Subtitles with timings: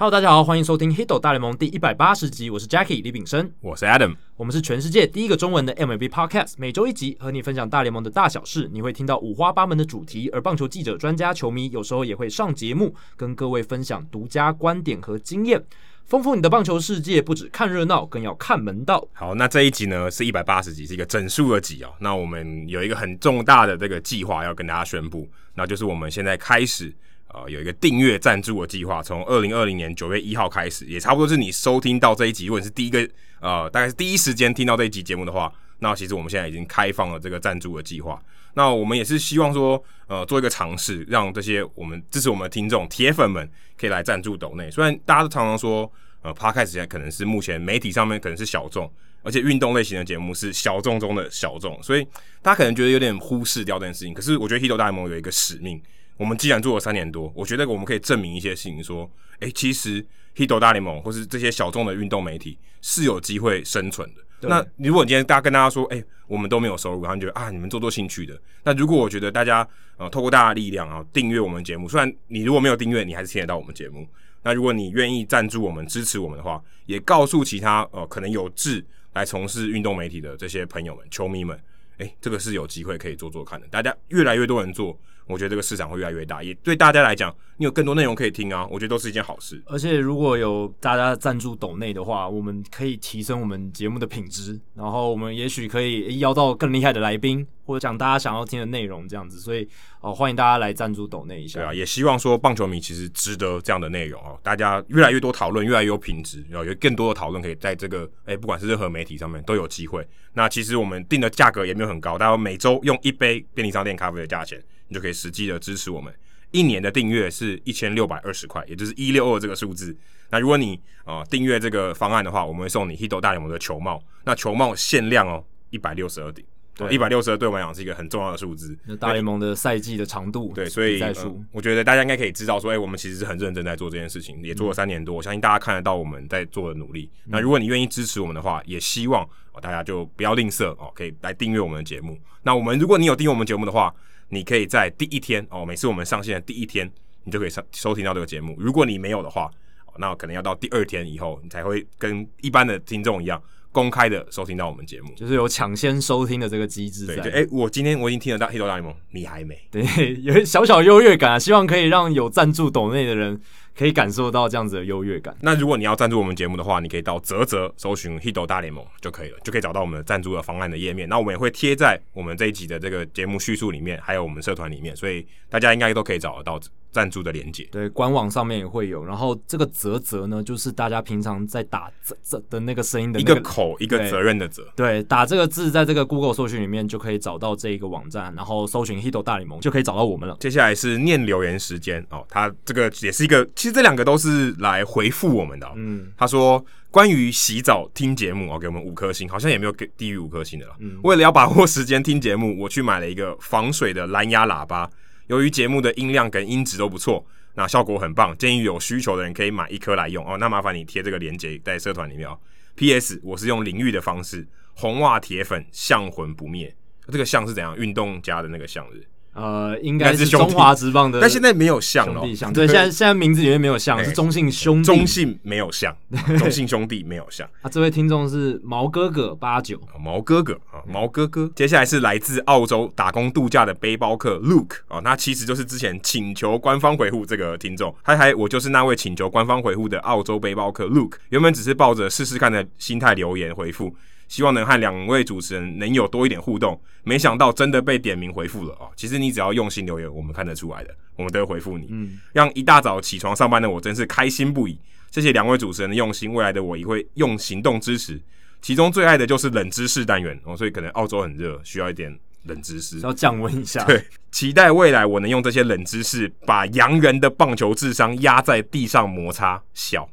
[0.00, 15.62] Hello，大家好，欢迎收听《Hito 大联盟》第一百八十集，我是 Jackie 李炳生，我是 Adam，我们是全世界第一个中文的 MLB Podcast，每周一集和你分享大联盟的大小事，你会听到五花八门的主题，而棒球记者、专家、球迷有时候也会上节目，跟各位分享独家观点和经验，
[16.06, 17.20] 丰富你的棒球世界。
[17.20, 19.06] 不止看热闹，更要看门道。
[19.12, 21.92] 好，那这一集呢是一百八十集，是一个整数的集哦。
[21.98, 26.90] 那我们有一个很重大的这个计划要跟大家宣布，那就是我们现在开始。
[27.32, 33.08] 呃，有一个订阅赞助的计划，从二零二零年九月一号开始，也差不多是你收听到这一集，如果你是第一个
[33.40, 38.20] 呃，大概是第一时间听到这一集节目的话，那其实我们现在已经开放了这个赞助的计划。
[38.54, 44.68] 那我们也是希望说，呃，做一个尝试，让这些我们支持我们的听众铁粉们可以来赞助抖内。
[44.68, 45.90] 虽然大家都常常说，
[46.22, 52.04] 呃，Podcast 现在可能是目前媒体上面可能是小众，而且运动类型的节目是小众中的小众，所以
[52.42, 54.12] 大家可能觉得有点忽视掉这件事情。
[54.12, 55.80] 可是我觉得 Hito 大联盟有一个使命。
[56.20, 60.04] 我们既然做了三年多，我觉得我们可以证明一些事情，说，诶，其实
[60.36, 64.20] Hito 大联盟或是这些小众的运动媒体是有机会生存的。
[64.38, 68.38] 对那如果你今天大家跟大家说，诶，我们都没有收入，然后你觉得啊，你们做做兴趣的。
[68.64, 74.06] 那如果我觉得大家呃，透过大家的力量啊，订阅我们节目，虽然你如果没有订阅，你还是听得到我们节目。
[74.42, 81.58] 那如果你愿意赞助我们、支持我们的话，也告诉其他呃可能有志来从事运动媒体的这些朋友们、球迷们，
[81.96, 83.66] 诶，这个是有机会可以做做看的。
[83.68, 84.94] 大家越来越多人做。
[85.30, 89.62] 我觉得这个市场会越来越大，也对大家来讲，你有更多内容可以听啊，我觉得都是一件好事。
[89.66, 99.38] 而且如果有大家赞助抖内的话，我们可以提升我们节目的品质，然后我们也许可以邀到更厉害的来宾，或者讲大家想要听的内容这样子。
[99.38, 99.68] 所以
[100.00, 101.60] 哦，欢迎大家来赞助抖内一下。
[101.60, 110.06] 对啊，也希望说棒球迷其实值得这样的内容哦，大家越来越多讨论，越来越有品质，然后有更多的讨论可以在这个哎，不管是任何媒体上面都有机会。
[110.32, 114.62] 那其实我们定的价格也没有很高，大家每周用一杯便利商店咖啡的价钱。
[114.90, 116.12] 你就可以实际的支持我们，
[116.50, 119.96] 一年的订阅是一千六百二十块，也就是一六二这个数字。
[120.30, 124.02] 那如果你呃订阅这个方案的话，我们会送你 Hito 大联盟的球帽。
[124.24, 128.76] 那球帽限量哦，一百六十二顶，对，一百六十二对我们来讲是一个很重要的数字。
[128.84, 131.12] 那大联盟的赛季的长度，对，所以、呃、
[131.52, 137.08] 我觉得大家应该可以知道说，哎、欸，我们其实是很认真在做这件事情，也做了三年多，我相信大家看得到我们在做的努力。
[137.24, 142.18] 嗯、那如果你愿意支持我们的话，也希望、呃、大家就不要吝啬哦，可以来订阅我们的节目。
[142.42, 143.92] 那我们如果你有订阅我们节目的话，
[144.30, 146.90] 你可以在第一天哦，每次我们上线的第一天，
[147.24, 148.56] 你就可以收收听到这个节目。
[148.58, 149.50] 如果你没有的话，
[149.98, 153.42] 那可能要到第二天以后，你才会跟一般的听众一样
[153.72, 157.16] 公开的收听到我们节目，就是有抢先收听的这个机制在。
[157.16, 159.58] 对，哎、欸，我今天我已经听得到《Hito 大联盟》，你还没？
[159.70, 159.82] 对，
[160.22, 163.40] 有小小优越感啊，希望可以让有赞助抖内的人。
[163.76, 165.36] 可以感受到这样子的优越感。
[165.40, 171.08] 那如果你要赞助我们节目的话，你可以到泽泽搜寻 Hido 大联盟就可以了，就可以找到我们的赞助的方案的页面。
[171.08, 176.60] 那我们也会贴在我们这一集的这个节目叙述里面，还有我们社团里面，所以大家应该都可以找得到。
[176.92, 179.04] 赞助的连接，对，官网上面也会有。
[179.04, 184.66] 然后这个泽泽呢，就是大家平常在打啧啧的那个声音的、那个、一个口一个责任的责。
[184.74, 190.36] 对，打这个字在这个 Google 搜寻里面就可以找到这一个网站，然后搜寻 Hito 大联盟就可以找到我们了。
[190.40, 195.72] 接下来是念留言时间哦，他这个也是一个，其实这两个都是来回复我们的、哦。
[195.76, 200.74] 嗯，他说关于洗澡听节目哦，给我们五颗星，好像也没有给低于五颗星的了。
[200.80, 204.90] 嗯，为了要把握时间听节目，我去买了一个防水的蓝牙喇叭，
[205.30, 207.24] 由于节目的音量跟音质都不错。
[207.54, 210.36] 那效果很棒，建议有需求的人可以买一颗来用哦。
[210.36, 212.36] 那麻烦你贴这个链接在社团里面哦。
[212.74, 213.20] P.S.
[213.22, 216.74] 我是用淋浴的方式，红袜铁粉相魂不灭。
[217.06, 217.76] 这个相是怎样？
[217.76, 219.06] 运动家的那个相日。
[219.32, 222.20] 呃，应该是中华职棒的，但现在没有像了。
[222.52, 224.84] 对，现在现在名字里面没有像，是中信兄弟。
[224.84, 225.96] 中信没有像，
[226.38, 227.48] 中信兄弟没有像。
[227.62, 231.50] 啊，这位听众是毛哥哥八九，毛哥哥啊，毛哥哥。
[231.54, 237.94] 接下来是来自澳洲打工度假的背包客 Luke 啊，他其实就是之前请求官方回复这个听众。
[238.02, 241.14] 嗨嗨，我就是那位请求官方回复的澳洲背包客 Luke。
[241.28, 243.94] 原本只是抱着试试看的心态留言回复。
[244.30, 248.88] 希望能和两位主持人能有多一点互动，没想到真的被点名回复了哦。
[248.94, 251.88] 其实你只要用心留言，我们看得出来的，我们都会回复你。
[251.90, 254.78] 嗯，让一大早起床上班的我真是开心不已。
[255.10, 258.22] 谢谢两位主持人的用心，未来的我也会用行动支持。
[258.62, 263.82] 其中最爱的就是冷知识单元哦，所以可能澳洲很热，需要一点冷知识，要降温一下。
[263.84, 270.08] 对，期待未来我能用这些冷知识，把洋人的棒球智商压在地上摩擦笑。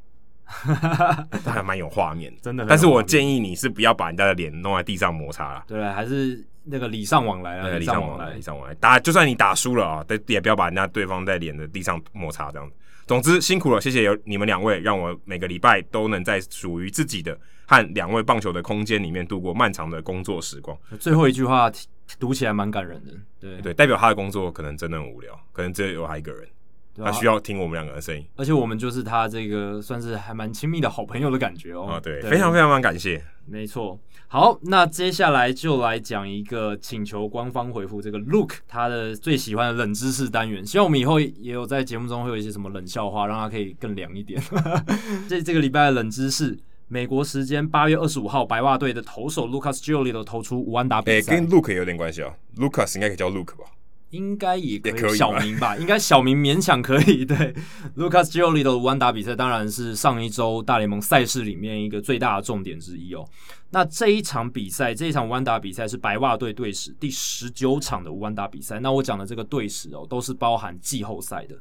[0.48, 2.66] 哈哈哈，这还蛮有画面，真的。
[2.68, 5.64] 但是我建议你是不要把人家的脸弄在地上摩擦了。
[5.68, 8.74] 对，还是那个礼尚往来啊，礼尚往来，礼尚往来。
[8.76, 12.76] 打，就算你打输了啊，但也不要把人家对方在脸的地上摩擦这样子。
[13.06, 20.78] 总之辛苦了，谢谢有你们两位，让我每个礼拜都能在属于自己的和两位棒球的空间里面度过漫长的工作时光。
[21.00, 21.72] 最后一句话
[22.20, 26.48] 读起来蛮感人的，对对，代表他的工作可能真的很无聊，可能只有他一个人。
[27.04, 31.86] 他需要听我们两个的声音，而且我们就是他这个算是还蛮亲密的好朋友的感觉哦。
[31.86, 33.24] 啊，对，对非常非常非常感谢。
[33.46, 33.98] 没错，
[34.28, 44.42] 好，那接下来就来讲一个请求官方回复这个 Look 他的最喜欢的冷知识单元，希望我们以后也有在节目中会有一些什么冷笑话，让他可以更凉一点。
[45.30, 46.58] 这这个礼拜的冷知识，
[46.90, 52.34] 美国时间八月二十五号，白袜队的投手 Lucas Giolito 投出五安打比赛，欸，跟 Luke 也有点关系哦。
[52.58, 53.64] Lucas 应该可以叫 Luke 吧。
[54.12, 57.26] 应该也可以小明吧， 应该小明勉强可以。
[57.26, 57.54] 对，
[57.98, 63.28] Lucas Giolito 的无安打比赛当然是上一周大联盟赛事里面一个最大的重点之一哦。
[63.72, 68.80] 那这一场比赛，这一场无安打比赛是白袜队队史第十九场的无安打比赛。
[68.80, 71.56] 那我讲的这个队史哦，都是包含季后赛的。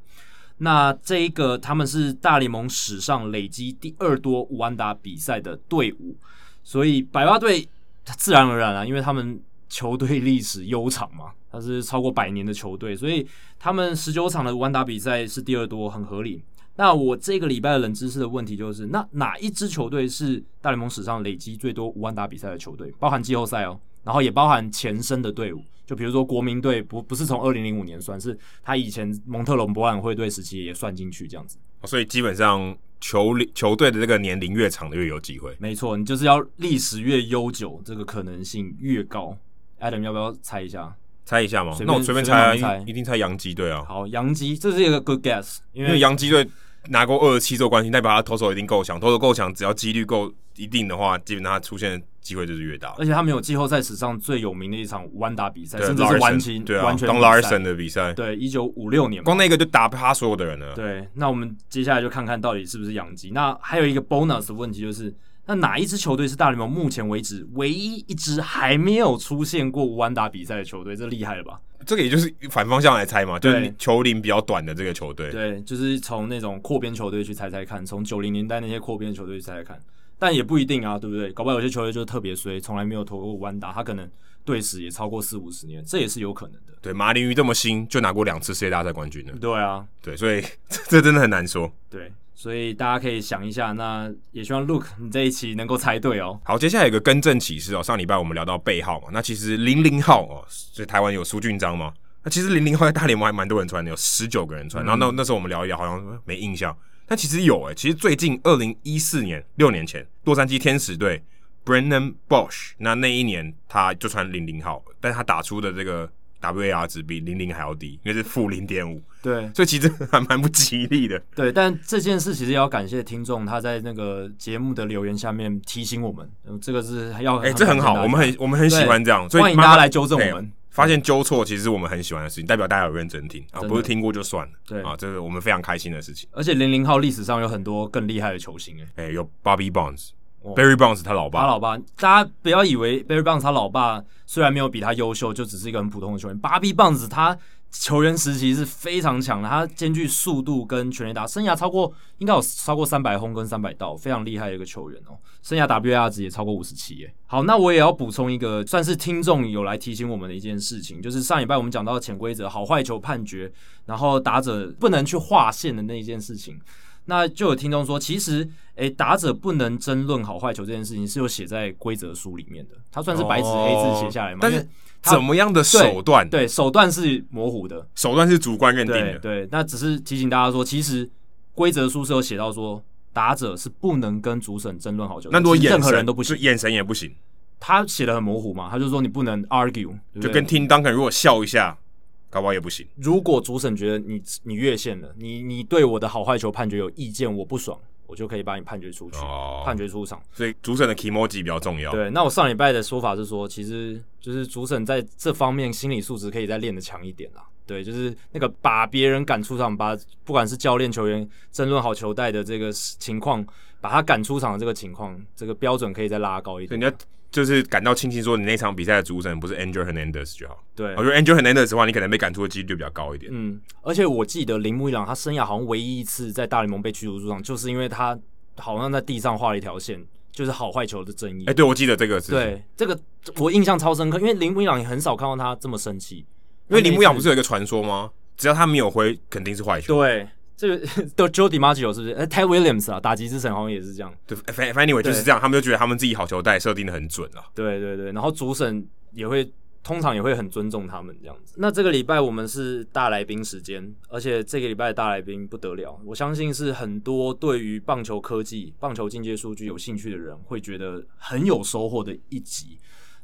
[0.58, 6.16] 那这一个他们是大联盟史上累积第二多无安打比赛的队伍，
[6.62, 7.68] 所以白袜队
[8.04, 9.40] 自然而然啊，因为他们。
[9.76, 13.26] 球队历史悠长嘛， 它是超过百年的球队，所以
[13.58, 16.42] 他们十九场的无安打比赛是第二多，很合理。
[16.76, 22.90] 那我这个礼拜的冷知识的问题就是，那哪一支球队是大联盟史上累积最多无安打比赛的球队？
[22.98, 31.58] 包含季后赛哦，然后也包含前身的队伍，就比如说国民队，不不是从二零零五年算，是他以前蒙特龙博览会队时期也算进去这样子。
[31.84, 35.54] 所以基本上球球队的这个年龄越长的越有机会。
[35.60, 39.36] 没错，你就是要历史越悠久，这个可能性越高。
[39.80, 40.94] Adam 要不要猜一下？
[41.24, 41.76] 猜一下嘛？
[41.80, 43.84] 那我随便猜啊，猜一定猜洋基队啊。
[43.86, 46.48] 好，洋基这是一个 good guess，因为洋基队
[46.88, 52.94] 拿过二十七座冠军，代表他投手一定够强，投手够强，只要几率够一定的话，基本上他出现的机会就是越大。
[52.96, 60.74] 而且他们有季后赛史上最有名的一场无安打比赛，甚至是完全对啊，完全当 Larson 的比赛，对，一九五六年，光那个就打趴所有的人了。
[60.76, 63.32] 对，那我们接下来就看看到底是不是洋基。
[63.32, 65.12] 那还有一个 bonus 的问题就是。
[65.46, 70.96] 那哪一支球队是大联盟目前为止唯一一支还没有出现过无安打比赛的球队？
[70.96, 71.60] 这厉害了吧？
[71.86, 75.30] 这个也就是反方向来猜嘛，就是球龄比较短的这个球队。
[75.30, 79.80] 对，就是从那种扩编球队去猜猜看，从九零年代那些扩编球队去猜猜看，
[80.18, 81.30] 但也不一定啊，对不对？
[81.30, 84.10] 搞不好有些球队就是特别衰，从来没有投过无安打，他可能
[84.44, 86.72] 队史也超过四五十年，这也是有可能的。
[86.82, 89.32] 对，马林鱼这么新，就拿过两次世界大赛冠军了。
[89.40, 90.42] 对啊，对，所以
[90.88, 91.72] 这真的很难说。
[91.88, 92.12] 对。
[92.38, 96.38] 所以大家可以想一下，那也希望 Look 你这一期能够猜对哦。
[96.44, 97.82] 好，接下来有个更正启示哦。
[97.82, 101.94] 上礼拜我们聊到背号嘛，那其实零零号哦，所以台湾有苏俊章吗。
[102.22, 104.84] 那其实零零号在大联盟还蛮多人穿的，有十九个人穿。
[104.84, 107.74] 然后那那时候我们聊一聊，好像没印象，但其实有诶。
[107.74, 111.24] 其实最近二零一四年六年前，洛杉矶天使队
[111.64, 116.10] Brennan Boesch，那那一年他就穿零零号，但是他打出的这个。
[116.40, 119.02] WAR 值比零零还要低，应该是负零点五。
[119.22, 121.20] 对，所以其实还蛮不吉利的。
[121.34, 126.30] 对，但这件事其实要感谢听众，他在那个节目的留言下面提醒我们，
[126.60, 130.44] 这个是要哎、欸，这很好，我们很我们很喜欢这样，所以欢迎大家来纠正我们。
[130.44, 134.52] 欸、发现纠错其实是我们很喜欢的事情，代表大家有认真听啊，不是听过就算了。
[134.66, 136.28] 对啊，这个我们非常开心的事情。
[136.32, 140.10] 而且零零号历史上有很多更厉害的球星，哎、欸，有 Bobby Bonds。
[140.54, 146.40] Barry Bonds 他老爸，他老爸，大家不要以为 Barry Bonds 他老爸虽然没有比他优秀，就只是一个很普通的球员。
[146.40, 147.36] Bobby Bonds 他
[147.72, 155.18] 球员时期是非常强的，他兼具速度跟全垒打，生涯超过应该有超过三百轰跟三百盗，非常厉害的一个球员哦。
[155.42, 157.14] 生涯 WAR 值也超过五十七耶。
[157.26, 163.52] 好，那我也要补充一个，算是听众有来提醒我们的一件事情，就是上礼拜我们讲到潜规则好坏球判决，
[163.84, 166.58] 然后打者不能去划线的那一件事情。
[167.06, 168.42] 那就有听众说，其实，
[168.74, 174.40] 诶、欸，打者不能争论好坏球这件事情是有写在规则书里面的，它算是白纸黑字写下来嘛？
[174.42, 174.68] 但是
[175.02, 176.28] 怎么样的手段？
[176.28, 179.18] 对，手段是模糊的，手段是主观认定的。
[179.18, 181.08] 对，对，那只是提醒大家说，其实
[181.54, 182.82] 规则书是有写到说，
[183.12, 187.14] 打者是不能跟主审争论好球，那如果任何人都不行，眼神也不行。
[187.60, 191.78] 他写的很模糊嘛，他就说你不能 argue，就跟 Tim Duncan 如果笑一下。
[192.28, 192.86] 搞不好也不行。
[192.96, 200.20] 如果主审觉得你你越线了，你你对我的好坏球判决有意见，我不爽，我就可以把你判决出去，哦、判决出场。
[200.32, 201.90] 所以主审的 kimoji 比较重要。
[201.92, 207.44] 对，那我上礼拜的说法是说，其实就是主审在这方面心理素质可以再练得强一点啦。
[207.66, 213.44] 对，就是那个把别人赶出场，把不管是教练、球员争论好球带的这个情况，
[213.80, 216.94] 把他赶出场的这个情况，这个标准可以再拉高一点。
[217.30, 220.64] 就是感到庆幸，说你那场比赛的主审不是 Angel Hernandez 就好。
[220.74, 223.30] 对，我觉得 Angel Hernandez 的话，你可能被赶出的几率就比较高一点。
[223.34, 228.18] 嗯，而且我记得铃木一朗他生涯好像唯一一次在大联盟被驱逐出场，就是因为他
[228.56, 230.02] 好像在地上画了一条线，
[230.32, 231.42] 就是好坏球的争议。
[231.44, 232.32] 哎、欸，对，我记得这个是。
[232.32, 232.98] 对，这个
[233.36, 236.24] 我印象超深刻，因为铃木一朗也很少看到他这么生气。
[236.68, 238.10] 因为铃木一朗不是有一个传说吗？
[238.36, 239.94] 只要他没有挥，肯定是坏球。
[239.96, 240.28] 对。
[240.56, 242.12] 这个 都 Joe DiMaggio 是不是？
[242.12, 244.12] 呃，Ted Williams 啊，打击之神好像也是这样。
[244.26, 247.44] 对，Anyway 就是这样，他们就觉得他们自己好球带设定的很准了。
[247.54, 251.54] 对对对，然后主审也会通常也会很尊重他们这样子。
[251.58, 262.78] 那这个礼拜我们是大来宾时间，而且这个礼拜的大来宾不得了，我相信是很多对于棒球科技、棒球进阶数据有兴趣的人会觉得很有收获的一集。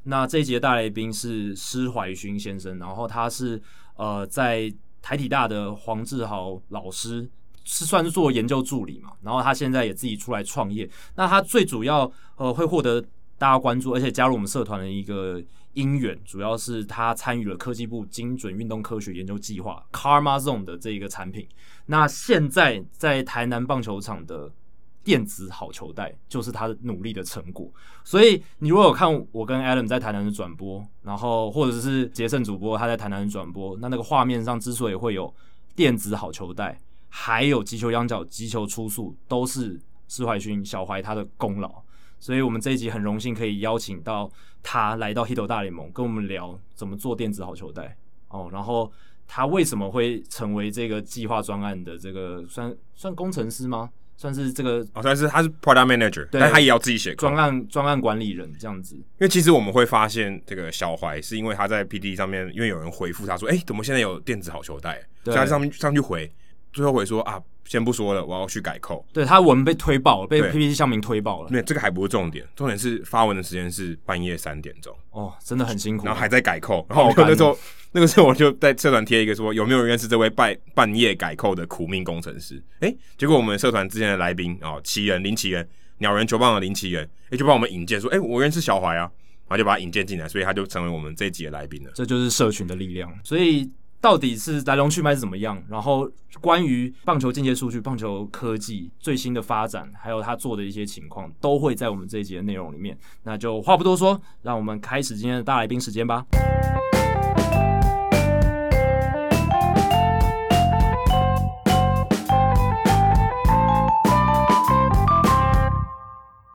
[0.05, 3.61] 那这一集的大来宾是施怀勋先生，然后他是
[3.97, 7.29] 呃在台体大的黄志豪老师，
[7.65, 10.89] 是算是做研究助理嘛，然后他现在也自己出来创业。
[11.17, 13.01] 那他最主要呃会获得
[13.37, 15.43] 大家关注，而且加入我们社团的一个
[15.75, 21.47] 因缘，主要是他参与了科技部精准运动科学研究计划 Karma Zone 的这一个产品。
[21.87, 24.51] 那现在在台南棒球场的。
[25.05, 27.71] 电子好球带就是他努力的成果，
[28.05, 35.35] 所以你如果有看我跟 Adam 在台南的转播，然后或者是杰胜主播他在台南的转播，那那个画面上之所以会有
[35.75, 41.83] 电子好球带，还有击球仰角、击球出速，都是施怀勋小怀他的功劳。
[42.21, 44.31] 所以我们这一集很荣幸可以邀请到
[44.63, 47.97] 他来到 Hito 大联盟，跟我们聊怎么做电子好球带
[48.29, 48.93] 哦，然后
[49.27, 53.91] 他为什么会成为这个计划专案的这个算算工程师吗？
[54.23, 58.95] 算是这个，哦，算是他是 product manager，但他也要自己写专案专案管理人这样子。
[58.95, 66.33] 因为其实我们会发现，这个小怀是因为他在 PD 上面，因为有人回复他说：“哎、欸，怎么现在有电子好球带？”所以他上上去回，
[66.73, 71.51] 最后回说：“啊，先不说了，我要去改扣。”对，他文被推爆了，被 PPT 乡民推爆了。
[71.51, 74.95] 没有，这个还不是重点，重点是发文的时间是半夜三点钟。
[75.11, 76.87] 哦，真的很辛苦，然后还在改扣。
[76.89, 77.59] 然后我那时候。
[77.95, 82.57] 那个时候我就在社团贴一个说，有没有人认识这位半半夜改扣的苦命工程师？
[82.81, 89.01] 哎、欸，结果我们社团之前的来宾哦，奇人林奇人，鸟人球棒的林奇人，哎、欸，就帮我们引荐说，哎、欸，我认识小怀啊，
[89.47, 91.91] 然后就把他引荐进来，所以他就成为我们这一集的来宾了。
[91.95, 93.13] 这就是社群的力量。
[93.23, 93.71] 所以
[94.03, 95.63] 到底是来龙去脉是怎么样？
[95.69, 102.99] 然后关于棒球进阶数据、棒球科技最新的发展，还有他做的一些情况，都会在我们这一节的内容里面。
[103.23, 106.27] 那就话不多说，让我们开始今天的大来宾时间吧。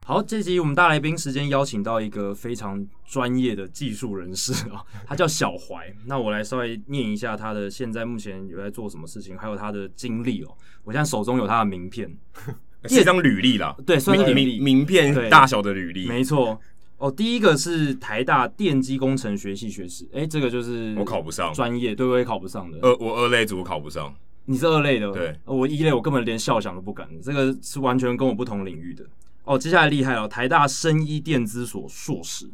[0.08, 5.94] 好，这集我们大来宾时间邀请到一个非常专业的技术人士啊，他叫小怀。
[6.06, 10.48] 那我来稍微念一下他的现在目前有在做什么事情，还有他的经历哦。
[10.82, 12.10] 我现在手中有他的名片，
[12.88, 16.58] 是一张履历啦，对，算是履历，名片大小的履历，没错。
[16.96, 22.78] 哦，第一个是台大电机工程学系学士，哎、欸，这个就是我考不上，专业对，我也考不上的。
[22.80, 24.14] 二我二类组考不上，
[24.46, 29.04] 你是二类的，对，我一类我根本连笑想都不敢，这个是完全跟我不同领域的。
[29.48, 32.50] 哦，接下来厉害了，台大生医电资所硕士。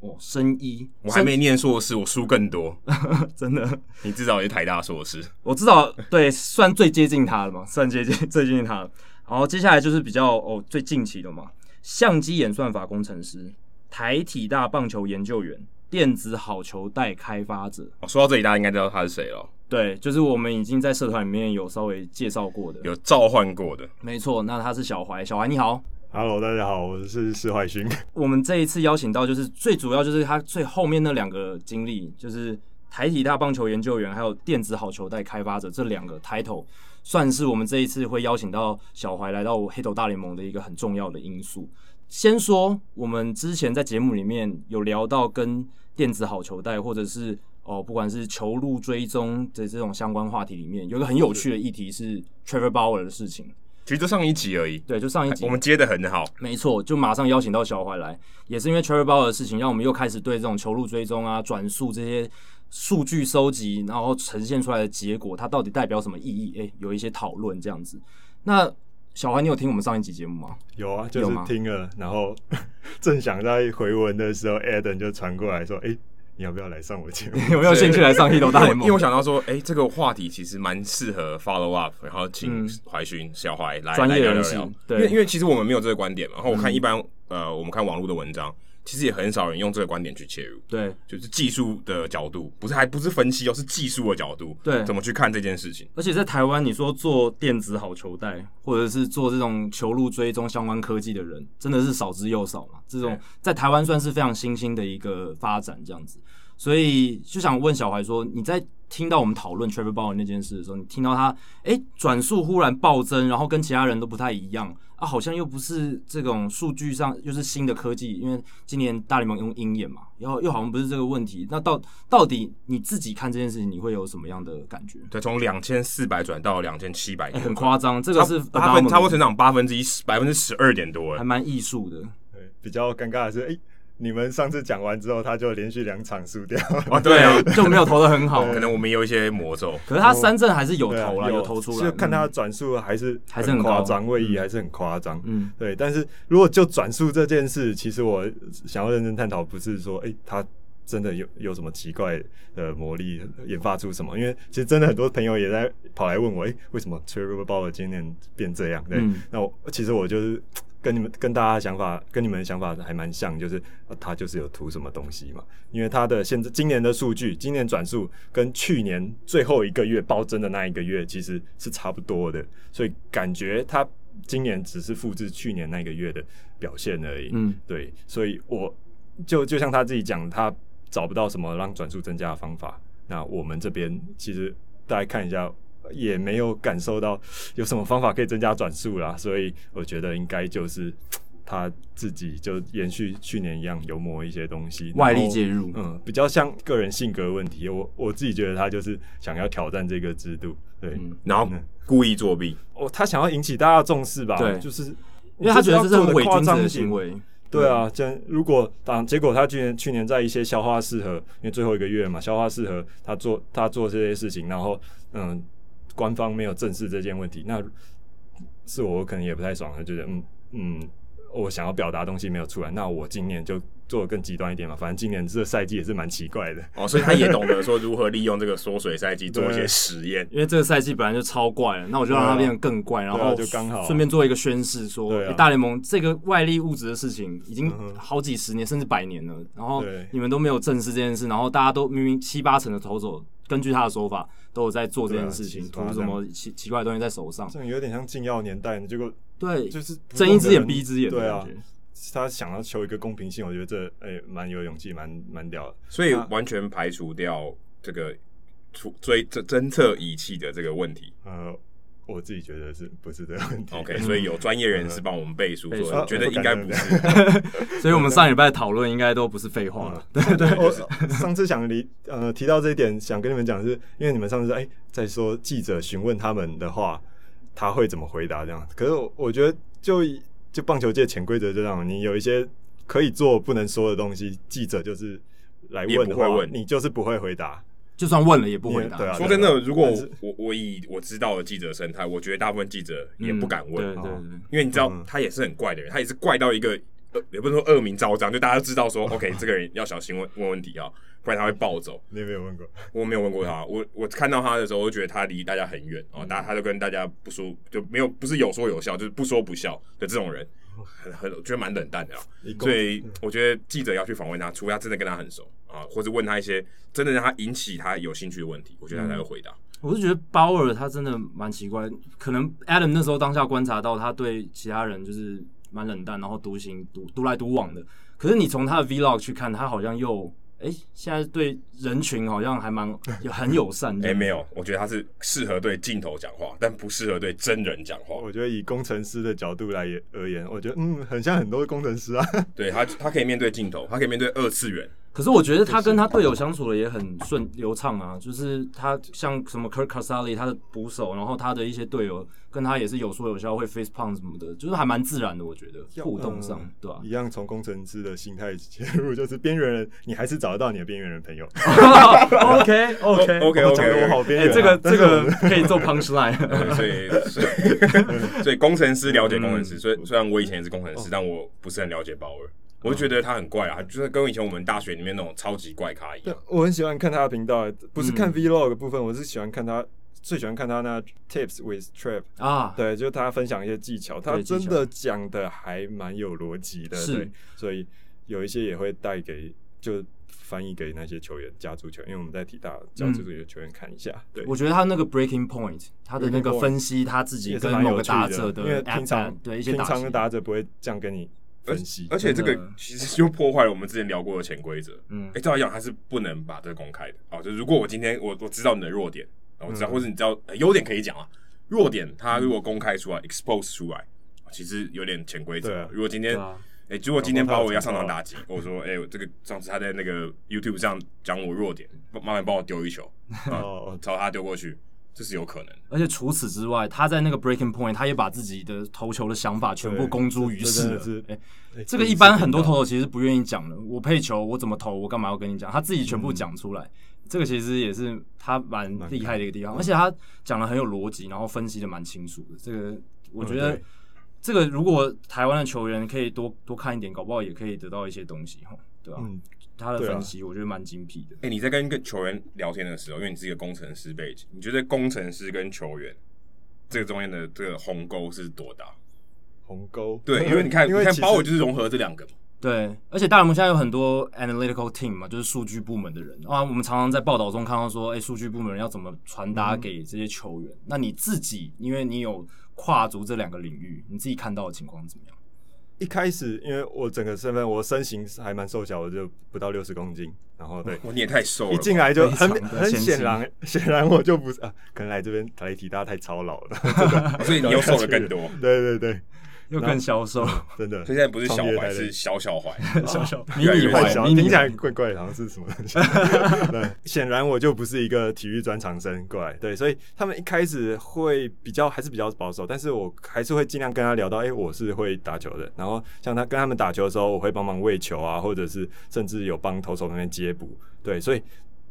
[0.00, 2.76] 哦，生医，我还没念硕士，我书更多，
[3.34, 3.66] 真的。
[4.02, 8.90] 你至少也是台大硕士，我至少对，算最接近他了嘛，算接近 最接近他了。
[9.28, 11.50] 然后接下来就是比较哦最近期的嘛，
[11.82, 13.52] 相机演算法工程师，
[13.90, 15.58] 台体大棒球研究员，
[15.90, 17.90] 电子好球带开发者。
[18.00, 19.48] 哦，说到这里，大家应该知道他是谁了。
[19.68, 23.88] 对，就是我们已经在社团里面有稍微介绍过的，有召唤过的。
[24.00, 25.82] 没错，那他是小怀，小怀你好。
[26.10, 27.86] Hello，大家好，我是施怀勋。
[28.14, 32.58] 我们这一次邀请到，就是最主要就是他最后面那两个经历，就是
[32.90, 36.64] 台体大棒球研究员，还有电子好球带开发者这两个 title，
[37.02, 41.68] 算是我们这一次会邀请到小怀来到 Hito 大联盟的一个很重要的因素。
[42.08, 53.52] 先说，我们之前在节目里面有聊到跟电子好球带，或者是哦，不管是球路追踪的这种相关话题里面，有个很有趣的议题是 Trevor Bauer 的事情。
[53.88, 62.30] 其实就上一集而已，对，就上一集，我们接的很好，没错，就马上邀请到小怀来，也是因为 Cherry Bauer 的事情，让我们又开始对这种球路追踪啊、转速这些
[62.68, 66.60] 数据收集，然后呈现出来的结果，它到底代表什么意义？
[66.60, 67.98] 哎，有一些讨论这样子。
[68.44, 68.70] 那
[69.14, 70.54] 小怀，你有听我们上一集节目吗？
[70.76, 72.36] 有啊，就是听了，然后
[73.00, 75.96] 正想在回文的时候，Adam 就传过来说，哎。
[76.38, 77.38] 你要不要来上我节目？
[77.50, 78.86] 有没有兴趣来上 Hito 大联盟？
[78.86, 84.56] 因为我想到说，哎、欸，这个话题其实蛮适合 follow up，然后请怀勋、嗯、小怀来专业人士。
[84.86, 86.36] 对，因为因为其实我们没有这个观点嘛。
[86.36, 86.96] 然后我看一般、
[87.28, 88.54] 嗯、呃，我们看网络的文章。
[88.84, 95.86] 其实也很少人用这个观点去切入，对，就是技术的角度，不是还不是分析哦，是技术的角度，对，怎么去看这件事情？
[95.94, 102.80] 而且在台湾，你说做电子好球带，或者是做这种球路追踪相关科技的人，真的是少之又少嘛。
[102.88, 106.18] 这种在台湾算是非常新兴的一个发展，这样子。
[106.58, 111.34] 所以就想问小怀说，你在听到我们讨论 Trevor Bauer 那件事的时候，你听到他
[111.64, 114.76] 哎转速忽然暴增，然后跟其他人都不太一样。
[114.96, 121.46] 啊，好像又不是这种数据上又是新的科技，因为今年大联盟用鹰眼嘛，然后又好像不是这个问题。
[121.48, 124.98] 那到到底你自己看这件事情，你会有什么样的感觉？
[125.08, 132.00] 对，从两千四百转到两千七百，很夸张，这个是八分，差不多成长八分之一，百分之十二点多，还蛮艺术的。
[132.32, 133.60] 对，比较尴尬的是，哎、欸，
[133.98, 136.58] 你们上次讲完之后，他就连续两场输掉。
[136.90, 138.44] 啊， 对啊， 就没有投的很好。
[138.52, 141.90] 可能我们有一些魔咒，可是他三振还是有投了，啊、有投出来。
[141.90, 145.20] 就看他的转速还是还是很夸张，位移还是很夸张。
[145.24, 145.76] 嗯，对。
[145.76, 148.24] 但是如果就转速这件事，其实我
[148.66, 150.44] 想要认真探讨，不是说哎、欸、他。
[150.88, 152.18] 真的有有什么奇怪
[152.56, 154.18] 的魔力研发出什么？
[154.18, 158.82] 因为其实真的很多朋友也在跑来问我，哎、欸，为什么 Trevor Bauer 今年变这样？
[158.88, 160.42] 对，嗯、那我其实我就是
[160.88, 163.62] 跟你们跟大家的想法跟你们的想法还蛮像，就是
[164.00, 165.44] 他就是有图什么东西嘛。
[165.70, 172.42] 因为他的现在今年的数据，今年转速跟去年最后一个月暴增的那一个月其实是差不多的，
[172.72, 173.86] 所以感觉他
[174.26, 176.24] 今年只是复制去年那个月的
[176.58, 177.30] 表现而已。
[177.34, 178.74] 嗯，对，所以我
[179.26, 180.54] 就就像他自己讲，他。
[180.90, 185.52] 找不到什么让转速增加的方法，那我们这边其实大家看一下，
[185.92, 187.20] 也没有感受到
[187.54, 190.92] 有什么方法可以增加转速啦，所以我觉得应该就是
[191.44, 197.68] 他自己就延续去年一样，油磨一些东西，外力介入，嗯，比较像个人性格问题。
[197.70, 201.50] 我我自己觉得他就是想要挑战这个制度，对，嗯、然后
[201.86, 204.36] 故意作弊，哦，他想要引起大家重视吧？
[204.36, 204.84] 对，就是
[205.38, 207.14] 因为他觉得这是很伪君子的行为。
[207.50, 214.78] 对啊，这样如果当结果他去年去年在一些消化适合，因为最后一个月嘛，消化适合他做他做这些事情，然后
[215.14, 215.42] 嗯，
[215.98, 217.60] 官方没有正视这件问题，那
[218.66, 220.88] 是我可能也不太爽，觉得嗯嗯，
[221.34, 223.60] 我想要表达东西没有出来，那我今年就。
[223.88, 226.62] 做的更极端一点嘛，反正今年这个赛季也是蛮奇怪的。
[226.74, 235.28] 哦，所以他也懂得说如何利用这个缩水赛季做一些实验， 因为这个赛季本来就超怪了，那我就让它变得更怪，然后就刚好顺便做一个宣示说，说、啊。
[235.28, 251.44] 欸、大联盟这个外力物质的事情已经好几十年甚至百年了，然后你们都没有正视这件事，然后大家都明明七八成的投手根据他的说法都有在做这件事情，涂、啊、什么奇奇怪的东西在手上，这有点像禁药年代，结果对，就是睁一只眼闭一只眼，对啊。
[252.12, 255.74] 他想要求一个公平性，我觉得这哎蛮、欸、有勇气，蛮蛮屌的。
[255.88, 258.14] 所以完全排除掉这个
[259.00, 261.12] 追侦侦测仪器的这个问题。
[261.24, 261.52] 呃，
[262.08, 266.98] 我自己觉得是不是这个问题？OK，所以有专业人士帮我们背书，说、嗯、觉得应该不是。
[267.80, 270.04] 所以我们上礼拜讨论应该都不是废话了。
[270.12, 270.70] 对对，我
[271.08, 277.00] 上次想离呃提到这一点，想跟你们讲，是因为你们上次哎、欸、在说记者询问他们的话，
[277.54, 278.66] 他会怎么回答这样？
[278.74, 280.02] 可是我我觉得就。
[280.50, 282.44] 就棒球界潜规则就这样，你有一些
[282.86, 285.20] 可以做不能说的东西，记者就是
[285.68, 287.62] 来问的话，会问你就是不会回答，
[287.98, 288.96] 就算问了也不回答。
[288.96, 296.74] 对啊，说真的，如果我我以我知道的记者生态，我觉得大部分记者也不敢问，嗯、对，对对，因为你知道他也是很怪的人，他也是怪到一个
[297.30, 300.90] 也不能说恶名昭彰，就大家都知道说，OK， 这个人要小心问问问题啊。
[301.20, 302.00] 不然他会暴走。
[302.08, 302.66] 你有没有问过？
[302.92, 303.62] 我没有问过他。
[303.66, 310.46] 我我看到他的时候，我就觉得他离大家很远哦，大、嗯、他就跟大家不说，就没有不是有说有笑，就是不说不笑的这种人，
[311.02, 312.22] 很很觉得蛮冷淡的啊。
[312.60, 319.50] 所以我觉得记者要去访问他，除非他真的跟他很熟啊，或者问他一些真的让他引起他有兴趣的问题，我觉得他才会回答。
[319.50, 327.84] 嗯、我是觉得鲍尔他真的蛮奇怪，可能 Adam 那时候当下观察到他对其他人就是蛮冷淡，然后独行独独来独往的。
[328.16, 330.34] 可是你从他的 Vlog 去看，他好像又。
[330.60, 332.88] 哎，现在对人群好像还蛮
[333.22, 334.08] 有 很友善的。
[334.08, 338.16] 哎，没有，我觉得他是适合对镜头讲话，但不适合对真人讲话。
[338.16, 342.26] 我觉得以工程师的角度来而言，我觉得嗯，很像很多工程师啊。
[342.56, 344.90] 对他，他可以面对镜头，他可以面对二次元。
[345.18, 355.44] 可是我觉得他跟他队友相处的也很顺流畅啊，就是他像什么 Kirk c a s a l i 他的捕手，然后他的一些队友跟他也是有说有笑，会 face p u n t 什么的，就是还蛮自然的。
[355.44, 357.02] 我觉得互动上，嗯、对吧、啊？
[357.02, 361.44] 一样从工程师的心态切入， 就是边缘人，你还是找得到你的边缘人朋友。
[361.44, 366.38] OK OK OK OK，讲的我好边缘、啊欸，这个这个可以做 punchline。
[366.76, 367.46] 所以所以
[368.44, 372.48] 所以工程师了解工程师，所以虽然我以前也是工程师，哦、但我不是很了解鲍尔。
[372.82, 376.36] 我就觉得他很怪啊，就是跟以前我们大学里面那种超级怪咖一样。
[376.46, 379.84] 我很喜欢看他的频道，不是看 Vlog 的部分，嗯、我是喜欢看他，
[380.22, 387.84] 最喜欢看他那 Tips with Trap 啊，对，就他分享一些技巧，他真的讲的还蛮有逻辑的，对，所以
[388.26, 394.12] 有一些也会带给就翻译给那些球员、加足球员，因为我们在体大教助的球员看一下。
[394.14, 401.28] 嗯、对，我觉得他那个 Breaking Point，他的那个分析他自己跟某个打者的，因为平常对一些平常的打者不会这样跟你。
[401.66, 401.76] 而
[402.10, 404.98] 而且这个其实就破坏了我们之前聊过的潜规则。
[405.08, 407.18] 嗯，哎，照来讲他是不能把这个公开的。
[407.30, 409.26] 哦，就如果我今天我我知道你的弱点，
[409.58, 411.28] 我知道，或者你知道优点可以讲啊。
[411.68, 414.02] 弱点他如果公开出来，expose 出来，
[414.50, 415.86] 其实有点潜规则。
[415.92, 416.38] 如果今天，
[416.88, 423.12] 哎，如果今天鲍尔要上场打击，或者说，哎，这个上次他在那个 YouTube 上讲我弱点，麻烦帮我丢一球，
[423.52, 424.78] 哦，朝他丢过去。
[425.18, 425.74] 这是有可能。
[425.88, 431.02] 而且除此之外，他在那个 breaking point，他也把自己的投球的想法全部公诸于世了。
[431.26, 431.40] 哎、欸
[431.78, 433.76] 欸，这个一般很多投手其实不愿意讲的。
[433.80, 435.72] 我配球，我怎么投，我干嘛要跟你讲？
[435.72, 439.76] 他自己全部讲出来、嗯，这个其实也是他蛮厉害的一个地方。
[439.76, 440.12] 而且他
[440.44, 442.56] 讲的很有逻辑，然后分析的蛮清楚的。
[442.56, 442.96] 这个
[443.32, 443.80] 我觉得，
[444.40, 449.26] 这个如果台湾的球员可以多多看一点，搞不好也可以得到一些东西哈，对吧、啊？
[449.26, 449.40] 嗯
[449.78, 451.36] 他的分析我觉得蛮精辟的。
[451.36, 456.14] 哎、欸，你在跟一个球员聊天的时候，因为你是一个工程师背景，你觉得工程师跟球员
[456.90, 458.84] 这个中间的这个鸿沟是多大？
[459.64, 460.20] 鸿沟？
[460.24, 462.32] 对，因为你看，因为你看，包括就是融合这两个嘛。
[462.60, 466.60] 对，而且大联盟现在有很多 analytical team 嘛，就是数据部门的人啊。
[466.60, 470.78] 我们常常在报道中看到说，哎、欸，数据部门要怎么传达给这些球员、嗯？
[470.86, 475.37] 那你自己，因为你有跨足这两个领域，你自己看到的情况怎么样？
[475.98, 480.32] 一开始，因为我整个身份，我身形还蛮瘦小我，就不到六十公斤。
[480.56, 481.72] 然后，对，我、你也太瘦了。
[481.72, 486.76] 一进来就很很显然，显然我就不是啊，可能来这边台体大家太操劳了，
[487.38, 488.50] 哦、所以你又瘦了更多。
[488.60, 489.20] 对对对。
[489.68, 491.04] 又更消瘦，真的。
[491.04, 492.70] 所以现在不是小怀，是小小怀，
[493.06, 495.98] 小小 迷你怀，听起来怪怪的，好像是什么东西。
[496.72, 505.70] 对，显然我就不是一个体育专长生过来，对，所以他们一开始会比较还是比较保守，但是我还是会尽量跟他聊到，哎、欸，我是会打球的。
[505.76, 510.78] 然后像他跟他们打球的时候，我会帮忙喂球啊，或者是甚至有帮投手那边接捕。
[511.02, 511.42] 对，所以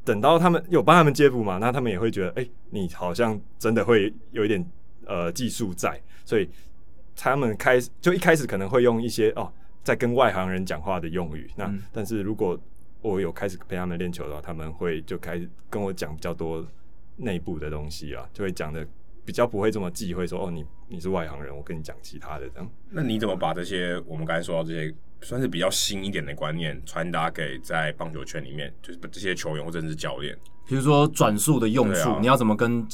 [0.03, 4.65] 等到他们有帮他们接捕嘛，那他们也会觉得，哎、欸，你好像真的会有一点
[5.05, 6.49] 呃技术在，所以。
[7.17, 9.51] 他们开始就一开始可能会用一些哦，
[9.83, 11.49] 在跟外行人讲话的用语。
[11.55, 12.57] 那、嗯、但是如果
[13.01, 16.65] 我有开始陪他们练球的话，他们会就开始跟我讲比较多
[17.17, 18.85] 内部的东西啊，就会讲的
[19.25, 22.69] 比较不会这么忌讳说哦，你你是外行人，我跟你讲其他的这样。
[22.91, 30.37] 那你怎么把这些我们刚才说到这些算是比较新一点的观念传达给在棒球圈里面，就是这些球员或者是教练？
[30.67, 32.85] 比如说转速的用处、啊，你要怎么跟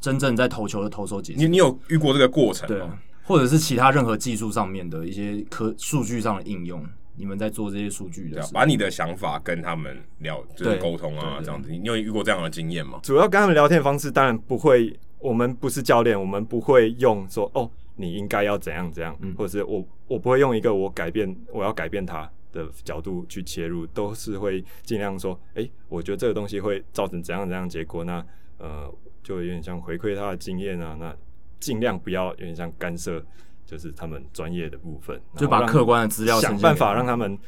[0.00, 1.38] 真正在投球的投手解释？
[1.38, 2.76] 你你有遇过这个过程吗？
[2.76, 6.84] 对或者是其他任何技术上面的一些科数据上的应用，
[7.16, 11.70] 你们在做这些数据的时候，把你的想法跟他们聊，就是沟通啊，这样子。
[11.70, 13.00] 你有遇过这样的经验吗？
[13.02, 14.98] 主要跟他们聊天的方式，当然不会。
[15.18, 28.14] 我们不是教练，我们不会用说哦，你应该要怎样怎样，嗯、或者是我我不会用一个我改变我要改变他的角度去切入，都是会尽量说，哎、欸，我觉得这个东西会造成怎样怎样结果，那
[28.58, 31.14] 呃，就有点像回馈他的经验啊，那。
[31.62, 33.24] 尽量不要有点像干涉，
[33.64, 37.38] 就是他们专业的部分，就把客观的资料想办法让他们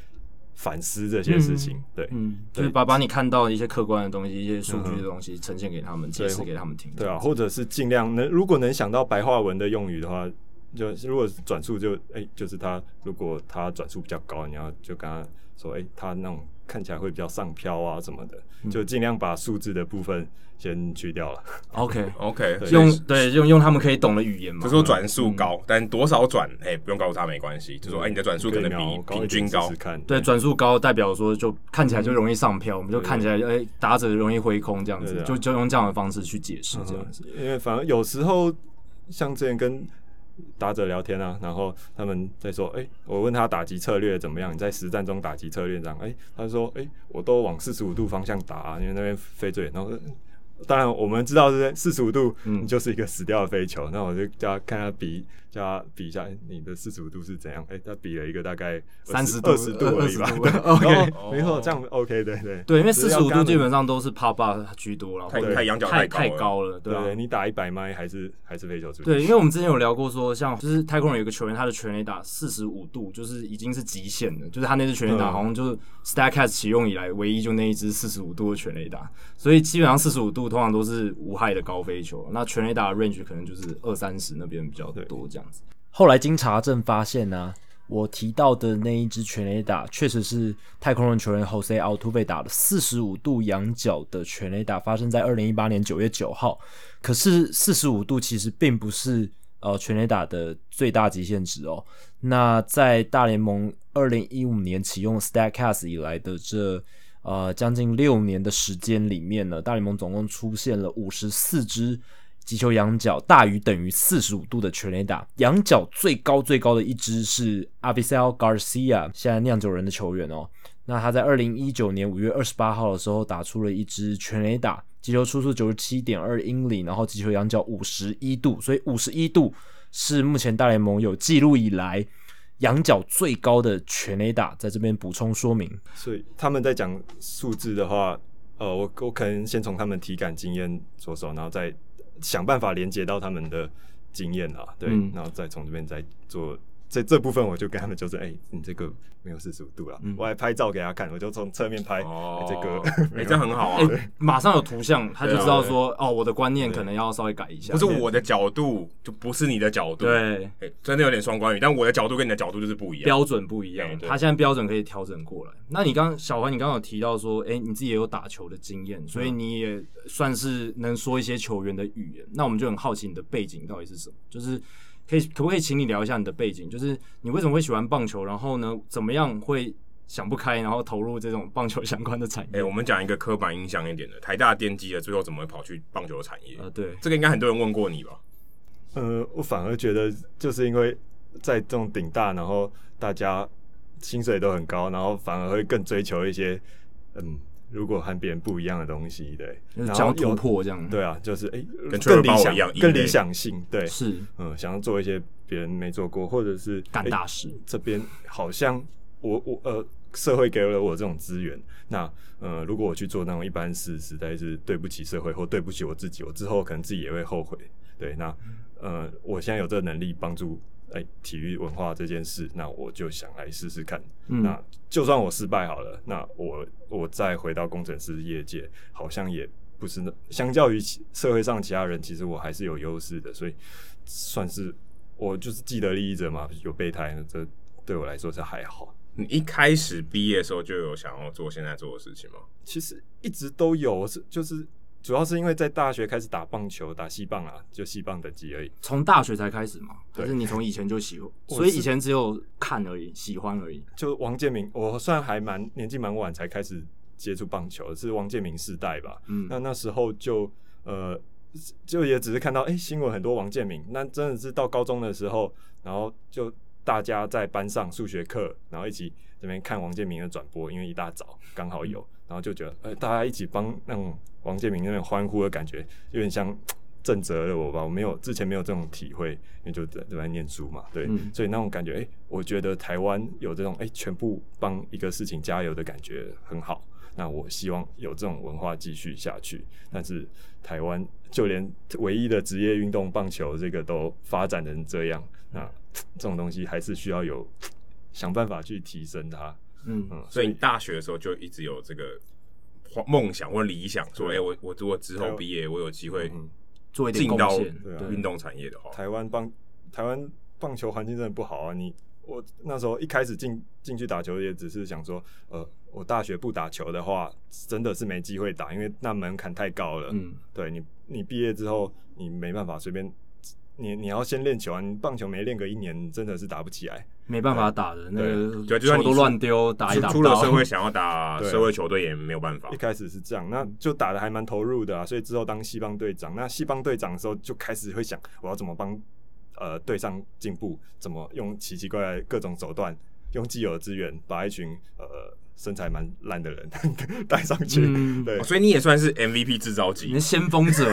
[0.54, 1.76] 反思这些事情。
[1.78, 6.92] 嗯、对，嗯，就是把把你看到的一些客观的东西、一些数据的东西呈现给他们，解释给他们听。
[6.94, 10.30] 对啊，或者是尽量能，如果能想到白话文的用语的话，
[10.76, 18.38] 就如果转速就哎、欸，就是他如果他转速比较高，你要就跟他说，哎、欸，他那种看起来会比较上飘啊什么的，
[18.70, 20.26] 就尽量把数字的部分。
[20.56, 21.42] 先去掉了。
[21.72, 24.62] OK OK，用对用用他们可以懂的语言嘛。
[24.62, 27.76] 就说转速高，嗯、但多少转，哎、欸，不用告诉他没关系。
[27.80, 29.68] 就说哎、欸，你的转速可能比平均高。
[30.06, 37.24] 对，转速高代表说就看起来就容易上飘、嗯，我们就看起来哎、欸、打者容易挥空这样子，就就用这样的方式去解释这样子。
[37.36, 38.54] 因为反正有时候
[39.10, 39.84] 像之前跟
[40.58, 44.52] 打者聊天啊，然后他们在说，哎、欸，我问他打击策略怎么样？
[44.52, 45.98] 你在实战中打击策略这样？
[46.00, 49.90] 哎、欸，他说，哎、欸，我都往四十五度方向打、啊，因为那边飞最远，然后。
[50.68, 53.86] 当然，我们知道是四十五度，嗯，就是一个死掉的飞球。
[53.86, 57.64] 嗯、那我就叫他看他比，叫他比一下你的四十五度是怎样。
[57.68, 60.28] 哎、欸，他比了一个大概三十二十度而已吧。
[60.30, 69.04] 对，OK，没错，这样 OK，对对对，因为四十五度基本上都是 pop up 居多了，太太仰角太太高了，对，对你打一百迈还是还是飞球出去。
[69.04, 81.14] 对，因为我们之前有聊过说，像就是太空人有个球员，他的全垒打四十五度就是已经是极限了，就是他那支全垒打好像就是 Statcast 启用以来唯一就那一支四十五度的全垒打，所以基本上四十五度通常都是。
[81.16, 85.43] 无害的高飞球，那全垒打的 range 可能就是二三十那边比较多这样
[85.90, 87.54] 后来经查证发现呢、
[87.86, 96.58] 我提到的那一支全垒打确实是太空人球员 Jose Altuve 打的四十五度仰角的全垒打，发生在二零一八年九月九号。
[97.00, 99.30] 可是四十五度其实并不是
[99.60, 101.84] 呃全垒打的最大极限值哦。
[102.20, 106.82] 那在大联盟二零一五年启用 Statcast 以来的这
[107.22, 111.98] 呃，将近六年的时间里面呢，大联盟总共出现了五十四支
[112.44, 120.48] 击球仰角大于等于四十五度的全垒打，仰角最高最高的一支是 Abisal Garcia，现在酿酒人的球员哦。
[120.86, 129.54] 那他在二零一九年五月二十八号的时候打出了一支全垒打，击球出速九十七点二英里，然后击球仰角五十一度，所以五十一度
[129.90, 132.06] 是目前大联盟有记录以来。
[132.58, 135.68] 仰角最高的全垒打，在这边补充说明。
[135.92, 138.16] 所以他们在讲数字的话，
[138.58, 141.74] 呃，我我可能先从他们体感经验着手，然后再
[142.20, 143.70] 想办法连接到他们的
[144.12, 146.58] 经验啊，对，嗯、然后再从这边再做。
[146.88, 148.92] 这这部分我就跟他们就是，哎、欸，你这个
[149.22, 152.80] 没有四十五度了，嗯、我还拍照给他看，我就从侧面拍，哦欸、这个，
[153.16, 165.52] 哎、欸，这很好啊，欸、马上有图像，他就知道说，哦，我的观念可能要稍微改一下，不是我的角度，就不是你的角度，对，欸、真的有点双关语，但我的角度跟你的角度就是不一样，标准不一样，欸、他现在标准可以调整过来。
[165.68, 174.60] 那你刚小环，你刚刚有提到说，哎、欸，你自己也有打球的经验，所以你也算是能说一些球员的语言，那我们就很好奇你的背景到底是什么，就是。
[175.08, 176.68] 可以，可不可以请你聊一下你的背景？
[176.68, 178.24] 就是你为什么会喜欢棒球？
[178.24, 179.74] 然后呢，怎么样会
[180.06, 182.50] 想不开，然后投入这种棒球相关的产业？
[182.54, 186.56] 哎、欸，我们讲一个刻板印象一点的，台大电机的，最后怎么会跑去棒球的产业？
[186.58, 188.12] 呃，对，这个应该很多人问过你吧？
[188.94, 190.96] 呃，我反而觉得就是因为
[191.42, 193.48] 在这种顶大，然后大家
[194.00, 196.60] 薪水都很高，然后反而会更追求一些
[197.14, 197.38] 嗯。
[197.74, 207.50] 如果和别人不一样的东西，对，然后突破这样，对啊，就是哎，跟更理想更理想性，对，是，嗯，想要做一些别人没做过，或者是干大事。
[207.66, 208.80] 这边好像
[209.20, 212.08] 我我呃，社会给了我这种资源，那
[212.38, 217.58] 呃，如果我去做那种一般事，实在是对不起社会或对不起我自己，我之后可能自己也会后悔。
[217.98, 218.32] 对，那
[218.80, 220.60] 呃，我现在有这个能力帮助。
[220.94, 224.02] 哎、欸，体育文化这件事，那我就想来试试看。
[224.28, 230.78] 嗯、那就算我失败好了，那我我再回到工程师业界，好像也不是那相较于
[231.12, 233.34] 社会上其他人，其实我还是有优势的。
[233.34, 233.54] 所以
[234.04, 234.74] 算是
[235.16, 237.46] 我就是既得利益者嘛，有备胎，这
[237.84, 238.96] 对我来说是还好。
[239.16, 242.38] 你一开始毕业的时候就有想要做现在做的事情吗？
[242.64, 244.66] 其实一直都有，是就是。
[245.04, 248.72] 主要是因为在大学开始打棒球，打细棒啊，就细棒等级而已。
[248.80, 249.96] 从大学才开始嘛？
[250.10, 251.30] 还是你从以前就喜欢？
[251.46, 253.84] 所以以前只有看而已，喜欢而已。
[253.94, 256.82] 就王建民，我算还蛮年纪蛮晚才开始
[257.18, 259.20] 接触棒球，是王建民世代吧。
[259.26, 260.50] 嗯，那那时候就
[260.84, 261.20] 呃，
[261.84, 266.50] 就也只是看到哎、欸、新闻很多王建民，那真的是到高中的时候，然后就
[266.82, 272.06] 大家在班上数学课，然后一起这边看王建民的转播，因为一大早刚好有。
[272.34, 276.52] 然后就觉得，呃，大家一起帮那种王建民那边欢呼的感觉，有点像
[277.00, 277.84] 震慑了我吧。
[277.84, 286.84] 我没有之前没有这种体会，因为就在在念书嘛，对，嗯、所以那种感觉，哎，我觉得台湾有这种哎，全部帮一个事情加油的感觉很好。
[287.14, 289.64] 那我希望有这种文化继续下去。
[289.92, 290.28] 但是
[290.60, 295.70] 台湾就连唯一的职业运动棒球这个都发展成这样，那
[296.18, 297.48] 这种东西还是需要有
[298.12, 299.56] 想办法去提升它。
[299.86, 302.18] 嗯嗯，所以你大学的时候就一直有这个
[303.06, 306.30] 梦想或理想，说，哎，我我如果之后毕业，我有机会
[306.92, 307.74] 做一点贡献，
[308.10, 309.50] 运动产业的话，台湾棒
[309.92, 311.72] 台湾棒球环境真的不好啊！
[311.72, 317.30] 你我那时候一开始进进去打球，也只是想说，呃，我大学不打球的话，
[317.68, 320.10] 真的是没机会打，因为那门槛太高了。
[320.12, 323.12] 嗯，对你你毕业之后，你没办法随便。
[323.76, 324.80] 你你要先练球啊！
[324.80, 328.10] 你棒球没练个一年，真的是打不起来，没办法打的。
[328.10, 330.08] 那个球都乱丢，打一打。
[330.08, 332.70] 出了社会想要打 社会球队也没有办法。
[332.70, 335.04] 一开始是这样，那就打的还蛮投入的啊。
[335.04, 338.98] 所以之后当西方队长，那西方队长的时候就开始会想，我要怎么帮
[339.56, 340.78] 呃队上进步？
[340.98, 342.96] 怎么用奇奇怪怪各种手段，
[343.32, 345.04] 用既有的资源把一群呃。
[345.56, 346.68] 身材蛮烂的人
[347.28, 350.84] 带上去，嗯、对、哦，所以你也算是 MVP 制造机，你是先锋者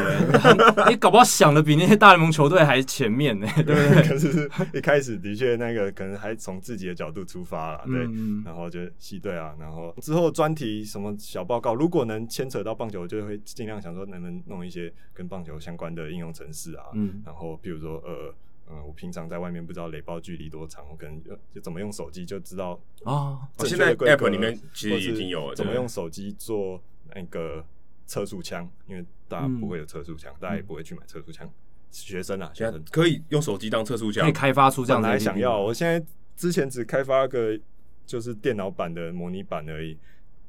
[0.83, 4.07] 哎， 你搞不好想的比那些大联盟球队还前面呢， 对不对？
[4.07, 18.33] 可是一开始的确那个可能还从自己的角度出发了，对，嗯、然后就系队啊，然后之后专题什么小报告，如果能牵扯到棒球，就会尽量想说能不能弄一些跟棒球相关的应用程式啊，嗯，然后比如说呃。
[18.71, 23.39] 嗯，我平常在外面不知道雷暴距离多长，我可能就就怎么用手机就知道哦。
[23.59, 26.81] 现在 App 里面其实已经有了，怎么用手机做
[27.13, 27.65] 那个
[28.05, 31.49] 测速枪，因为大家不会有测速枪，嗯、大家也不会去买测速枪。
[31.91, 35.19] 学生啊，学生可以用手机当测速枪，可以开发出这样的。
[35.19, 36.05] 想要，我现在
[36.37, 37.59] 之前只开发个
[38.05, 39.97] 就是电脑版的模拟版而已，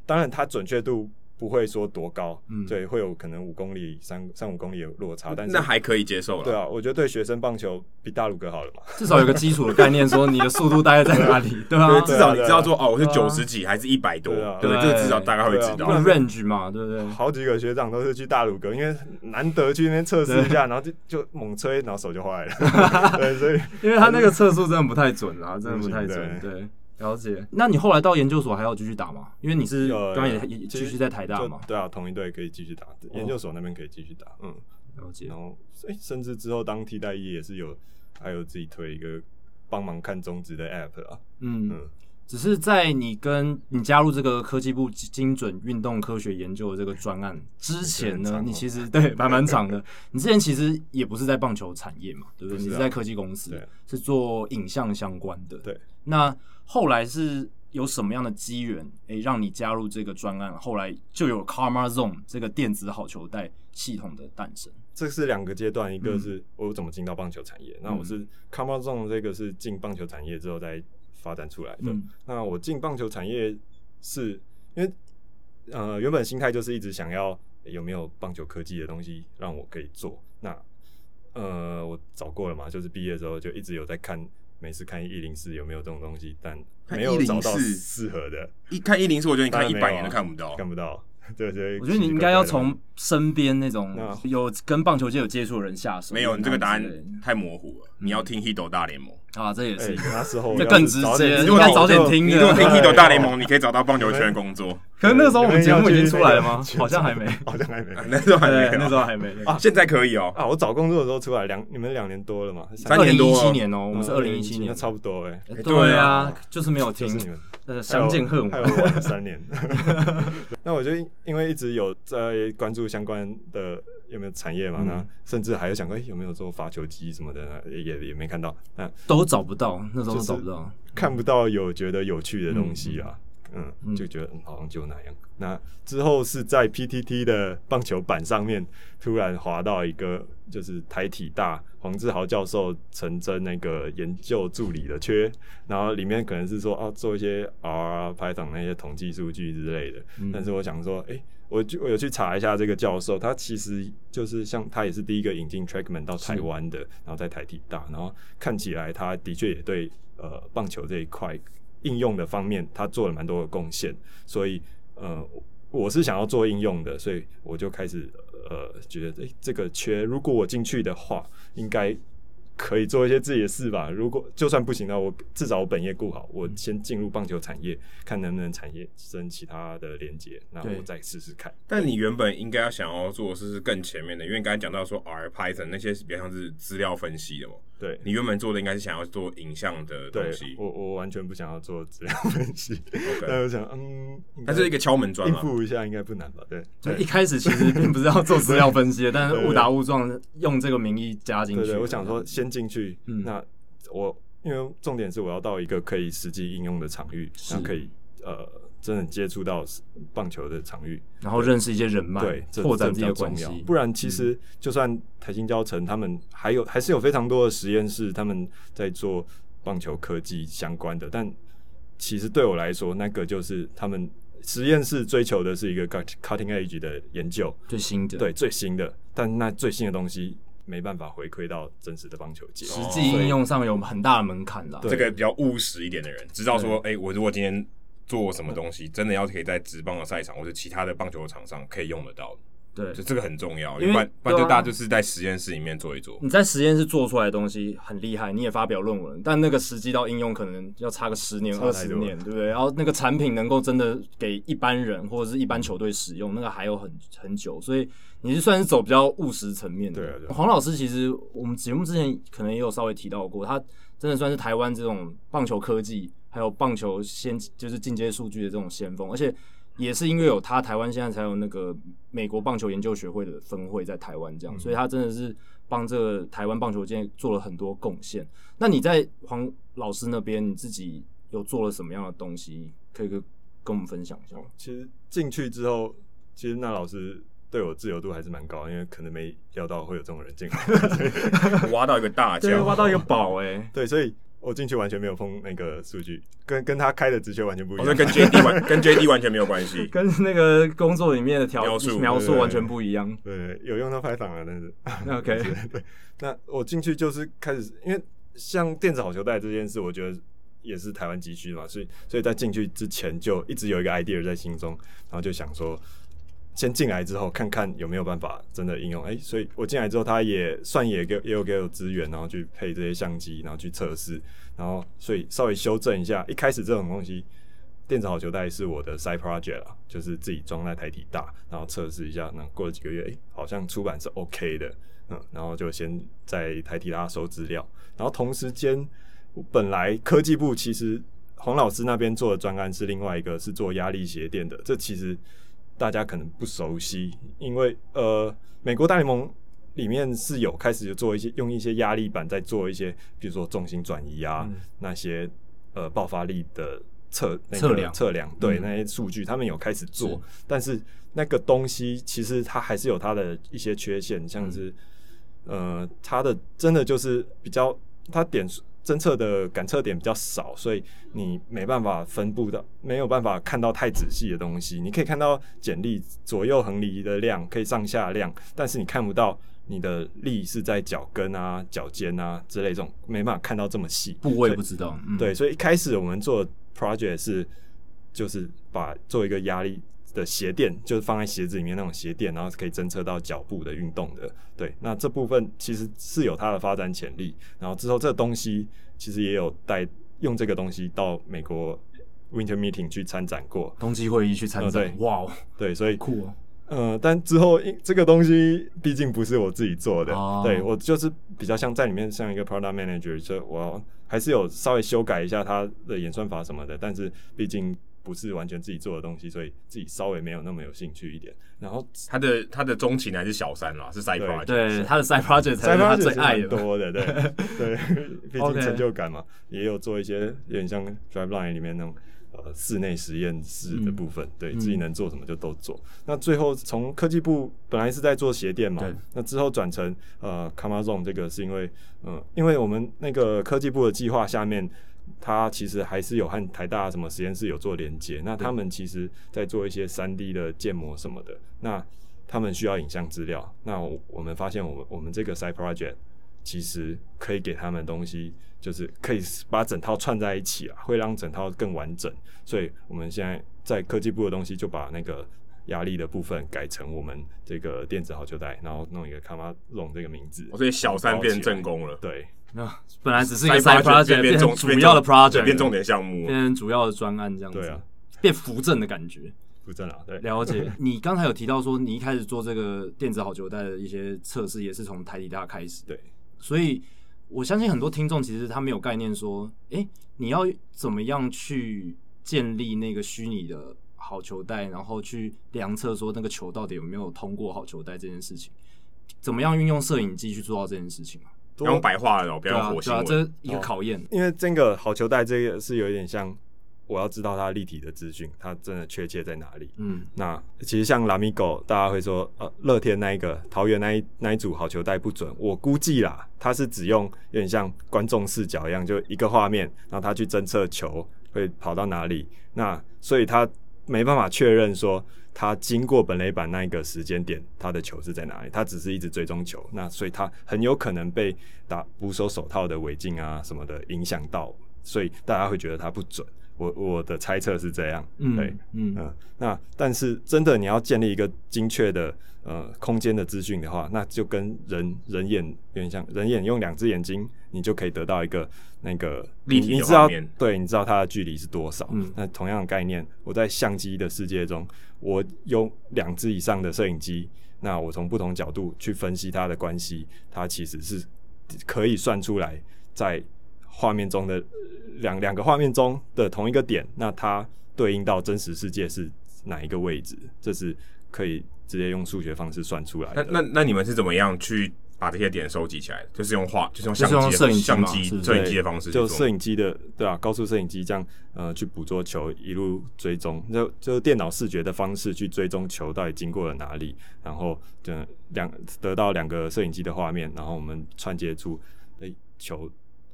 [0.07, 1.11] 当然它准确度。
[1.43, 6.45] 不会说多高，嗯，对，会有可能五公里、三三五公里有落差，但是那还可以接受了。
[6.45, 15.89] 对啊，我觉得对学生棒球比大鲁哥好了嘛，至少有个基础的概念，说你的速度大概在哪里， 对啊，至少你知道说哦，我是九十几还是一百多，对，这个至少大概会知道。
[16.03, 17.05] range 嘛，对不对？
[17.09, 22.53] 好几个学长都是去大鲁哥，因为难得去那边测试一下，然后就就猛吹，然后手就坏了。
[23.19, 26.69] 对，所以因为他那个测速真的不太准啊，真的不太准，对。
[27.03, 29.33] 了解，那你后来到研究所还要继续打吗？
[29.41, 31.61] 因为你是刚刚也也继续在台大嘛？
[31.67, 34.27] 对啊，同一队可以继续打，研究所那边可以继续打。
[34.41, 34.55] 嗯，
[34.97, 35.27] 了解。
[35.27, 37.77] 然后，哎，甚至之后当替代役也是有，
[38.21, 39.21] 还有自己推一个
[39.69, 41.19] 帮忙看中职的 app 啊。
[41.41, 41.89] 嗯嗯，
[42.27, 49.85] 只是在你跟你加入这个科技部精准运动科学研究的这个专案之前呢，你其实 对蛮蛮长的。
[50.13, 52.59] 你之前其实也不是在棒球产业嘛，对不对？
[52.59, 55.59] 是啊、你是在科技公司，对是做影像相关的。
[55.59, 60.59] 对，那后来是有什么样的机缘，诶，让你加入这个专案？
[60.59, 64.73] 后来就有 Karma Zone 这个电子好球带系统的诞生。
[64.95, 70.83] 这是两个阶段，一个是我怎么进到棒球产业，嗯、那我是 Karma Zone 这个是进棒球产业之后再。
[71.23, 71.83] 发展出来的。
[71.83, 73.57] 嗯、那我进棒球产业
[74.01, 74.33] 是
[74.75, 74.93] 因为，
[75.71, 80.21] 呃，原本心态就是一直想要有没有棒球科技的东西让我可以做。
[80.41, 80.61] 那，
[81.35, 84.29] 呃，我找过了嘛，就是毕业之后就一直有在看，
[84.63, 86.57] 每次看一零四有没有这种东西，但
[86.89, 88.49] 没有找到适合的。
[88.71, 91.05] 一看一零四，我觉得你看一百年都看不到，看不到。
[91.37, 96.15] 对 对，我觉得你应该要从身边那种有跟棒球界有接触的人下手。
[96.15, 96.85] 没有，你这个答案
[97.23, 97.89] 太模糊了。
[97.99, 101.39] 你要听《Hito 大联盟》啊，这也是 那时候就更直接。
[101.39, 102.27] 你应该早点听。
[102.27, 104.79] 你如果听《Hito 大联盟》，你可以找到棒球圈的工作。
[105.01, 106.63] 可是那个时候我们节目已经出来了吗？
[106.77, 107.95] 好像还没，好像还没。
[108.09, 109.29] 那时候还没，那时候还没。
[109.45, 110.33] 啊，现在可以哦。
[110.37, 112.67] 啊，我找工作的时候出来两，你们两年多了嘛？
[112.77, 113.31] 三年多。
[113.31, 115.41] 一七年哦，我们是二零一七年，差不多哎。
[115.65, 117.19] 对啊，就是没有听。
[117.67, 119.41] 呃，相见恨晚，三年。
[120.65, 120.91] 那我就
[121.25, 133.11] 因为一直有在关注相关的有没有产业嘛，嗯、那甚至还有想过，有没有做发球机什么的，也也没看到，那都找不到，那时候都找不到，看不到有觉得有趣的东西啊。
[133.11, 133.22] 嗯
[133.55, 135.15] 嗯，就觉得好像就那样。
[135.39, 138.65] 那之后是在 PTT 的棒球版上面，
[139.01, 145.31] 突然滑到一个就是台体大黄志豪教授陈真那个研究助理的缺，
[145.67, 150.03] 然后里面可能是说啊做一些 R、Python 那些统计数据之类的。
[150.21, 161.39] 嗯、但是我想说，哎、欸，我就我有去查一下这个教授，他其实就是像他也是第一个引进 TrackMan 到台湾的，然后在台体大，然后看起来他的确也对呃棒球这一块。
[161.83, 163.95] 应用的方面，他做了蛮多的贡献，
[164.27, 164.61] 所以
[164.95, 165.27] 呃，
[165.71, 168.11] 我是想要做应用的，所以我就开始
[168.49, 171.97] 呃，觉得诶、欸，这个缺，如果我进去的话，应该。
[172.55, 173.91] 可以做一些自己的事吧。
[173.91, 181.53] 如果就算不行的话，我至少我本业顾好，我先进入棒球产业，看能不能产业生其他的连接，那我再试试看。
[181.67, 187.55] 但你原本应该要想要做的是更前面的，因为刚才讲到说 R、Python 那些是比较像是资料分析的嘛。
[187.83, 190.55] 对，你原本做的应该是想要做影像的东西。
[190.57, 192.75] 我我完全不想要做资料分析。
[192.95, 196.45] OK，但我想，嗯，它是一个敲门砖嘛，应付一下应该不难吧？
[196.49, 201.73] 对，就一开始其实并不是要做资料分析的，但是误打误撞用这个名义加进去。
[201.73, 202.53] 对，我想说先。
[202.53, 203.43] 进去，嗯、那
[203.91, 207.89] 我因为重点是我要到一个可以实际应用的场域，是那可以
[208.23, 208.47] 呃
[208.83, 209.65] 真的接触到
[210.13, 213.47] 棒球的场域，然后认识一些人脉，对，拓展这些关系。
[213.65, 219.25] 不然其实就算台新教程他们还有还是有非常多的实验室，他们在做
[219.63, 221.33] 棒球科技相关的，但
[221.97, 224.11] 其实对我来说，那个就是他们
[224.43, 230.37] 实验室追求的是一个 cutting edge 的研究，最新的，对，最新的，但那最新的东西。
[230.65, 234.79] 没办法回馈到真实的棒球界，实际应用上有很大的门槛的。
[234.85, 237.67] 这个比较务实一点的人，知道说，哎、欸，我如果今天
[238.07, 242.37] 做什么东西，真的要可以在职棒的赛场或者其他的棒球场上可以用得到。
[242.75, 246.19] 对，就这个很重要，因为不然就大家就是在实验室里面做一做。
[246.23, 252.47] 你在实验室做出来的东西很厉害，你也发表论文，但那个实际到应用可能要差个十年二十年，对不对？
[252.47, 257.61] 然后那个产品能够真的给一般人或者是一般球队使用，那个还有很很久。
[257.61, 257.87] 所以
[258.23, 260.01] 你是算是走比较务实层面的。
[260.01, 260.29] 对啊，对。
[260.29, 263.63] 黄老师其实我们节目之前可能也有稍微提到过，他
[263.99, 269.33] 真的算是台湾这种棒球科技还有棒球先就是进阶数据的这种先锋，而且。
[269.79, 271.75] 也是因为有他，台湾现在才有那个
[272.11, 275.35] 美国棒球研究学会的分会在台湾这样，所以他真的是
[275.67, 278.25] 帮这个台湾棒球界做了很多贡献。
[278.59, 283.19] 那你在黄老师那边，你自己有做了什么样的东西，可以跟
[283.65, 284.45] 跟我们分享一下吗？
[284.59, 285.97] 其实进去之后，
[286.35, 294.15] 其实那老师对我自由度还是蛮高，因为可能没料到会有这种人进来， 挖到一个大将，对，挖到一个宝 哎、欸，对，所以。
[294.43, 297.87] 我进去完全没有碰那个数据，跟跟他开的职缺完全不一样。
[297.97, 303.17] 跟 JD 完跟 JD 完全没有关系， 跟那个工作里面的条描述描述完全不一样。
[303.23, 304.75] 对，有用到 Python 了，但是
[305.11, 305.43] OK。
[305.71, 305.83] 对，
[306.21, 308.03] 那我进去就是开始，因为
[308.35, 310.19] 像电子好球带这件事，我觉得
[310.61, 314.77] 也是台湾急需嘛，所以所以在进去之前就一直有一个 idea 在心中，
[315.09, 315.81] 然后就想说。
[316.55, 319.03] 先进来之后，看看有没有办法真的应用。
[319.05, 324.21] 哎、所以我进来之后，他也算也给也有给我资源，然后去配这些相机，然后去测试，
[324.57, 326.25] 然后所以稍微修正一下。
[326.29, 327.25] 一开始这种东西，
[327.89, 332.31] 电子好球袋是我的 side project 啊，就是自己装在台体大，然后测试一下。
[332.35, 334.71] 那过了几个月，哎、好像出版是 OK 的，
[335.09, 337.67] 嗯，然后就先在台体大收资料。
[337.97, 338.87] 然后同时间，
[339.51, 341.03] 本来科技部其实
[341.37, 344.61] 洪老师那边做的专案是另外一个，是做压力鞋垫的。
[344.65, 345.17] 这其实
[345.83, 347.11] 大家可能不熟悉，
[347.41, 349.29] 因为呃，美国大联盟
[349.75, 355.29] 里面是有开始做一些用一些压力板在做一些，比如说重心转移啊，嗯、那些
[355.75, 356.81] 呃爆发力的
[357.11, 357.93] 测测量。
[357.93, 360.45] 测量，对、嗯、那些数据，他们有开始做，是。
[360.47, 360.81] 但是
[361.15, 364.73] 那个东西其实它还是有它的一些缺陷，像是、
[365.47, 367.77] 嗯、呃，它的真的就是比较
[368.13, 368.63] 它点数。
[368.85, 374.81] 侦测的感测点比较少，所以你没办法分布的，没有办法看到太仔细的东西。
[374.81, 384.15] 你可以看到简历左右横离的量，可以上下量，但是你看不到你的力是在脚跟啊、脚尖啊之类这种，没办法看到这么细。
[384.21, 384.99] 部位不知道。
[385.07, 387.47] 嗯、对，所以一开始我们做 project 是，
[388.13, 389.81] 就是把做一个压力。
[390.15, 394.31] 的鞋垫就是放在鞋子里面那种鞋垫，然后可以侦测到脚步的运动的。
[394.57, 397.35] 对，那这部分其实是有它的发展潜力。
[397.59, 399.89] 然后之后这东西其实也有带
[400.21, 401.79] 用这个东西到美国
[402.33, 404.95] Winter Meeting 去参展过，冬季会议去参展。
[404.99, 406.35] 哇、呃，对，所以酷哦。
[406.67, 417.75] 嗯、呃，但之后这个东西毕竟不是我自己做的，哦、对我就是比较像在里面像一个 Product Manager，就我还是有稍微修改一下它的演算法什么的，但是毕竟。
[418.03, 421.35] 不是完全自己做的东西，所以自己稍微没有那么有兴趣一点。
[421.61, 427.05] 然后他的他的钟情还是小三啦，是 side project，对他的 side project 才是他最爱的多的，对
[427.57, 427.77] 对，
[428.33, 429.21] 毕竟成就感嘛。
[429.21, 429.57] Okay.
[429.57, 431.95] 也有做一些有点像 Driveline 里面那种
[432.33, 435.77] 呃室内实验室的部分，嗯、对自己能做什么就都做。
[435.77, 438.83] 嗯、那最后从科技部本来是在做鞋垫嘛，
[439.15, 441.67] 那之后转成呃 ComaZone 这个是因为
[442.03, 444.69] 嗯、呃，因为我们那个科技部的计划下面。
[445.21, 451.85] 他其实还是有和台大什么实验室有做连接，那他们其实在做一些三 D 的建模什么的，那
[452.27, 453.79] 他们需要影像资料，那
[454.09, 455.95] 我们发现我们我们这个 side project
[456.43, 462.13] 其实可以给他们东西，就是可以把整套串在一起啊，会让整套更完整，
[462.45, 465.29] 所以我们现在在科技部的东西就把那个
[465.67, 472.27] 压力的部分改成我们这个电子好球带，然后弄一个 ComaZone 这个名字，所以小三变正宫了，对。
[472.55, 477.59] 那本来只是一个 side project，变成主要的 project，变重点项目，变成主要的专案这样子。
[477.59, 477.81] 对啊，
[478.21, 479.33] 变扶正的感觉。
[479.65, 480.19] 扶正啊，对。
[480.19, 480.73] 了解。
[480.79, 485.85] 你刚才有提到说，你一开始做这个电子好球带的一些测试，也是从台底大开始。
[485.87, 485.99] 对。
[486.39, 486.83] 所以
[487.29, 490.41] 我相信很多听众其实他没有概念，说，诶，你要
[490.73, 498.53] 怎么样去建立那个虚拟的好球带，然后去量测说那个球到底有没有通过好球带这件事情，
[499.21, 501.31] 怎么样运用摄影机去做到这件事情啊？
[501.57, 503.05] 不用白话了，不要火星文。
[503.05, 506.37] 这是一个考验，因为这个好球带这个是有一点像，
[506.87, 509.71] 我要知道它立体的资讯，它真的确切在哪里。
[509.77, 523.49] 嗯，那其实像 Lamigo，大家会说，呃，乐天那一个桃园那一那一组好球带不准，我估计啦，它是只用有点像观众视角一样，就一个画面，然后它去侦测球会跑到哪里，那所以它
[523.87, 525.05] 没办法确认说。
[525.35, 528.51] 他经过本垒板那一个时间点，他的球是在哪里？
[528.51, 531.35] 他只是一直追踪球，那所以他很有可能被
[531.67, 536.27] 打捕手手套的违禁啊什么的影响到，所以大家会觉得他不准。
[536.57, 539.15] 我我的猜测是这样，嗯、对，嗯。
[539.39, 548.49] 那但是真的你要建立一个精确的呃空间的资讯的话，那就跟人人眼有点像，人眼用两只眼睛，你就可以得到一个
[548.83, 551.89] 那个立体的画面，对，你知道它的距离是多少？
[551.93, 554.67] 嗯，那同样的概念，我在相机的世界中，
[555.01, 557.29] 我用两只以上的摄影机，
[557.61, 561.05] 那我从不同角度去分析它的关系，它其实是
[561.67, 562.61] 可以算出来
[562.95, 563.21] 在
[563.73, 564.41] 画面中的。
[564.99, 567.45] 两两个画面中的同一个点，那它
[567.75, 569.11] 对应到真实世界是
[569.45, 570.17] 哪一个位置？
[570.41, 570.77] 这是
[571.11, 573.25] 可以直接用数学方式算出来的。
[573.25, 576.07] 那那那你们是怎么样去把这些点收集起来？
[576.13, 581.05] 就是用画，就是用相机、摄影机、相机、摄影机的方式，就摄影机的对啊，高速摄影机这样
[581.35, 586.95] 呃去捕捉球，一路追踪，就就是电脑视觉的方式去追踪球到底经过了哪里，
[587.25, 587.93] 然后就
[588.29, 588.49] 两
[588.81, 591.59] 得到两个摄影机的画面，然后我们串接出
[591.99, 592.71] 诶球。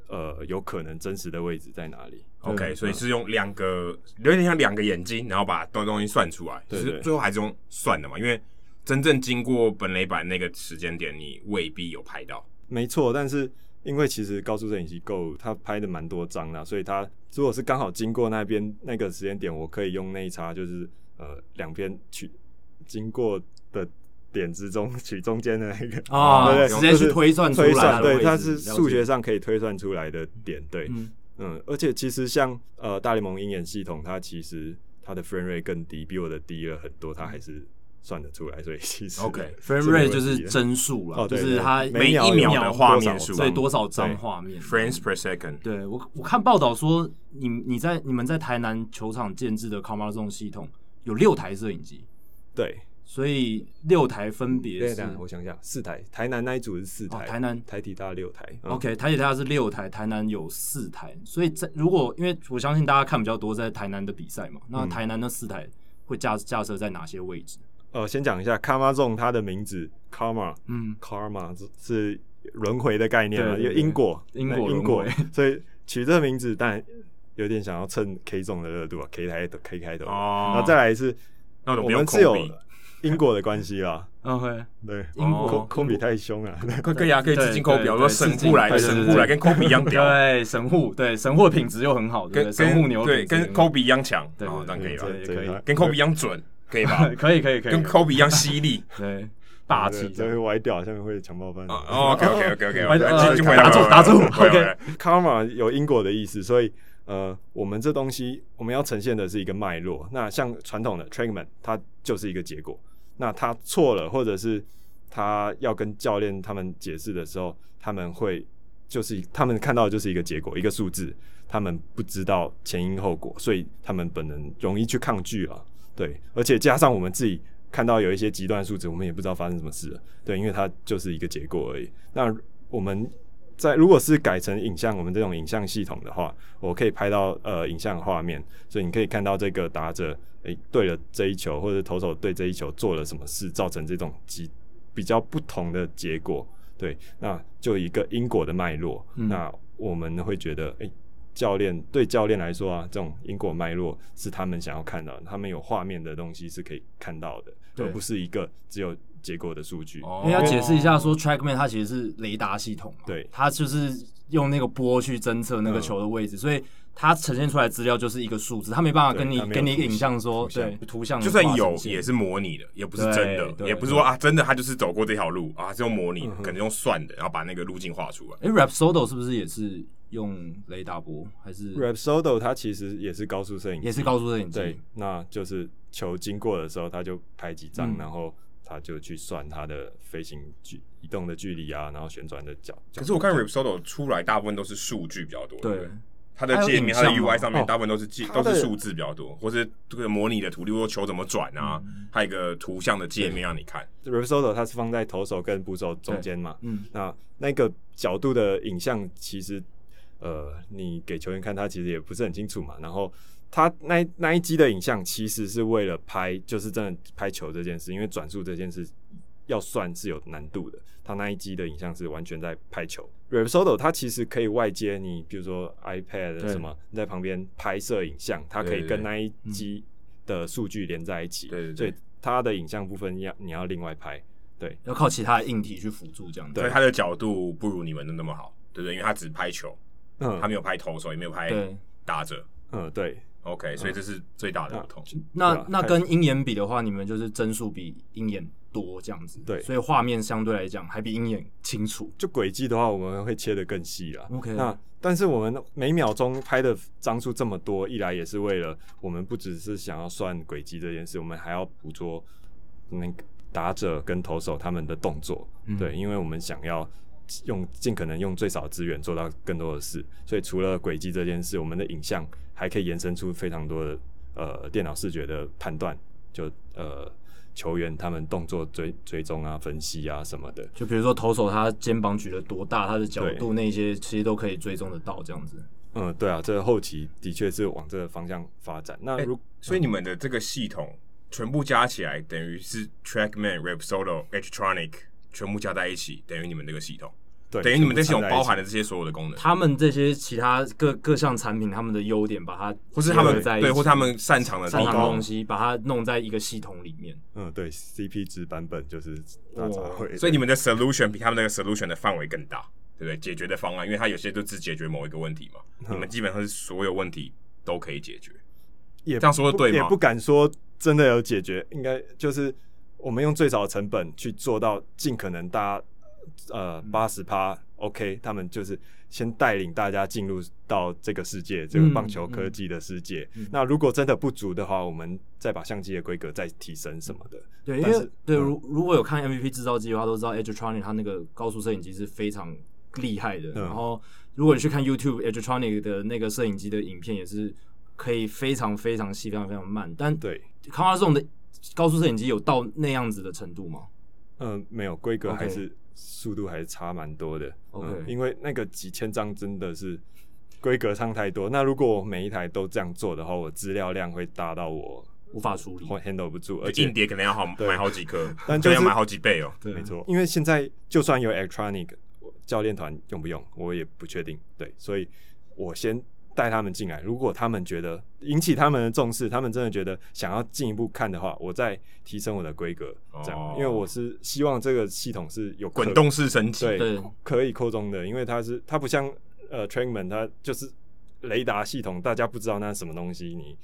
[0.09, 6.63] 呃，有可能真实的位置在哪里？OK，所以是用两个有点像两个眼睛，然后把东东西算出来。
[6.69, 8.41] 对，最后还是用算的嘛，因为
[8.85, 12.45] 真正经过本垒板那个时间点，你未必有拍到。
[12.69, 13.51] 没错，但是
[13.83, 20.89] 因为其实高速摄影机够，它拍的蛮多张的，所以它如果是刚好经过那边那个时间点，我可以用内插，就是
[21.19, 22.31] 呃两边去
[22.87, 23.39] 经过
[23.73, 23.87] 的。
[24.33, 37.67] 点之中取中间的那个啊， 对对，直接去推算出来，推算，对，它是数学上可以推算出来的点，对，嗯，嗯，而且其实像呃大联盟鹰眼系统，它其实它的 frame rate 更低，比我的低了很多，它还是
[38.03, 45.59] 算得出来，所以其实 OK frame rate 就是帧数了，就是它每一秒的画面数，所以多少张画面，frames per second。
[45.59, 49.81] 对我我看报道说，你你在你们在台南球场建置的
[50.13, 50.69] 种系统
[51.05, 52.05] 有六台摄影机，
[52.55, 52.79] 对，
[53.11, 57.59] 所以六台分别是，我想想，四台，台南那一组是四台，台南。
[57.67, 65.67] 台体大六台，OK，台体大是六台，台南有四台，所以在如果因为我相信大家看比较多在台南的比赛嘛，那台南那四台
[66.05, 67.59] 会架架设在哪些位置？
[67.93, 72.21] 呃，先讲一下 Karma 它的名字 Karma，嗯，Karma 是
[72.53, 75.03] 轮回的概念嘛，有因果，因果因果，
[75.33, 76.85] 所以取这个名字，但
[77.37, 81.17] 有点想要蹭 K Zone 的热度啊，K 开头 K 开头，哦，然后再来是，
[81.65, 82.37] 我们是有
[83.03, 95.07] 因果的关系啦，OK，对，因果科比太凶了， 可以啊，可以致敬科比，比如说神户来，神户来跟科比一样屌，对，神户，对，神户的品质又很好，跟神户牛对，跟科比一样强，对，这样可以吧？
[95.27, 96.43] 可以，跟科比一样准。
[96.71, 97.09] 可以吧？
[97.17, 99.27] 可以可以可以，跟科比一样犀利， 对，
[99.67, 101.67] 霸气，这会歪掉，下面会强暴犯。
[101.67, 102.99] 哦，OK OK OK OK，
[103.57, 106.71] 打住打住，OK，Karma 有因果的意思，所以
[107.07, 110.07] 呃，我们这东西我们要呈现的是一个脉络。
[110.13, 112.79] 那像传统的 t r a i n m e n t 它就是一个结果。
[113.19, 114.65] 那他错了，或者是
[115.11, 118.47] 他要跟教练他们解释的时候，他们会
[118.89, 121.15] 就是他们看到的就是一个结果，一个数字，
[121.47, 125.65] 他们不知道前因后果，所以他们本能容易去抗拒了。
[125.95, 127.41] 对，而且加上我们自己
[127.71, 130.01] 看到有一些极端数值，我们也不知道发生什么事了。
[130.25, 131.91] 对，因为它就是一个结果而已。
[132.13, 132.35] 那
[132.71, 133.11] 我们
[133.59, 144.49] 在如果是改成影像，我们这种影像系统的话，我可以拍到呃影像画面，所以你可以看到这个打者诶对了这一球，或者投手对这一球做了什么事，造成这种极
[144.95, 146.47] 比较不同的结果。
[146.79, 149.05] 对，那就一个因果的脉络。
[149.17, 150.91] 嗯、那我们会觉得诶。
[151.35, 160.01] 教练对教练来说啊，这种因果脉络是他们想要看到的，他们有画面的东西是可以看到的，而不是一个只有结果的数据。
[160.01, 163.93] 因为要解释一下说，TrackMan 它其实是雷达系统嘛，对，它就是
[164.31, 166.63] 用那个波去侦测那个球的位置，嗯、所以
[166.95, 178.37] 它呈现出来资料就是一个数字，它没办法跟你跟你影像说，对，图像就算有也是模拟的，也不是真的，也不是说啊真的他就是走过这条路啊，是用模拟，嗯、可能用算的，然后把那个路径画出来。
[178.43, 179.85] 哎、欸、Rapsodo 是不是也是？
[180.11, 181.27] 用雷达波？
[181.45, 184.59] 还是？Rapsodo 它其实也是高速摄影，也是高速摄影机。
[184.59, 188.35] 对，那就是球经过的时候，它就拍几张，嗯、然后
[188.69, 192.77] 它就去算它的飞行距移动的距离啊，然后旋转的角。
[192.95, 195.89] 可是我看 Repsodo 出来大部分都是数据比较多，对，
[196.35, 203.89] 它的界面、它的 UI 上面大部分都是记、哦、都是数字比较多，或是这个模拟的图，例如说球怎么转啊，还有、嗯、一个图像的界面让你看。
[204.05, 209.63] Repsodo 它是放在投手跟捕手中间嘛，嗯，那那个角度的影像其实。
[210.21, 212.75] 呃，你给球员看，他其实也不是很清楚嘛。
[212.81, 213.13] 然后
[213.51, 218.87] 他那那一机的影像，其实是为了拍，就是真的拍球这件事，因为转速这件事
[219.47, 220.79] 要算是有难度的。
[221.03, 223.09] 他那一机的影像是完全在拍球。
[223.31, 229.83] r e p s o d o 它其实可以外接你，比如说 iPad 什么，对在旁边拍摄影像，它可以跟那一机
[230.27, 231.49] 的数据连在一起。
[231.49, 234.23] 对，对，对，所以它的影像部分要你要另外拍，
[234.59, 236.61] 对，要靠其他的硬体去辅助这样子。
[236.61, 238.93] 对，它的角度不如你们的那么好，对不对？
[238.95, 239.75] 因为它只拍球。
[240.21, 241.51] 嗯，它没有拍投手，也没有拍
[242.05, 242.45] 打者。
[242.73, 243.19] 嗯，对
[243.53, 245.05] ，OK，所以这是最大的不同。
[245.33, 249.41] 那那跟鹰眼比的话，你们就是帧数比鹰眼多这样子。
[249.45, 252.13] 对，所以画面相对来讲还比鹰眼清楚。
[252.17, 254.27] 就轨迹的话，我们会切得更细了。
[254.33, 262.25] OK，那但是我们每秒钟拍的张数这么多，一来也是为了我们不只是想要算轨迹这件事，我们还要捕捉
[262.89, 265.49] 那个打者跟投手他们的动作。
[265.79, 266.89] 对，因为我们想要。
[267.45, 272.27] 用尽可能用最少资源做到更多的事，所以除了轨迹这件事，我们的影像
[272.59, 273.99] 还可以延伸出非常多的
[274.35, 275.97] 呃电脑视觉的判断，
[276.33, 277.11] 就呃
[277.55, 280.69] 球员他们动作追追踪啊、分析啊什么的。
[280.75, 285.63] 就比如说投手他肩膀举得多大，他的角度那些其实都可以追踪得到这样子。
[285.95, 288.99] 嗯，对啊，这个后期的确是往这个方向发展。
[289.01, 290.99] 那如、欸、所以你们的这个系统
[291.31, 294.93] 全部加起来，等于是 TrackMan、Rapsodo、Edgertronic。
[295.31, 297.13] 全部加在一起等于你们这个系统，
[297.51, 299.39] 对，等于你们这系统包含了这些所有的功能。
[299.39, 307.19] 他们这些其他各各项产品，他们的优点，把它或是他们对，或他们擅长的擅长的东西，把它弄在一个系统里面。
[307.35, 309.17] 嗯，对，CP 值版本就是
[309.57, 310.19] 大杂烩。
[310.19, 312.69] 所以你们的 solution 比他们那个 solution 的范围更大，
[312.99, 313.17] 对不对？
[313.17, 315.61] 解决的方案，因为它有些都只解决某一个问题嘛。
[315.89, 317.33] 你们基本上是所有问题
[317.65, 318.31] 都可以解决。
[319.05, 319.79] 也这样说的对吗？
[319.79, 322.55] 也不敢说真的有解决，应该就是
[322.99, 325.85] 我们用最少的成本去做到尽可能大家。
[326.51, 333.29] 呃八十趴 OK，他们就是先带领大家进入到这个世界，这个棒球科技的世界。
[333.35, 337.41] 嗯嗯、那如果真的不足的话，我们再把相机的规格再提升什么的。
[337.65, 342.57] 对，因为对如如果有看 MVP 制造机的话，都知道 Edgertronic 它那个高速摄影机是非常
[342.97, 343.53] 厉害的。
[343.55, 344.01] 嗯、然后
[344.35, 347.55] 如果你去看 YouTube Edgertronic 的那个摄影机的影片，也是
[347.95, 349.95] 可以非常非常细、非常非常慢。
[349.97, 351.25] 但对 Camera Zone 的
[351.75, 353.83] 高速摄影机有到那样子的程度吗？
[354.39, 357.53] 嗯，没有，规格还是速度还是差蛮多的。
[357.71, 360.01] OK，嗯，因为那个几千张真的是
[360.61, 361.51] 规格差太多。
[361.51, 369.53] 那如果我每一台都这样做的话，我资料量会大到我无法处理，handle 不住，而且硬碟可能要好买好几颗，但就是要买好几倍哦。
[369.61, 371.89] 对，没错，因为现在就算有 electronic
[372.47, 374.39] 教练团用不用，我也不确定。
[374.57, 375.09] 对，所以
[375.57, 376.03] 我先。
[376.39, 387.03] 带他们进来，如果他们觉得引起他们的重视，他们真的觉得想要进一步看的话，我再提升我的规格，这样，哦、因为我是希望这个系统是有滚动式升级，对，对。
[387.25, 389.13] 可以扩充的，因为它是它不像
[389.51, 390.71] 呃 Trackman，它就是
[391.23, 393.57] 雷达系统，大家不知道那是什么东西，你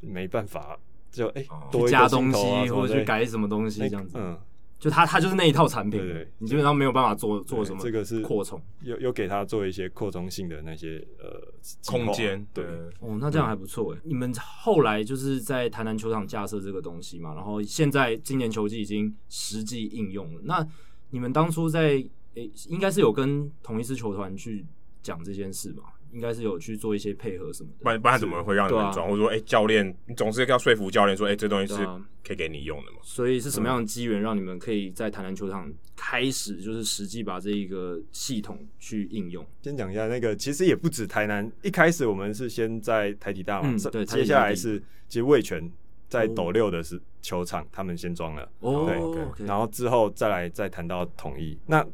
[0.00, 0.78] 没办法
[1.10, 4.38] 就哎、欸哦、多加东西或者去改什么东西这样子，嗯。
[4.84, 7.80] 就他，他就是那一套产品，对，对对，你基本上没有办法做做什么。
[7.82, 11.40] 这个是扩充，又又给他做一些扩充性的那些呃
[11.86, 12.66] 空间，对。
[13.00, 14.00] 哦，那这样还不错哎。
[14.04, 20.40] 你们后来就是在台南球场架设这个东西嘛，然后现在今年球季已经实际应用了。
[20.44, 20.68] 那
[21.08, 21.92] 你们当初在
[22.34, 24.66] 诶、欸，应该是有跟同一支球团去
[25.02, 25.84] 讲这件事嘛？
[26.14, 29.04] 应该是有去做一些配合什么的，不然不然怎么会让你们转？
[29.04, 31.84] 或者说，哎，教练，你总是要说服教练说，哎，这东西是
[32.24, 32.98] 可以给你用的嘛？
[33.02, 39.44] 所以是什么样的机缘让你们可以在台南球场开始，就是实际把这一个系统去应用？
[39.62, 45.68] 先讲一下那个，其实也不止台南，一开始我们是先在台体大嘛，对，接下来是其实味全
[46.08, 51.84] 在斗六的是球场，他们先装了，对，然后之后再来再谈到统一那。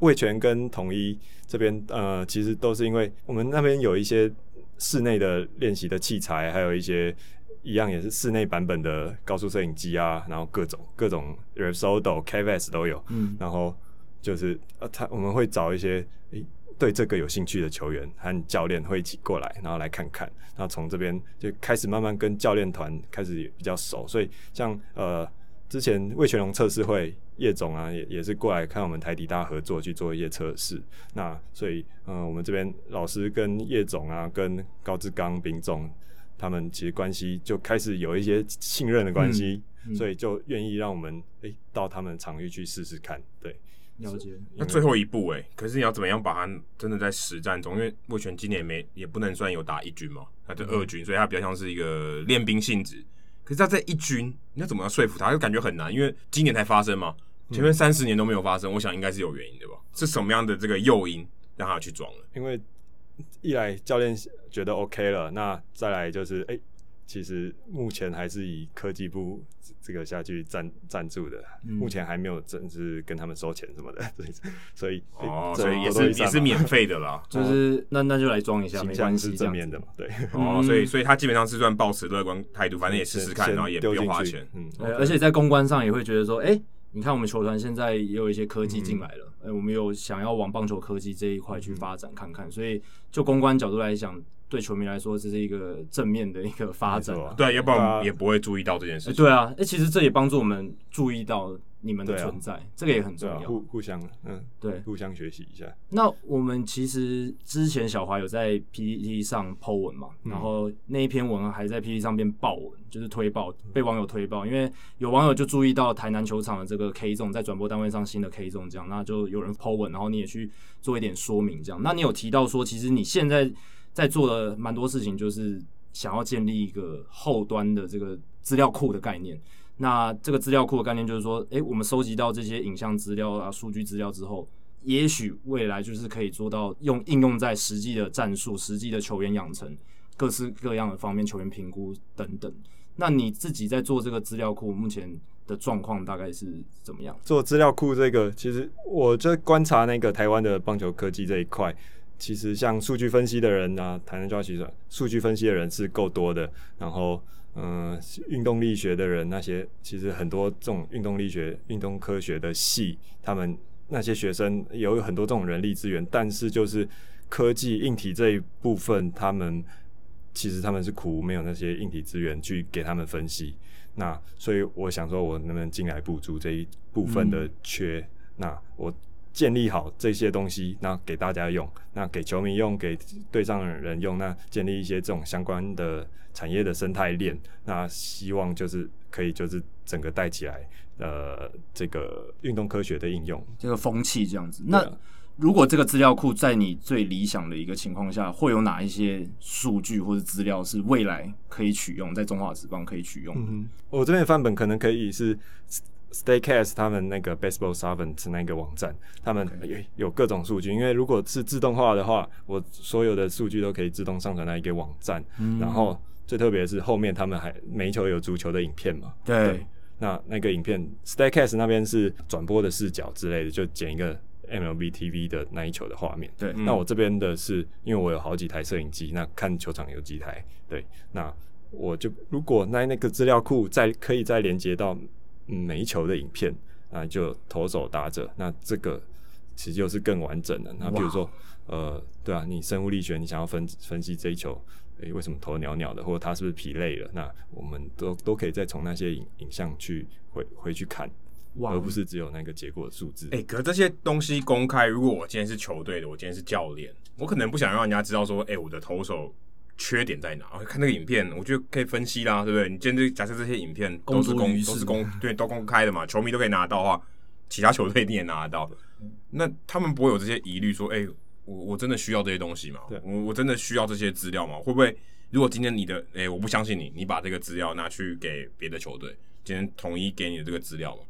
[0.00, 4.30] 味全跟统一这边，呃，其实都是因为我们那边有一些
[4.78, 7.14] 室内的练习的器材，还有一些
[7.62, 13.02] 一样也是室内版本的高速摄影机啊，然后各种各种 Rapsodo、KVS 都有。
[13.08, 13.74] 嗯，然后
[14.20, 16.44] 就是呃，他我们会找一些诶
[16.78, 20.26] 对这个有兴趣的球员和教练会一起过来，然后来看看，
[20.56, 25.28] 然后从这边就开始慢慢跟教练团开始也比较熟，所以像呃。
[25.66, 30.80] 之前魏全龙测试会叶总啊，也也是过来看我们台底大合作去做一些测试。
[31.14, 35.90] 那所以，嗯、呃，我们这边老师跟叶总啊，跟高志刚、丙总，
[36.38, 43.20] 他们其实关系就开始有一些信任的关系，嗯嗯、所以就愿意让我们诶、欸、到他们场域去试试看。
[43.40, 43.56] 对，
[43.98, 44.30] 了解。
[44.54, 47.74] 那最后一步诶、欸，可是你要怎么样把它真的在实战中？
[47.74, 53.04] 因为目前今年没也不能算有打一军嘛，那就二军，嗯、所以它比较像是一个练兵性质。
[53.42, 55.30] 可是他在一军，你要怎么样说服他？
[55.30, 57.14] 就感觉很难，因为今年才发生嘛，
[57.50, 58.72] 前面三十年都没有发生。
[58.72, 59.74] 我想应该是有原因的吧？
[59.94, 61.26] 是什么样的这个诱因
[61.56, 62.26] 让他去装了？
[62.34, 62.60] 因为
[63.42, 64.16] 一来教练
[64.50, 66.54] 觉得 OK 了，那再来就是哎。
[66.54, 66.60] 欸
[67.06, 69.44] 其实目前还是以科技部
[69.82, 71.36] 这个下去赞赞助的，
[71.68, 74.02] 嗯、目前还没有正式跟他们收钱什么的，
[74.74, 86.62] 所以哦，所以也是也是免费的啦，就是那那就来装一下，没关系，是正面的嘛，对，哦，所以所以他基本上是算抱持乐观态度，反正也试试看，然后也不用花钱，嗯，而且在公关上也会觉得说，哎、欸，
[86.94, 92.80] 你看我们球团现在也有一些科技进来了，哎、嗯，我们有想要往棒球科技这一块去发展看看，所以
[93.10, 94.18] 就公关角度来讲。
[94.46, 97.16] 对球迷来说，这是一个正面的一个发展。
[97.36, 99.16] 对，要不然也不会注意到这件事情。
[99.16, 103.40] 对啊，哎，其实这也帮助我们注意到你们的存在，这个也很重要。
[103.40, 105.72] 互互相，嗯，对，互相学习一下。
[105.90, 121.80] 那我们其实之前小华有在 PPT 上 po 文嘛，然后那一篇文还在 PPT 上边爆文，就是推爆，被网友推爆，因为有网友就注意到台南球场的这个 K Zone 在转播单位上新的 K Zone 这样，那就有人 po 文，然后你也去做一点说明这样。
[121.82, 123.52] 那你有提到说，其实你现在。
[123.94, 125.62] 在做的蛮多事情，就是
[125.92, 129.40] 想要建立一个后端的这个资料库的概念。
[129.78, 134.48] 那这个资料库的概念就是说，诶，我们收集到这些影像资料啊、数据资料之后，
[134.82, 139.76] 也许未来就是可以做到用应用在实际的战术、实际的球员养成、
[140.16, 142.52] 各式各样的方面、球员评估等等。
[142.96, 147.16] 那你自己在做这个资料库，目前的状况大概是怎么样？
[147.24, 151.74] 做资料库这个，其实我在观察那个台湾的棒球科技这一块。
[152.16, 156.48] 其实像数据分析的人啊，台南就要其实数据分析的人是够多的。
[156.78, 157.20] 然后，
[157.56, 163.56] 嗯、运动力学的人那些，其实很多这种运动力学、运动科学的系，他们
[163.88, 166.04] 那些学生有很多这种人力资源。
[166.10, 166.88] 但是就是
[167.28, 169.64] 科技硬体这一部分，他们
[170.32, 173.54] 其实他们是苦没有那些硬体资源去给他们分析。
[173.94, 178.06] 那所以我想说，我能不能进来补足这一部分的缺？
[178.36, 178.92] 那我。
[179.34, 182.96] 建立好这些东西，那给大家用，那给球迷用，给
[183.32, 190.66] 队上的人用，那建立一些这种相关的产业的生态链，那希望就是可以就是整个带起来，
[190.98, 194.62] 呃，这个运动科学的应用，这个风气这样子。
[194.68, 194.88] 那
[195.36, 203.34] 如果这个资料库在你最理想的一个情况下，会有哪一些数据或者资料是未来可以取用，在中华职棒可以取用？
[203.36, 205.36] 嗯，我这边的范本可能可以是。
[206.14, 208.94] Statcast 他们那个 Baseball Savant 那个网站，
[209.24, 210.72] 他们有有各种数据。
[210.72, 215.24] 因为如果是自动化的话，我所有的数据都可以自动上传到一个网站。
[215.40, 219.12] 嗯、然后最特别的是后面他们还每一球有足球的影片嘛？
[219.24, 219.48] 对。
[219.48, 219.66] 对
[219.98, 224.16] 那那个影片 Staycast 那边是转播的视角之类的，就剪一个
[224.48, 226.30] MLB TV 的那一球的画面。
[226.38, 226.52] 对。
[226.52, 230.44] 那我这边的是因为我有好几台摄影机，那看球场有几台。
[230.68, 230.86] 对。
[231.10, 231.34] 那
[231.72, 234.96] 我就如果那那个资料库再可以再连接到。
[235.46, 236.54] 嗯，每一球的影片
[236.90, 239.02] 啊，就投手打者，那这个
[239.54, 240.74] 其实就是更完整的。
[240.78, 241.28] 那比如说，
[241.66, 244.58] 呃，对啊，你生物力学，你想要分分析这一球，
[245.00, 247.10] 诶、欸，为什么投鸟鸟的，或者他是不是疲累了？
[247.12, 251.10] 那我们都都可以再从那些影影像去回回去看，
[251.62, 253.28] 而不是只有那个结果的数字。
[253.32, 259.34] 哎、欸，可是这些东西公开，如果我今天是球队的，我今天是教练，我可能不想让人家知道说，哎、欸，我的投手。
[259.76, 260.46] 缺点在哪？
[260.64, 262.68] 看那个影片，我觉得可以分析啦，对不对？
[262.68, 267.02] 你今天假设这些影片都是公都是公对都公开的嘛，球迷都可以拿到的话，
[267.48, 268.70] 其他球队一定也拿得到。
[269.30, 271.08] 那他们不会有这些疑虑，说：“哎、欸，
[271.44, 272.80] 我我真的需要这些东西吗？
[273.02, 274.56] 我我真的需要这些资料吗？
[274.58, 274.96] 会不会？
[275.30, 281.02] 如果今天你的哎、欸，我不相信你，你把这个资料拿去给别的球队，今天统一给你的这个资料嘛？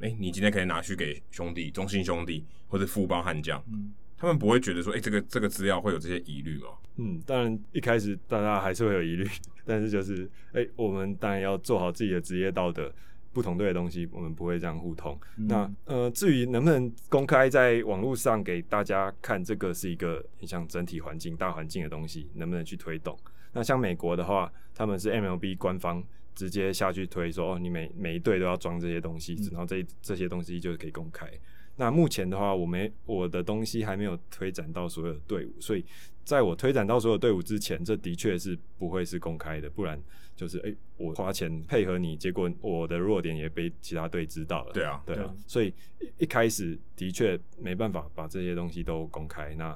[0.00, 3.62] 哎、欸，你今天可以拿去给兄弟、中信兄弟或者富邦悍将。
[3.72, 6.66] 嗯他们不会觉得说，哎、欸，这个这个资料会有这些疑虑吗？
[6.96, 9.24] 嗯，当然一开始大家还是会有疑虑，
[9.64, 12.92] 但是就是，哎、欸，我们当然要做好自己的职业道德，
[13.32, 15.16] 不同队的东西我们不会这样互通。
[15.36, 23.16] 嗯、那呃，至于能不能公开在网络上给大家看，这个是一个很像整体环境、大环境的东西，能不能去推动？
[23.52, 26.02] 那像美国的话，他们是 MLB 官方
[26.34, 31.30] 直接下去推说，哦，你每每一队都要装这些东西，嗯、然后这这些东西就是可以公开。
[31.78, 35.84] 那目前的话，我没我的东西还没有推展到所有的队伍，所以
[36.24, 39.98] 在我推展到所有队伍之前，这的确是不会是公开的，不然
[40.36, 44.72] 就是诶、欸，我花钱配合你，结果我的弱点也被其他队知道了。
[44.72, 45.72] 对啊，对啊，所以
[46.18, 49.54] 一开始的确没办法把这些东西都公开。
[49.54, 49.70] 那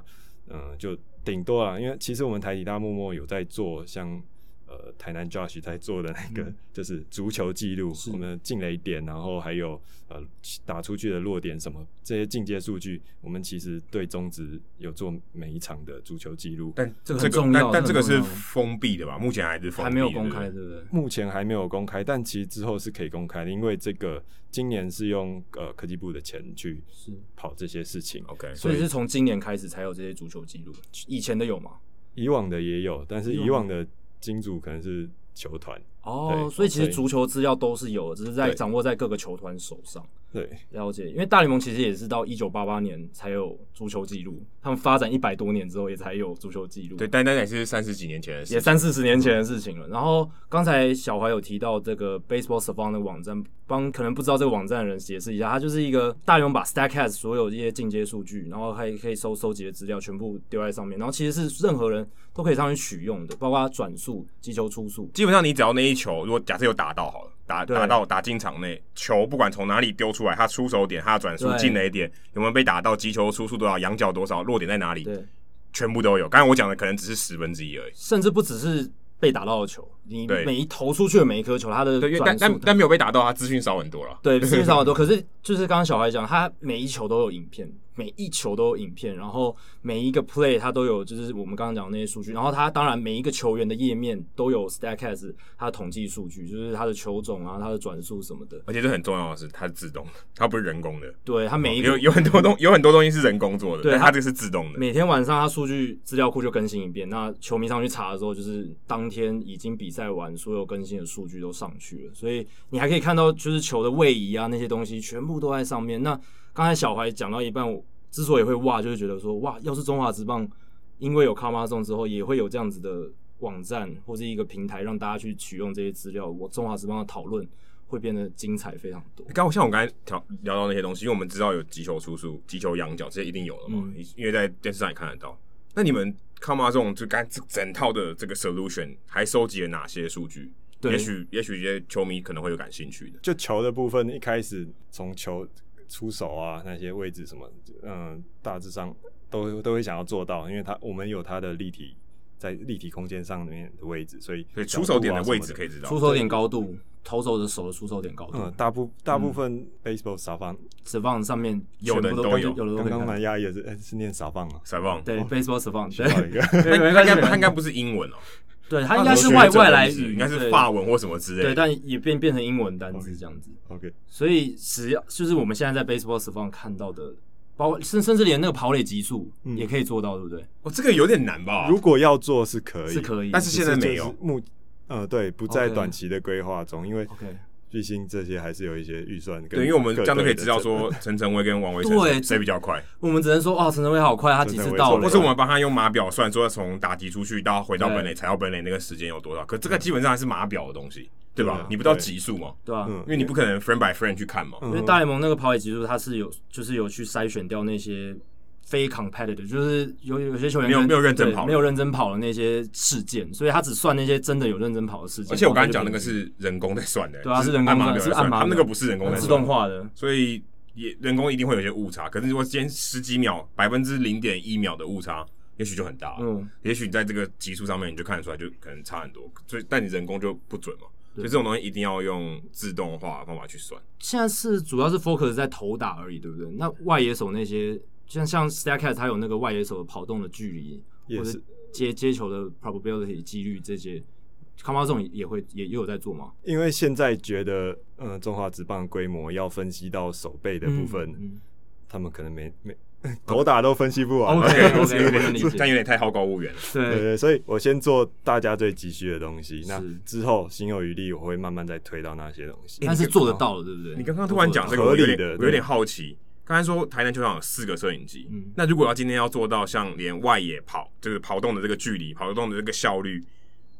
[0.49, 4.23] 嗯、呃，就顶多啊，因为其实我们台体大默默有在做像。
[4.73, 10.19] 呃，台南 Josh 在做的那个就是足球记录，嗯、我们进雷点，然后还有呃
[10.65, 16.73] 打出去的落点什么这些进阶数据，我们其实对中职有做每一场的足球记录。
[16.75, 19.19] 但这个很重要，但，但这个是封闭的吧？
[19.19, 20.83] 目前还是封闭，还没有公开，对不对？
[20.91, 26.81] 目前还没有公开，但其实之后是可以公开的，因为这个今年是用呃科技部的钱去
[27.37, 28.25] 跑这些事情。
[28.29, 30.73] OK，所以是从今年开始才有这些足球记录，
[31.07, 31.73] 以前的有吗？
[32.15, 33.87] 以往的也有，但是以往的。
[34.23, 40.03] 金主可能是球团哦，所以其实足球资料都是有的，只是在掌握在各个球团手上。
[40.33, 41.11] 对，了解。
[41.11, 46.97] 因为大联盟其实也是到一九八八年才有足球记录，他们发展一百多年之后也才有足球记录。
[46.97, 49.87] 对，但那也是三十几年前的事，也三四十年前的事情了。
[49.89, 67.31] 嗯、然后刚才小怀有提到这个 Baseball Savant 的网站，帮可能不知道这个网站的人解释一下，它就是一个大勇把 Statcast 所有这些进阶数据，然后还可以收收集的资料全部丢在上面，然后其实是任何人都可以上去取用的，包括转速、击球出速，基本上你只要那一球，如果假设有打到好了。
[67.45, 75.23] 打打到打进场内，球不管从哪里丢出来，它出手点、它的转速、进哪一点有没有被打到，击球出速多少、仰角多少、落点在哪里，对
[75.73, 76.29] 全部都有。
[76.29, 78.89] 刚才我讲的可能只是十分之一而已，甚至不只是
[79.23, 84.19] 被打到的球，你每一投出去的每一颗球，它的对，但但但没有被打到，它资讯少很多了。
[84.21, 84.93] 对，资讯少很多。
[84.93, 87.73] 可是就是刚刚小孩讲，他每一球都有影片。
[87.95, 92.33] 每一球都有影片，然后每一个 play 它都有，就是我们刚刚讲的那些数据。
[92.33, 98.61] 然后它当然每一个球员的页面都有 Statcast 它的统计数据，就是它的球种啊、它的转速什么的。
[98.67, 101.13] 而且这很重要的是，它是自动的，它不是人工的。
[101.25, 104.79] 对，它每一个有有很多东有很多东西是人工做的，对，它这个是自动的。
[104.79, 116.03] 每天晚上它数据资料库就更新一遍，那球迷上去查的时候，就是当天已经比赛完所有更新的数据都上去了，所以你还可以看到就是球的位移啊那些东西全部都在上面。
[116.03, 116.19] 那
[116.53, 117.85] 刚才小孩讲到一半，我。
[118.13, 120.47] 之所以会哇，就是觉得说哇，要是中华职棒
[120.99, 127.49] 因为有 COMAZONE 之后，也会有这样子的网站或是一个平台，让大家去取用这些资料，我中华职棒的讨论
[127.87, 129.27] 会变得精彩非常多。
[129.33, 135.41] 刚像我刚才聊聊到那些东西，因为我们知道有击球出速、击球仰角，这些一定有了嘛，嗯、因为在电视上也看得到。
[135.75, 140.53] 那你们 COMAZONE 就刚这整套的这个 solution 还收集了哪些数据？
[140.83, 143.19] 对，也许也许一些球迷可能会有感兴趣的。
[143.23, 145.49] 就球的部分，一开始从球。
[145.93, 147.47] 出手啊那些位置什么，
[147.83, 148.95] 嗯，大致上
[149.29, 151.95] 都都会想要做到，因为他我们有他的立体
[152.39, 156.75] 在立体空间上面的位置，所以所以出手点的位置可以知道，出手点高度，
[157.05, 168.15] 投手的手的出手点高度，嗯，大部大部分 baseball 少放，少放上面有的都有，有的刚刚蛮压抑的是是念少放啊，少放，对 baseball 少放，对，他应该他应该不是英文哦。
[168.73, 171.49] 对，它应该是外外来语，应该是法文或什么之类的。
[171.51, 173.51] 对，但也变变成英文单字这样子。
[173.69, 177.15] OK，所以只要就是我们现在在 Baseball Savant 看到的，
[177.55, 180.43] 包括甚甚至连那个跑垒级数也可以做到，对不对？
[180.63, 181.69] 哦，这个有点难吧？
[181.69, 184.15] 如果要做是可以，是可以，但是现在没有。
[184.19, 184.41] 目
[184.89, 187.07] 呃，对，不在短期的规划中，因为
[187.73, 192.85] 毕竟这些还是有一些预算，对，因为我们这样都可以知道说陈晨威跟王维成谁比较快。
[193.01, 199.43] 我们只能说哦，陈晨威好快，他几次到了，或是我们帮他用码表算，说从打击出去到回到本垒踩到本垒那个时间有多少？
[199.47, 201.67] 可这个基本上还是码表的东西，对吧？
[201.71, 202.53] 你不知道级数嘛？
[202.63, 202.87] 对吧？
[202.89, 204.59] 因为你不可能 friend by friend 去看嘛。
[204.63, 208.15] 因为大联盟那个跑垒级数，它是有就是有去筛选掉那些。
[208.63, 215.33] 非 competitive 就是有有些球员没有没有认真跑，没有认真跑的那些事件，所以他只算那些真的有认真跑的事件。
[215.33, 220.43] 而且我刚才讲那个是人工在算的，对啊，是人工算，是按码，他们那个不是人工在算，自动化的，所以
[220.75, 222.09] 也人工一定会有些误差。
[222.09, 225.27] 可是如果今天十几秒，百分之零点一秒的误差，
[225.59, 226.17] 也许就很大。
[226.21, 229.31] 嗯，也许你在这个级数上面你就看得出来，就可能差很多。
[229.47, 230.87] 所以但你人工就不准嘛，
[231.17, 233.79] 所以这种东西一定要用自动化的方法去算。
[233.99, 236.49] 现在是主要是 focus 在投打而已，对不对？
[236.53, 237.79] 那外野手那些。
[238.07, 240.83] 像像 Statcast 它有那个外野手的跑动的距离，
[241.17, 241.41] 或者
[241.73, 244.03] 接接球的 probability 几率这些
[244.63, 246.33] ，Compa 这种也会也也有在做吗？
[246.45, 251.41] 因为现在觉得，嗯，中华职棒规模要分析到手背的部分，嗯嗯、
[251.89, 252.77] 他们可能没没
[253.27, 254.39] 头打都分析不完。
[254.39, 256.61] OK OK， 但有点太好高骛远了。
[256.73, 262.81] 对对对，所以我先做大家最急需的东西，那之后心有余力，我会慢慢再推到那些东西。
[262.87, 263.97] 但是做得到了，对不对？
[263.97, 266.17] 你刚刚突然讲这个，合理的，我有点好奇。
[266.45, 273.25] 刚才说台南球场有四个摄影机，嗯、那如果要今天要做到像连外野跑，就是跑动的这个距离、跑动的这个效率，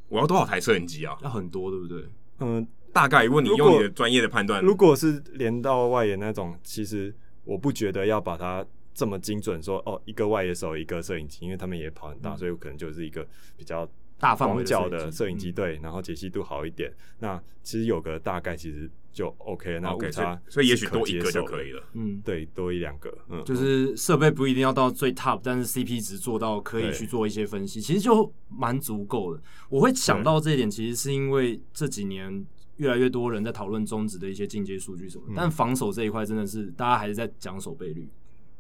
[0.09, 1.17] 我要多少台摄影机啊？
[1.23, 2.05] 要很多，对不对？
[2.39, 13.89] 嗯，大概如果你用你的专业的判断，如果是连到外野那种，其实我不觉得要把它这么精准说哦，一个外野手一个摄影机，因为他们也跑很大，嗯、所以可能就是一个比较
[14.23, 16.91] 大广角的摄影机，对，然后解析度好一点。
[17.19, 18.89] 那其实有个大概，其实。
[19.13, 21.85] 就 OK，那误差所以也许多一个就可以了。
[21.93, 29.43] 嗯，对，多一两个，嗯，就是设备不一定要到最 top，但是 CP 值做到可以去做一些分析，其实就蛮足够的。
[29.69, 32.43] 我会想到这一点，其实是因为这几年
[32.79, 38.09] 越来越多人在讨论中职的一些进阶数据什么，嗯、但防守这一块真的是大家还是在讲守备率。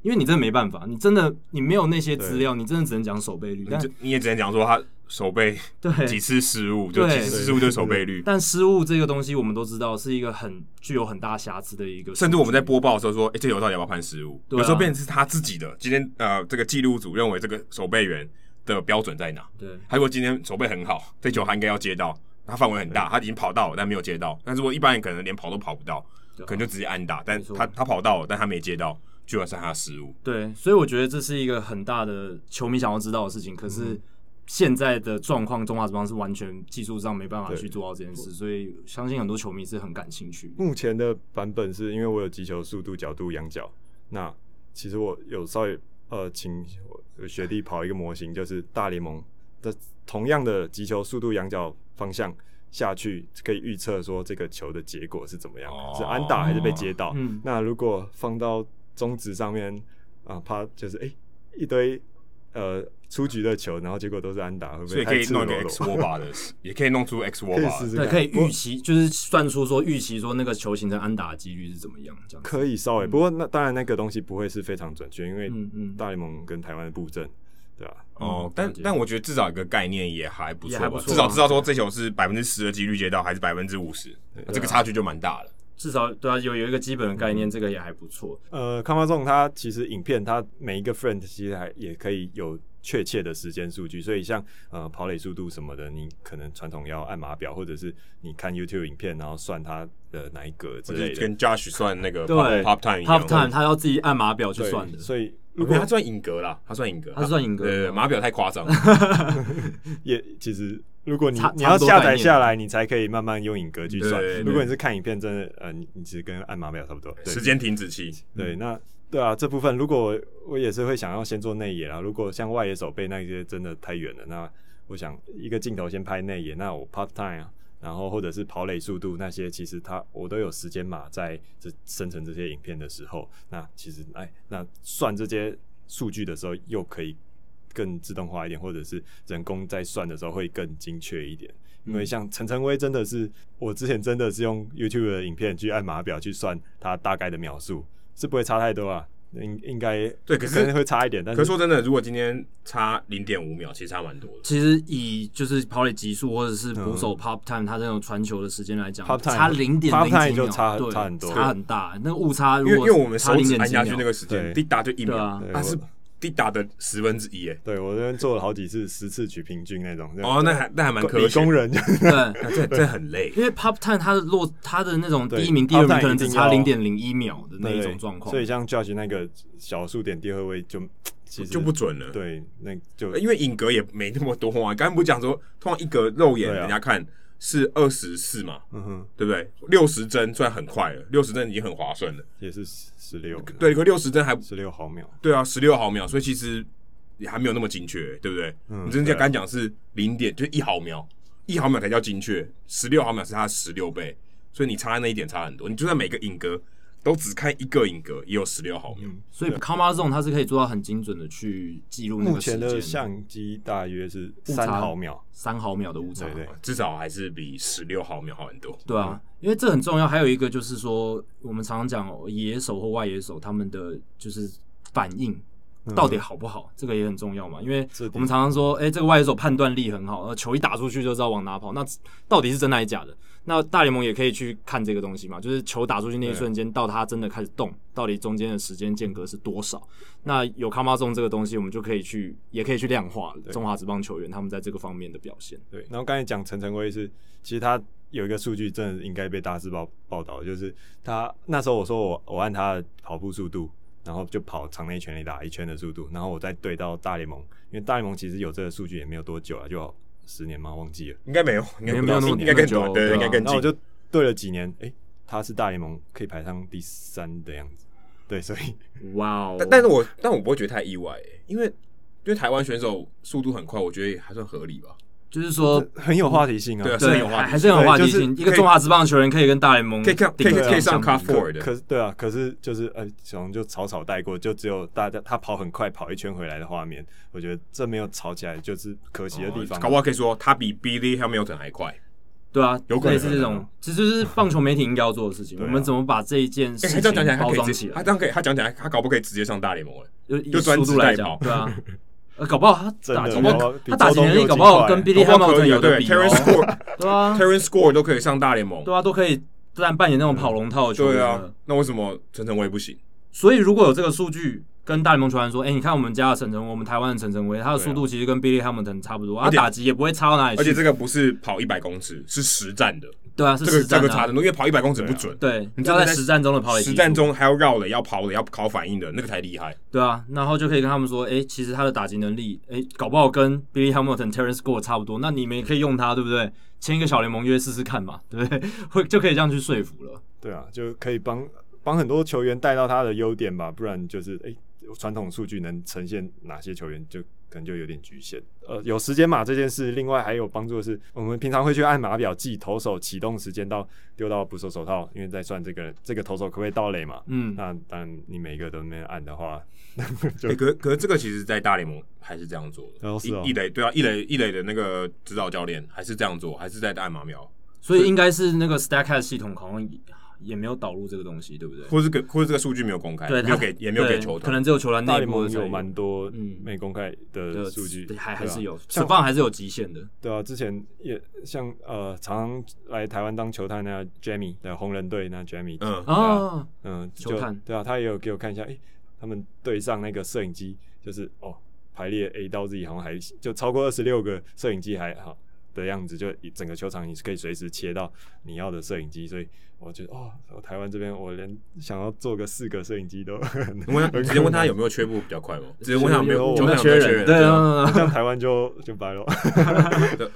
[0.03, 3.65] 因为你真的没办法，你真的你没有那些资料，你真的只能讲守备率。
[3.71, 4.83] 但你也只能讲说他
[5.13, 8.23] 守备对 几次失误，对就几次失误就是守备率。
[8.25, 12.15] 但失误这个东西，我们都知道是一个很具有很大瑕疵的一个。
[12.15, 14.43] 甚至我们在播报的时候说，哎、欸，这球到底要不要判失误？
[14.49, 15.77] 啊、有时候变成是他自己的。
[15.79, 18.27] 今天呃，这个记录组认为这个守备员
[18.65, 19.47] 的标准在哪？
[19.59, 19.69] 对。
[19.87, 24.39] 他如果今天守备很好，这球他应该要接到，他范围很大，他已经跑到了，但没有接到。
[24.43, 25.99] 但如果一般人可能连跑都跑不到，
[26.39, 27.23] 啊、可能就直接安打。
[27.27, 28.99] 但他他跑到了，但他没接到。
[29.25, 33.55] 就要是他失误，对，所以我觉得这是一个很大的球迷想要知道的事情。
[33.55, 33.99] 可是
[34.47, 40.53] 现在的状况，中华职棒是完全技术上没办法去做到这件事，所以相信很多球迷是很感兴趣。
[40.59, 43.73] 目前的版本是因为我有击球速度、角度、仰角，
[44.11, 44.35] 那
[44.73, 45.79] 其实我有稍微
[46.09, 46.65] 呃，请
[47.19, 49.23] 我学弟跑一个模型，就是大联盟
[49.63, 49.75] 的
[50.07, 52.35] 同样的击球速度、仰角方向
[52.71, 57.13] 下去，可以预测说这个球的结果是怎么样，哦、是安打还是被接到。
[57.17, 59.83] 嗯，那如果放到中指上面
[60.25, 61.17] 啊，怕就是哎、欸、
[61.57, 62.01] 一堆
[62.53, 66.27] 呃出局的球，然后结果都是安打，会不会所以可以弄个 X WOBA 的，
[66.63, 73.07] 也可以弄出 X WOBA，对，可以预期，就是算出说预期说那个球形成安打的几率是怎么样，这样可以稍微。
[73.07, 75.53] 嗯、不过那当然那个东西不会是非常准确，因为
[75.99, 77.29] 大联盟跟台湾的布阵，
[77.77, 77.97] 对吧？
[78.15, 84.17] 哦，但但我觉得至少一个概念也还不错吧，不错啊、至少知道说这球是百分之十的几率接到，还是百分之五十，
[84.55, 85.51] 这个差距就蛮大了。
[85.77, 88.41] 至少对啊，有有一个基本的概念，嗯、这个也还不错。
[88.49, 103.49] 呃，Compa Zone 它其实影片他每一个 friend 其实还也可以有确切的时间数据，所以像呃跑垒速度什么的，你可能传统要按码表，或者是你看 YouTube 影片，然后算它的哪一格之类的，跟 Josh 算那个 pop, 对 pop time 一样 pop time
[103.49, 108.67] 他要自己按码表去算的，所以如果他算影格啦，他算影格，他算影格，对，码表太夸张，
[110.03, 110.83] 也其实。
[111.05, 114.23] 如果你你要下载下来，你才可以慢慢用影格去算。
[114.45, 117.13] 如果你是看影片，真的呃，你你其实跟按码表差不多。
[117.25, 118.15] 时间停止期。
[118.37, 118.79] 对，那
[119.13, 122.01] 对啊，这部分如果我也是会想要先做内野啦。
[122.01, 124.51] 如果像外野手背那些真的太远了，那
[124.87, 135.55] 我想一个镜头先拍内野，那我 part time 啊，然后或者是跑垒速度那些，其实它我都有时间码在这生成这些影片的时候，那其实哎，那算这些
[135.87, 137.15] 数据的时候又可以
[137.75, 141.53] 更自动化一点，或者是人工在算的时候会更精确一点。
[141.85, 147.85] 因为像陈晨威真的是，我之前真的是用 YouTube 的影片去按码表去算它大概的秒数，
[148.15, 149.05] 是不会差太多啊。
[149.35, 151.25] 应应该对，可是会差一点。
[151.25, 154.37] 但是可是说真的，如果今天差零点五秒，其实差蛮多的。
[154.43, 161.99] 其实以就是跑垒极速或者是捕手 pop time，它这种传球的时间来讲，差零点零几秒就差对差很多，差很大。
[162.05, 165.79] 那个误差，因为因为我们差零点按下去那个时间，滴答就一秒，啊是。
[166.23, 170.09] 滴答的十分之一，哎，对我这边做了好几次十次取平均那种。
[170.23, 173.33] 哦，那还那还蛮理工人， 对，这这很累。
[173.37, 178.31] 因为 pop time 它的落，它的那种第一名、第二名可能只差零点零一秒的那一种状况。
[178.31, 180.81] 所以像 Judge 那个小数点第二位就
[181.25, 182.11] 其实就不准了。
[182.13, 184.73] 对，那就因为影格也没那么多啊。
[184.73, 187.05] 刚刚不讲说，通常一格肉眼人家看
[187.43, 189.51] 是二十四嘛，嗯哼，对不对？
[189.69, 193.41] 六十帧算很快了，六十帧已经很划算了，也是十六。
[193.59, 195.05] 对，可六十帧还十六毫秒。
[195.21, 196.65] 对啊，十六毫秒，所以其实。
[197.19, 198.53] 也还没有那么精确，对不对？
[198.69, 201.07] 嗯，你真正敢讲是零点，就一毫秒，
[201.47, 204.17] 一毫秒才叫精确，十六毫秒是它的十六倍，
[204.53, 205.69] 所以你差那一点差很多。
[205.69, 206.61] 你就算每个影格
[207.03, 209.09] 都只看一个影格，也有十六毫秒。
[209.31, 212.61] 所以 Karma Zone 它是可以做到很精准的去记录那个时间。
[212.61, 218.79] 目前的相机大约是三毫秒，三毫秒的误差，对对，至少还是比十六毫秒好很多。
[218.87, 220.07] 对啊，因为这很重要。
[220.07, 224.51] 还有一个就是说，我们常常讲野手或外野手他们的就是
[224.93, 225.41] 反应。
[225.97, 226.71] 到底好不好？
[226.77, 227.81] 这个也很重要嘛，因为
[228.13, 231.73] 我们常常说，哎、欸，这个外野手判断力很好，球一打出去就知道往哪跑。
[231.73, 231.85] 那
[232.29, 233.13] 到底是真的还是假的？
[233.45, 239.83] 那大联盟也可以去看这个东西嘛，就是球打出去那一瞬间到它真的开始动，到底中间的时间间隔是多少？
[240.23, 245.59] 那有 Karma Zone 这个东西，我们就可以去，也可以去量化中华职棒球员他们在这个方面的表现。
[245.71, 247.11] 对，然后刚才讲陈晨威是，
[247.43, 253.71] 其实他有一个数据真的应该被大字报报道，就是他那时候我说我我按他的跑步速度。
[254.05, 257.39] 然后就跑场内全垒打一圈的速度，然后我再对到大联盟，
[257.71, 259.95] 因为大联盟其实有这个数据也没有多久了，就
[260.27, 260.75] 十年吗？
[260.75, 263.45] 忘记了，应该没有，应该没有那么应该更短，对，应该更久。
[263.45, 263.77] 然后我就
[264.11, 264.93] 对了几年，诶，
[265.27, 267.87] 他是大联盟可以排上第三的样子，
[268.29, 268.77] 对，所以
[269.15, 269.57] 哇哦！
[269.59, 274.97] 但但是我但我不会觉得太意外，因为因为台湾选手速度很快，我觉得还算合理吧。
[275.33, 278.37] 就是说很有话题性啊，对，是很有话题，还是很有话题性。
[278.37, 289.81] 一个中华职棒球员可以跟大联盟可以可以可以上 Cut Forward 的，可是对啊，可是就是呃，小龙就草草带过，就只有大家他跑很快跑一圈回来的画面，我觉得这没有吵起来，就是可惜的地方。
[289.81, 291.95] 搞不好可以说他比 Billy Hamilton 还快，
[292.53, 295.59] 对啊，有可能是这种，其实就是棒球媒体应该要做的事情。
[295.63, 297.01] 我们怎么把这一件事情
[297.41, 297.95] 包装起来？
[297.95, 300.43] 他这样可以，他讲起来，他搞不可以直接上大联盟了？
[300.53, 301.75] 就专注来讲，对啊。
[302.43, 303.41] 呃，搞不好他打击，
[303.87, 306.77] 他打击能力搞不好跟 Billy Hamilton 有的比哦。
[306.99, 309.41] 对啊，Terrence Gore 都可以上大联盟，对啊，都可以
[309.77, 311.15] 扮扮演那种跑龙套的球员。
[311.15, 312.99] 对啊，那为什么陈晨威不行？
[313.31, 320.63] 所以如果有这个数据，跟大联盟球员说，哎，你看我们家的陈晨威，我们台湾的陈晨威，他的速度其实跟 Billy Hamilton 差不多，他打击也不会差到哪里去。
[320.63, 323.07] 而且这个不是跑一百公尺，是实战的。
[323.35, 325.37] 对啊，这个这个差很多，因为跑一百公尺不准。
[325.39, 329.75] 对，你要在实战中的跑，实战中还要绕垒、要跑垒、要考反应的那个才厉害。
[329.91, 335.19] 对啊，然后就可以跟他们说，哎，其实他的打击能力，哎，搞不好跟 Billy Hamilton、Terrence Gore 差不多。
[335.19, 336.53] 那你们也可以用他，对不对？
[336.81, 338.61] 签一个小联盟约试试看嘛，对不对？
[338.91, 340.21] 会就可以这样去说服了。
[340.41, 341.47] 对啊，就可以帮
[341.85, 344.53] 帮很多球员带到他的优点吧，不然就是哎，
[344.99, 347.23] 传统数据能呈现哪些球员就。
[347.53, 348.43] 可能就有点局限。
[348.67, 357.21] 呃，有时间码这件事，另外还有帮助的是，我们平常会去按码表记投手启动时间到丢到捕手手套，因为在算这个这个投手可不可以盗垒嘛。
[357.27, 359.63] 嗯，那当然你每一个都没有按的话，
[360.39, 363.07] 就欸、可可这个其实，在大联盟还是这样做的。
[363.07, 367.47] 哦是哦、一垒对啊，一垒一垒的那个指导教练还是这样做，还是在按码表。
[367.83, 369.87] 所以应该是那个 Statcast 系统好像。
[370.45, 371.87] 也没有导入这个东西，对不对？
[371.89, 375.69] 或者给或者这个数据没有公开，对，没有给，也没有给球团，可能只有球团内部有。
[375.69, 376.57] 蛮多嗯。
[376.63, 380.01] 没公开的数据，还还是有，释放还是有极限的。
[380.21, 386.05] 对啊，之前也像呃，常来台湾当球探那 Jamie 的红人队那 Jamie，嗯。
[386.05, 386.69] 啊。
[386.85, 387.59] 嗯，球探。
[387.65, 388.79] 对啊，他也有给我看一下，诶，
[389.21, 391.55] 他们队上那个摄影机，就是哦
[391.95, 395.37] 排列 A 到 Z 好像还就超过二十六个摄影机还好
[395.75, 398.13] 的样子，就整个球场你是可以随时切到
[398.45, 399.49] 你要的摄影机，所以。
[399.85, 400.31] 我觉得哦，
[400.63, 403.37] 台湾这边我连想要做个四个摄影机都
[404.13, 405.65] 直接问他有没有缺步比较快吗？
[405.81, 407.27] 直接问他有没有有没有缺人？
[407.27, 409.27] 对啊，这样台湾就就白了。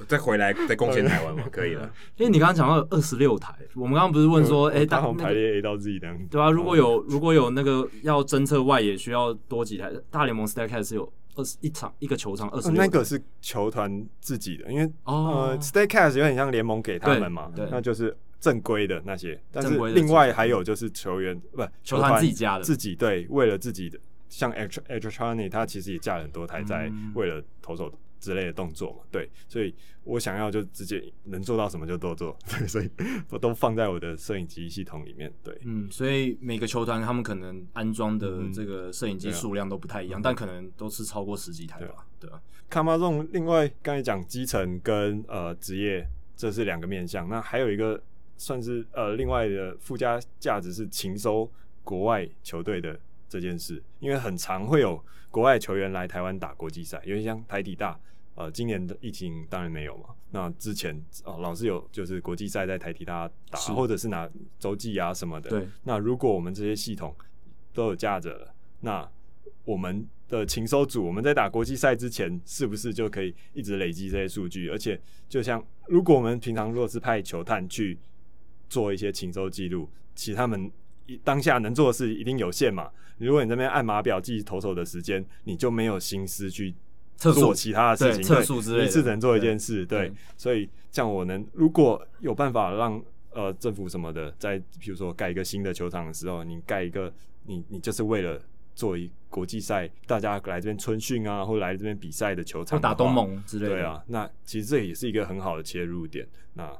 [0.08, 1.88] 再回来再贡献台湾嘛，可以了。
[2.16, 19.40] 因为你刚刚讲到二十六台，我们刚刚不是问说，哎，大排列 A 到 Z 的，对啊，如果有如果有那个要侦测外野需要多几台，大联盟 Statcast 是有二十一场一个球场二十、呃，那个是球团自己的，因为、哦、呃，Staycast 有点像联盟给他们嘛，对对那就是正规的那些。
[19.52, 32.90] 但是另外还有就是球员不球团自己加的，自己对，为了自己的，像 Astroni 他其实也架了很多台在为了投手之类的动作嘛，对，所以我想要就直接能做到什么就多做， 对，所以
[33.30, 42.42] 我都放在我的摄影机系统里面，对，嗯，所以每个球团他们可能安装的这个摄影机数量都不太一样，嗯啊、但可能都是超过十几台吧，对吧、啊？
[42.68, 46.04] 卡马仲另外刚才讲基层跟呃职业，
[46.36, 48.02] 这是两个面向，那还有一个
[48.36, 51.48] 算是呃另外的附加价值是勤收
[51.84, 52.98] 国外球队的
[53.28, 55.00] 这件事，因为很常会有
[55.30, 57.98] 国外球员来台湾打国际赛，因为像台体大。
[58.38, 60.10] 呃，今年的疫情当然没有嘛。
[60.30, 65.48] 那之前哦、呃，老是有就是国际赛在台体大打，或者是拿洲际啊什么的。
[65.48, 65.66] 对。
[65.84, 67.16] 那如果我们这些系统
[67.72, 69.10] 都有架着了，那
[69.64, 74.68] 我们的勤收组我们在打国际赛之前，是不是就可以一直累积这些数据？
[74.68, 75.00] 而且，
[75.30, 77.98] 就像如果我们平常若是派球探去
[78.68, 80.70] 做一些情搜记录，其实他们
[81.24, 82.90] 当下能做的事一定有限嘛。
[83.18, 86.74] 如果你这边按码表记投手的时间，你就没有心思去。
[87.18, 97.10] 做其他的事情，测速之类的，一次只能做一件事，对，所以像我能，如果有办法让呃政府什么的，在比如说盖一个新的球场的时候，你盖一个，
[97.46, 98.38] 你你就是为了
[98.74, 106.70] 做一国际赛，大家来这边春训啊，或者来这边比赛的球场，打东盟之类的，对啊，那其实这也是一个很好的切入点，那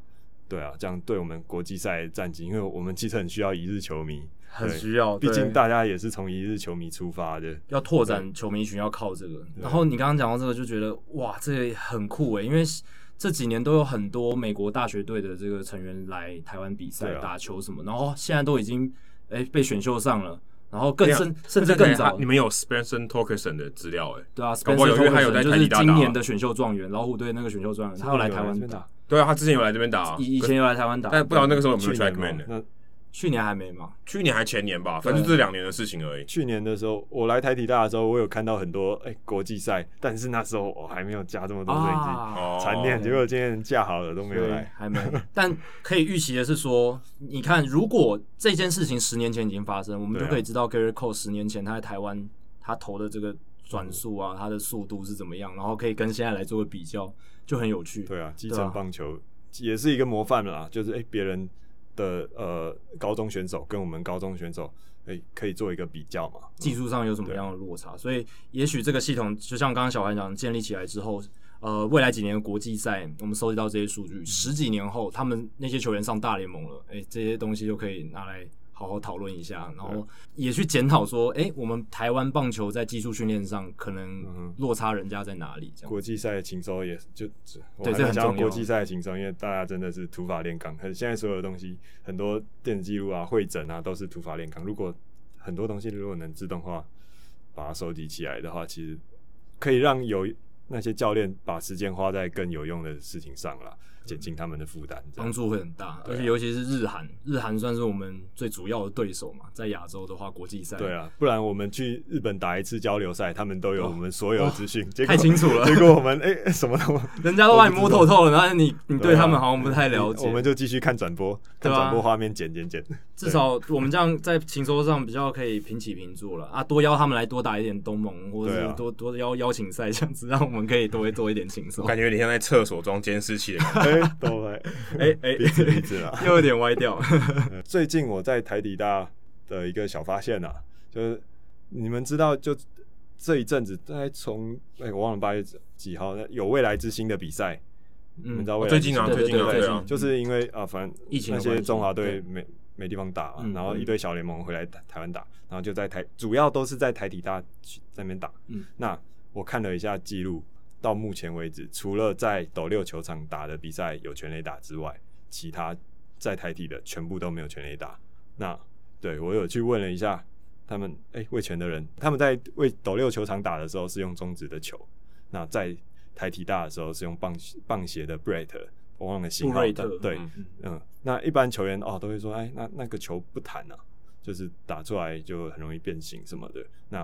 [0.47, 4.23] 对啊，这样对我们国际赛战绩，因为我们其实很需要一日球迷。
[4.49, 9.45] 很需要，毕竟大家也是从一日球迷出发的，要拓展球迷群，要靠这个。
[9.61, 12.63] 然后你刚刚讲到这个，就觉得哇，这个很酷诶，因为
[13.19, 18.93] 这几年都有很多美国大学队的这个成员来台湾比赛打球什么，然后现在都已经
[19.29, 20.39] 诶被选秀上了，
[20.71, 24.25] 然后更甚甚至更早，你们有 Spencer Torkerson 的资料诶？
[24.35, 28.87] 对啊，Spencer Torkerson 就是今年的选秀状元，老虎队那个选秀状元，他要来台湾打。
[29.09, 32.65] 对啊，他之前有来这边打，以以前有来台湾打，但不知道那个时候有没有 Trackman
[33.17, 33.95] 去年还没吗？
[34.05, 36.25] 去年还前年吧，反正这两年的事情而已。
[36.27, 43.03] 去年的时候，我来台体大的时候，我有看到很多哎、欸、国际赛，但是那时候我还没有加这么多摄影机，残念。
[43.03, 45.01] 结果今天架好了都没有来，还没。
[45.33, 52.29] 但 可以预期的是说，你看，如果这件事情十年前已经发生，我们就可以知道 Gerrit Cole 十年前他在台湾
[52.61, 57.11] 他投的这个转速啊，他的速度是怎么样，然后可以跟现在来做个比较，
[57.47, 58.03] 就很有趣。
[58.03, 59.19] 对啊，基层棒球
[59.61, 61.49] 也是一个模范了，就是哎别人。
[61.97, 64.73] 的呃，高中选手跟我们高中选手，
[65.07, 66.41] 诶、可以做一个比较嘛？
[66.59, 67.97] 技术上有什么样的落差？
[67.97, 71.21] 所以也许这个系统，就像刚刚小韩讲，建立起来之后，
[71.61, 78.47] 呃，未来几年国际赛，我们收集到这些数据，十几年后，他们那些球员上大联盟了，诶、这些东西就可以拿来。
[78.79, 85.73] 好好讨论一下，然后也去检讨说，哎、欸，我们台湾棒球在技术训练上可能落差人家在哪里？
[85.75, 85.89] 这样。
[85.91, 87.27] 国际赛的情搜也就
[87.83, 88.33] 对，这很重要。
[88.35, 94.63] 国际赛的情搜，因为大家真的是土法炼钢，可是现在所有的东西，很多电子记录啊、会诊啊，都是土法炼钢。
[94.63, 94.95] 如果
[95.39, 96.85] 很多东西如果能自动化
[97.55, 98.99] 把它收集起来的话，其实
[99.59, 100.29] 可以让有
[100.69, 103.75] 那些教练把时间花在更有用的事情上了。
[104.07, 110.77] 减轻他们的负担，帮助会很大，而且尤其是日韩，日韩算是我们最主要的对手嘛，在亚洲的话，国际赛。
[110.77, 115.67] 对啊，不然我们去日本打一次交流赛，他们都有我们所有的资讯，太清楚了。
[115.67, 122.85] 结果我们哎，什么都， 人家都把你摸透透了，然后你你对他们好像不太了解，我们就继续看转播，看转播画面，剪剪剪。
[123.17, 131.83] 至少我们这样在情搜上比较可以平起平坐了啊，多邀他们来多打一点东盟，或者是多多邀邀请赛这样子，让我们可以多多一点情搜。
[131.85, 134.63] 感觉有点像在厕所装监视器的感觉， 都会。
[134.99, 135.37] 哎哎，
[136.25, 137.01] 又有点歪掉。
[137.65, 139.09] 最近我在台底大
[139.49, 140.55] 的一个小发现啊，
[140.91, 141.21] 就是
[141.69, 142.57] 你们知道，就
[143.19, 145.45] 这一阵子，大概从哎我忘了八月
[145.77, 147.61] 几号，有未来之星的比赛，
[148.17, 157.47] 你们知道未来最近啊，最近啊，对啊，就是因为啊，反正疫情那些中华队没没地方打，然后一堆小联盟回来台台湾打，然后就在台，主要都是在台体大在
[157.97, 158.31] 那边打。
[158.77, 158.99] 那
[159.33, 160.43] 我看了一下记录。
[160.87, 164.97] 到目前为止，除了在斗六球场打的比赛有全垒打之外，
[165.29, 165.77] 其他
[166.17, 167.99] 在台体的全部都没有全垒打。
[168.37, 168.57] 那
[169.01, 170.25] 对我有去问了一下
[170.65, 174.81] 他们，哎、欸，味全的人，他们在为斗六球场打的时候是用中指的球，
[175.31, 175.77] 那在
[176.15, 177.37] 台体大的时候是用棒
[177.67, 179.99] 棒鞋的 Brett，我忘了型号的。
[179.99, 180.21] 对，
[180.63, 183.77] 嗯，那一般球员哦都会说，哎、欸，那那个球不弹啊，
[184.23, 186.65] 就是打出来就很容易变形什么的。
[186.91, 187.03] 那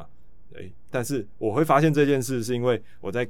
[0.55, 3.29] 哎、欸，但是我会发现这件事是因为我在。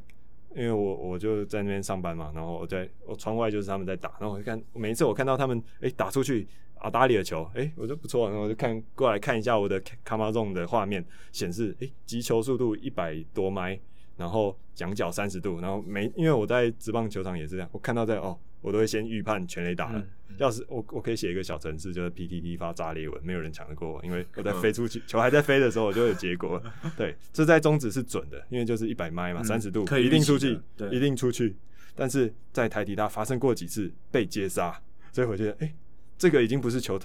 [0.54, 6.46] 因为我我就在那边上班嘛，然后我在我窗外就是他们在打，然后我就看每一次我看到他们哎、打出去
[6.76, 13.78] 阿达里的球，哎、欸、我就不错，然后我就看过来看一下我的卡马中的画面显示，哎击球速度一百多迈，
[14.16, 19.98] 然后仰角三十度，然后每因为我在职棒球场也是这样，我看到在哦，我都会先预判全垒打了。
[19.98, 26.62] 嗯、要是我我可以写一个小程式，就是 PTT 发炸裂文，没有人抢得过我，因为我在飞出去，球还在飞的时候，我就有结果。
[26.96, 31.54] 对，这在中指是准的，因为就是一百迈嘛，三十度，可以一定出去，对，一定出去。
[31.94, 34.80] 但是在台底它发生过几次被接杀，
[35.12, 35.74] 所以我觉得，哎、欸，
[36.16, 36.98] 这个已经不是球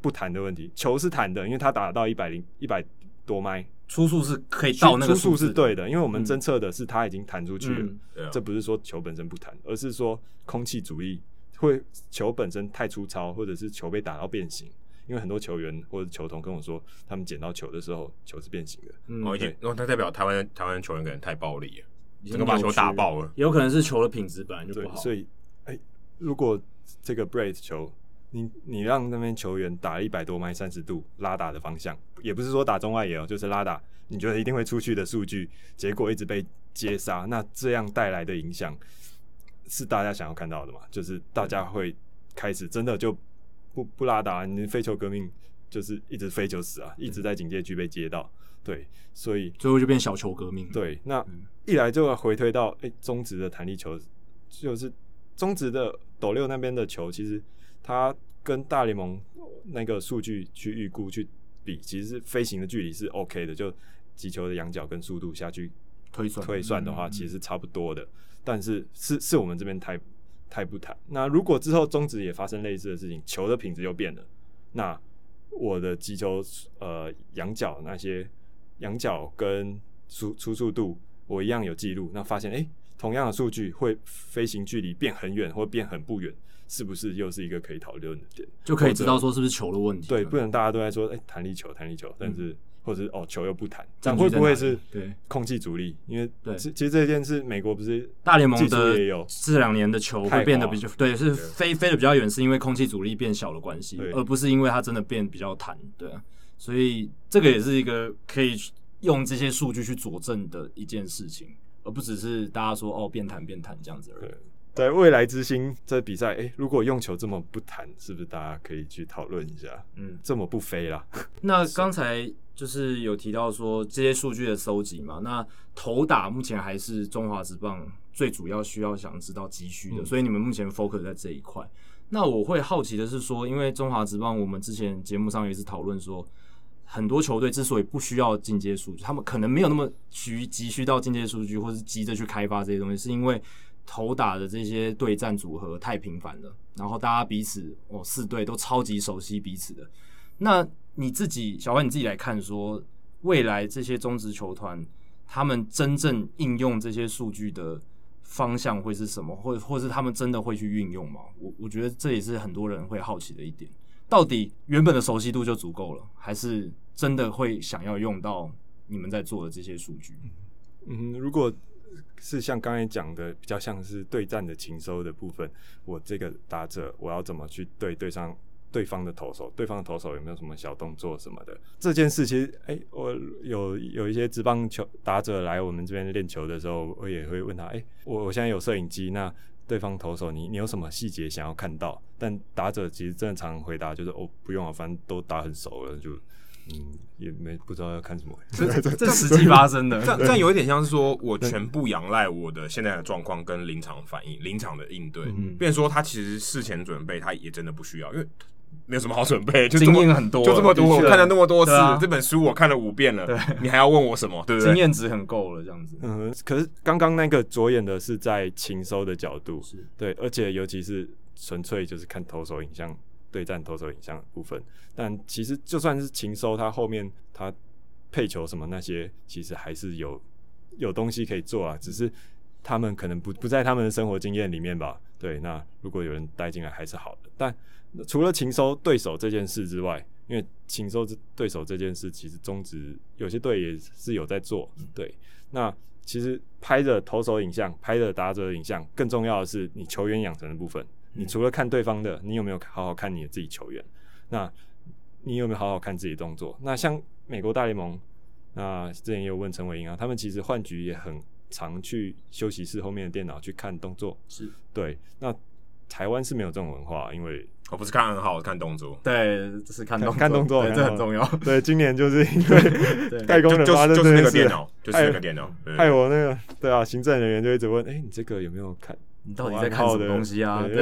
[0.00, 2.84] 不弹的问题，球是弹的，因为它打到一百零一百
[3.24, 11.20] 多迈，初速是可以到那个速是对的，因为我们侦测的是它已经弹出去了，嗯、这不是说球本身不弹，而是说空气阻力
[11.56, 14.70] 会球本身太粗糙，或者是球被打到变形。
[15.08, 18.94] 因为很多球员或者球童跟我说，他们捡到球的时候，球是变形的。
[19.08, 23.30] 嗯，而且那它代表台湾台湾球员可能太暴力了，整个把球打爆了。
[23.34, 24.94] 有可能是球的品质本来就不好。
[24.94, 25.26] 所以，
[25.64, 25.80] 哎、欸，
[26.18, 26.58] 如果
[27.02, 27.92] 这个 Braves 球，
[28.30, 38.76] 你你让那边球员打一百多迈三十度拉打的方向，也不是说打中外野哦，就是拉打，你觉得一定会出去的数据，结果一直被接杀，那这样带来的影响
[39.68, 40.80] 是大家想要看到的嘛？
[40.90, 41.94] 就是大家会
[42.34, 43.16] 开始真的就。
[43.74, 45.32] 不不拉打，你非球革命
[45.70, 48.30] 就是一直非球死啊，一直在警戒区被接到，
[48.62, 50.70] 对，所以最后就变小球革命。
[50.70, 51.24] 对，那
[51.64, 53.98] 一来就要回推到，哎、欸，中职的弹力球，
[54.50, 54.92] 就是
[55.34, 57.42] 中职的斗六那边的球，其实
[57.82, 59.18] 它跟大联盟
[59.64, 61.26] 那个数据去预估去
[61.64, 63.72] 比，其实是飞行的距离是 OK 的，就
[64.14, 65.70] 击球的仰角跟速度下去
[66.12, 68.06] 推算推算的话，其实是差不多的，
[68.42, 69.98] 但是是是我们这边太。
[70.54, 70.94] 太不谈。
[71.08, 74.22] 那如果之后中职也发生类似的事情，球的品质又变了，
[74.72, 75.00] 那
[75.50, 76.42] 我的击球
[76.78, 78.28] 呃仰角那些
[78.80, 79.80] 仰角跟
[80.10, 82.68] 出出速度我一样有记录，那发现哎、欸，
[82.98, 86.30] 同样的数据会飞行距离变很远或变很不远，
[86.72, 88.48] 是不是又是一个可以讨论的点？
[88.64, 90.08] 就可以知道说是不是球的问题？
[90.08, 92.48] 对，不能大家都在说哎，弹力球弹力球，但是。
[92.48, 95.96] 嗯或者是哦，球又不弹，这样会不会是对空气阻力？
[96.08, 98.96] 因为对，其实这件事美国不是大联盟的
[99.28, 105.78] 这两年的球会变得比较对，是飞飞的比较远，是因为空气阻力变小的关系，而不是因为它真的变比较弹。
[105.96, 106.20] 对啊，
[106.58, 108.56] 所以这个也是一个可以
[109.02, 111.54] 用这些数据去佐证的一件事情，
[111.84, 114.32] 而不只是大家说哦变弹变弹这样子而已。
[114.74, 119.68] 在未来之星这比赛，哎，如果用球这么不谈，是不是大家可以去讨论一下？
[119.96, 121.04] 嗯，这么不飞啦。
[121.42, 131.68] 那刚才就是有提到说这些数据的收集嘛，那投打目前还是中华职棒最主要需要想知道急需的，嗯、所以你们目前 focus 在这一块。
[132.08, 136.26] 那我会好奇的是说，因为中华职棒我们之前节目上也是讨论说，
[136.84, 143.42] 很多球队之所以不需要进阶数据，他们可能没有那么急急需到进阶数据，或是急着去开发这些东西，是因为。
[143.84, 149.88] 投打的这些对战组合太频繁了，然后大家彼此哦四队都超级熟悉彼此的。
[150.38, 152.82] 那你自己小关你自己来看说，
[153.22, 154.84] 未来这些中职球团
[155.26, 157.80] 他们真正应用这些数据的
[158.22, 159.36] 方向会是什么？
[159.36, 161.20] 或或是他们真的会去运用吗？
[161.38, 163.70] 我我觉得这也是很多人会好奇的一点。
[164.08, 168.50] 到底原本的熟悉度就足够了，还是真的会想要用到
[168.86, 170.14] 你们在做的这些数据？
[170.86, 171.52] 嗯，如果。
[172.24, 175.50] 是像刚才讲的，比较像是对战的情搜的部分。
[175.84, 178.34] 我这个打者，我要怎么去对对上
[178.70, 179.52] 对方的投手？
[179.56, 181.60] 对方的投手有没有什么小动作什么的？
[181.80, 183.12] 这件事其实，哎、我
[183.42, 189.34] 有有一些职棒球打者来我们这边练球的时候，我也会问他：哎、我我现在有摄影机，那
[189.66, 192.00] 对方投手你你有什么细节想要看到？
[192.16, 196.16] 但打者其实正常回答就是：哦，不用了，反正都打很熟了，就。
[196.72, 198.38] 嗯，也没不知道要看什么。
[198.52, 205.24] 这这这实际发生的，这这有一点像是说，我全部仰赖我的现在的状况跟临场反应、临场的应对。
[205.26, 208.26] 嗯，变说他其实事前准备，他也真的不需要，因为
[208.86, 214.42] 没有什么好准备，就经验很多，就这么多，我看了那么多次，这本书我看了五遍了，对，你还要问我什么？
[214.46, 214.70] 对不对？
[214.72, 215.98] 经验值很够了，这样子。
[216.02, 222.96] 嗯，可是刚刚那个着眼的是在情收的角度，是对，而且尤其是纯粹就是看投手影像。
[223.32, 224.62] 对战投手影像的部分，
[224.94, 227.52] 但其实就算是情收，他后面他
[228.12, 230.20] 配球什么那些，其实还是有
[230.76, 232.12] 有东西可以做啊，只是
[232.62, 235.00] 他们可能不不在他们的生活经验里面吧。
[235.18, 237.30] 对，那如果有人带进来还是好的。
[237.36, 237.54] 但
[238.06, 244.70] 除了情收对手这件事之外，因为情搜对手这件事，其实中职有些队也是有在做。
[244.94, 245.14] 对，
[245.50, 250.84] 那其实拍着投手影像，拍着打者影像，更重要的是你球员养成的部分。
[251.14, 253.84] 你除了看对方的，你有没有好好看你的自己球员？
[254.30, 254.50] 那
[255.22, 256.58] 你有没有好好看自己的动作？
[256.62, 257.98] 那像美国大联盟，
[258.54, 261.20] 那之前也有问陈伟英啊，他们其实换局也很
[261.50, 264.18] 常去休息室后面的电脑去看动作。
[264.28, 264.98] 是，对。
[265.18, 265.34] 那
[265.88, 268.98] 台湾是没有这种文化，因为我不是看暗号，看动作。
[269.04, 271.22] 对，这是看动看动作，这很重要。
[271.44, 274.48] 对，今年就是因 为代工 人发生这件事，
[274.82, 278.96] 就是那个电脑，害我那个对啊，行政人员就一直问，哎，你这个有没有看？
[279.24, 280.66] 你到底在看什么东西啊？
[280.66, 280.76] 对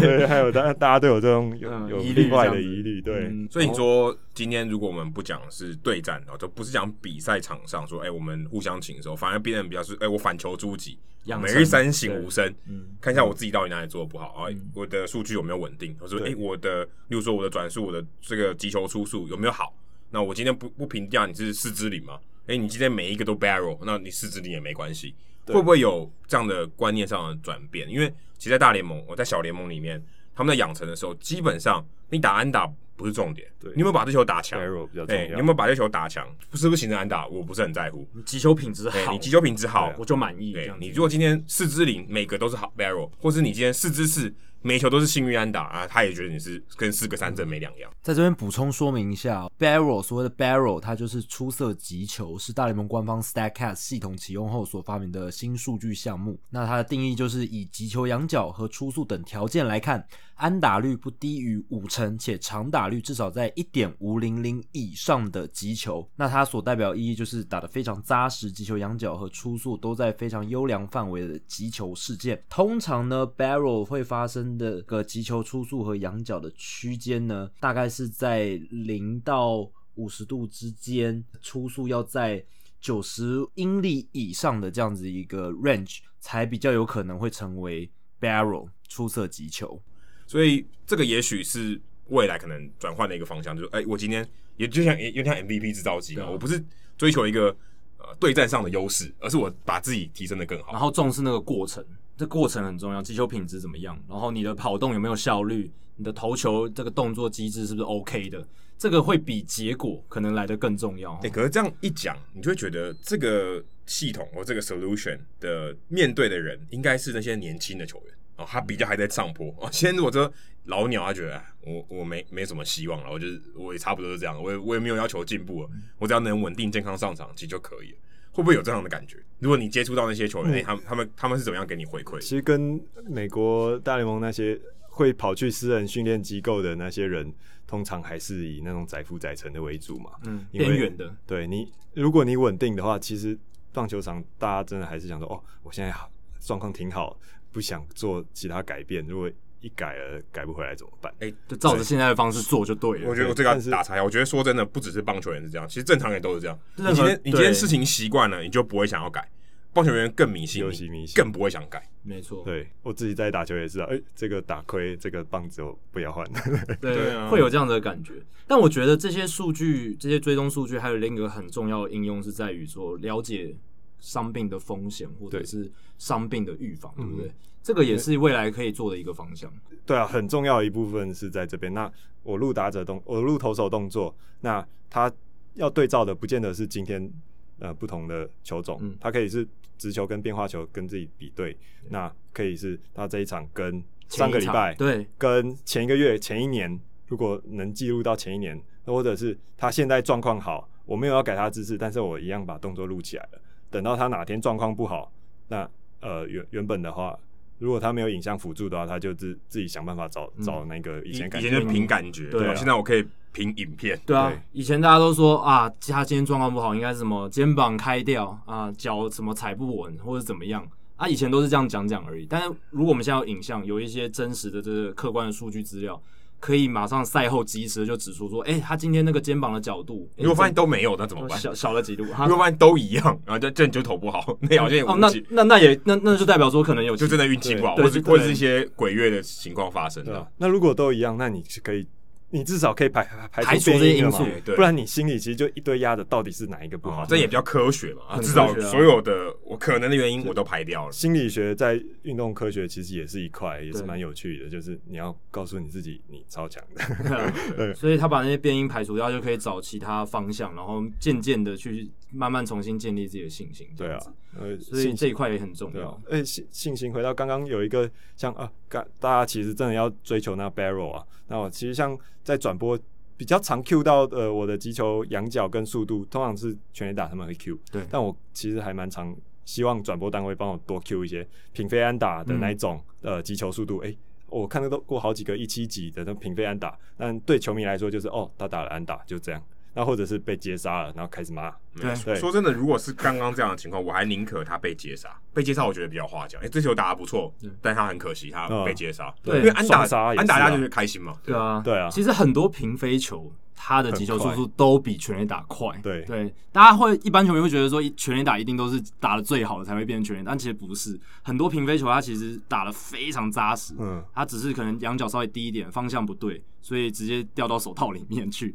[0.00, 3.30] 对，还有大大家都有这种有有另外的疑虑，对。
[3.50, 10.98] 所以你说今天如果我们不讲是对战哦，就不是讲比赛场上说，哎，我们互相请的时候，反而别人比较是，哎，我反求诸己，
[11.42, 12.54] 每日三省吾身，
[13.00, 19.76] 看一下我自己到底哪里做的不好啊，我的数据有没有稳定，或者说，哎，我的，例如说我的转速，我的这个击球出速有没有好？
[20.10, 22.18] 那我今天不不评价你是四支零吗？
[22.46, 25.14] 哎，你今天每一个都 barrel，那你四支零也没关系。
[25.46, 27.88] 会不会有这样的观念上的转变？
[27.88, 30.02] 因为其实，在大联盟，我在小联盟里面，
[30.34, 34.60] 他们在养成的时候，基本上你打安打不是重点，对，你有没有把这球打强？
[35.08, 36.26] 哎，你有没有把这球打强？
[36.54, 37.26] 是不是形成安打？
[37.26, 38.06] 我不是很在乎。
[38.12, 40.52] 你击球品质好，你击球品质好，我就满意。
[40.52, 44.32] 对，你如果今天四支零，每个都是好 barrel，或是你今天四支四。
[44.66, 47.90] 每球都是幸运安打啊，他也觉得你是跟四个三振没两样。
[48.00, 56.40] 在这边补充说明一下，barrel 所谓的 barrel，它就是出色击球，是大联盟官方 Statcast 系统启用后所发明的新数据项目。
[56.48, 60.02] 那它的定义就是以击球仰角和初速等条件来看，
[60.36, 66.08] 安打率不低于五成，且长打率至少在一点五零零以上的击球。
[66.16, 72.42] 那它所代表意义就是打得非常扎实，击球仰角和初速都在非常优良范围的击球事件。
[72.48, 74.53] 通常呢，barrel 会发生。
[74.56, 82.44] 的个击球初速和仰角的区间呢，大概是在零到五十度之间，初速要在
[82.80, 87.90] 九十英里以上的这样子一个 range，才比较有可能会成为
[88.20, 89.80] barrel 出色击球。
[90.26, 96.62] 所以这个也许是未来可能转换的一个方向，就是哎，我今天也就像有点像 MVP 制造机嘛，我不是
[96.96, 97.54] 追求一个
[97.98, 101.84] 呃对战上的优势，而是我把自己提升的更好，然后重视那个过程。
[102.16, 103.98] 这过程很重要，击球品质怎么样？
[104.08, 105.70] 然后你的跑动有没有效率？
[105.96, 108.46] 你的投球这个动作机制是不是 OK 的？
[108.76, 111.12] 这个会比结果可能来得更重要。
[111.14, 119.68] 哎、欸，可是这样一讲，你就会觉得这个系统或这个 solution 的面对的人应该是那些年轻的球员哦，他比较还在上坡哦。
[119.70, 120.30] 现在我这
[120.64, 127.98] 老鸟，他觉得我我没没什么希望了，我就是我也差不多是这样，我也我也没有要求进步了，我只要能稳定健康上场，其实就可以了。
[128.34, 129.16] 会不会有这样的感觉？
[129.38, 132.18] 如果你接触到那些球员，嗯欸、他们他们他们是怎么样给你回馈？
[132.18, 137.32] 其实跟美国大联盟那些会跑去私人训练机构的那些人，
[137.66, 140.10] 通常还是以那种载浮载沉的为主嘛。
[140.24, 141.14] 嗯，边缘的。
[141.24, 143.38] 对你，如果你稳定的话，其实
[143.72, 145.94] 棒球场大家真的还是想说，哦，我现在
[146.40, 147.16] 状况挺好，
[147.52, 149.06] 不想做其他改变。
[149.06, 149.30] 如果
[149.64, 151.10] 一改了改不回来怎么办？
[151.20, 153.08] 哎、欸，就照着现在的方式做就对了。
[153.08, 156.58] 我觉得我这个打岔，我觉得说真的，不只是棒球员是这样，其实正常人都是这样。
[156.76, 159.26] 你今天你今天事情习惯了，你就不会想要改。
[159.72, 161.82] 棒球员更迷信，尤其迷信，更不会想改。
[162.02, 163.84] 没错，对我自己在打球也知道。
[163.86, 166.24] 哎、欸，这个打亏，这个棒子我不要换。
[166.80, 168.12] 对，对啊，会有这样的感觉。
[168.46, 173.56] 但我觉得这些数据、这些追踪数据，还有另一个很重要的应用是在于说了解
[174.04, 177.28] 伤病的风险，或者是伤病的预防，对，不对？
[177.28, 179.50] 嗯这个也是未来可以做的一个方向。
[179.86, 181.72] 对啊，很重要的一部分是在这边。
[181.72, 181.90] 那
[182.22, 185.10] 我录打者动，我录投手动作，那他
[185.54, 187.10] 要对照的不见得是今天
[187.58, 189.48] 呃不同的球种，嗯，他可以是
[189.78, 203.40] 直球跟变化球跟自己比对，嗯，那可以是他这一场跟上个礼拜对，跟前一个月、前一年，如果能记录到前一年，或者是他现在状况好，我没有要改他姿势，但是我一样把动作录起来了。
[203.74, 205.12] 等到他哪天状况不好，
[205.48, 205.68] 那
[206.00, 207.18] 呃原原本的话。
[207.60, 213.02] 如果他没有影像辅助的话，他就自自己想办法找找那个以前感觉，以前就凭感觉，对，对，现在我可以
[213.32, 214.30] 凭影片，对啊。
[214.52, 222.26] 以前大家都说啊，他今天状况不好，应该是什么肩膀开掉啊，脚什么踩不稳或者怎么样啊，以前都是这样讲讲而已。
[222.26, 225.98] 但是如果我们现在有影像，有一些真实的这个客观的数据资料。
[226.44, 231.40] 可以马上赛后及时就指出说，哎、欸，他今天那个肩膀的角度，如果发现都没有，那怎么办？
[231.40, 232.04] 小小了几度。
[232.04, 240.30] 如果发现都一样，然后这这你就投不好，那好像也哦，那那那也那那就代表说可能有就真的运气不好，或者或者是一些鬼月的情况发生的。
[240.36, 241.88] 那如果都一样，那你是可以。
[242.34, 247.06] 你至少可以排排除这些因素，不然你心里其实就一堆压着，到底是哪一个不好？
[247.06, 250.90] 这也比较科学嘛，至少所有的我可能的原因我都排掉了。
[250.90, 256.84] 心理学在运动科学其实也是一块，也是蛮有趣的，就是你要告诉你自己你超强的。
[257.56, 263.68] 对，所以他把那些变因排除掉，就可以找其他方向，然后渐渐的去慢慢重新建立自己的信心。
[263.76, 263.98] 对啊，
[264.38, 266.00] 呃，所以这一块也很重要。
[266.08, 271.98] 哎，信信心回到刚刚有一个像啊，大大家其实真的要追求那 barrel 啊，那我其实像。
[272.24, 272.78] 在转播
[273.18, 279.14] 比较常 Q 到呃我的击球仰角跟速度，通常是全垒打他们会 Q，对，但我其实还蛮常
[279.44, 283.98] 希望转播单位帮我多 Q 一些平飞安打的那一种、嗯、呃击球速度，诶、欸，
[284.30, 289.42] 我看到都过好几个一七几的那平飞安打，但对球迷来说就是哦，他打了安打就这样。
[289.74, 291.52] 那或者是被接杀了，然后开始骂。
[291.80, 295.08] 对，说真的，如果是刚刚这样的情况，我还宁可他被接杀。
[295.32, 296.38] 被接杀，我觉得比较花俏。
[296.38, 299.12] 哎、欸，这球打的不错，但他很可惜，他被接杀。
[299.22, 301.14] 对，因为安打杀，安打家就是开心嘛。
[301.24, 301.90] 对啊，对啊。
[301.90, 305.76] 其实很多平飞球，他的击球速度都比全垒打快。
[305.82, 310.96] 对对，大家会一般球迷会觉得说，全垒打一定都是打的最好的才会变成全垒打，但其实不是。
[311.22, 313.74] 很多平飞球，他其实打的非常扎实。
[313.80, 318.54] 嗯，他只是可能仰角稍微低一点，方向不对，所以直接掉到手套里面去。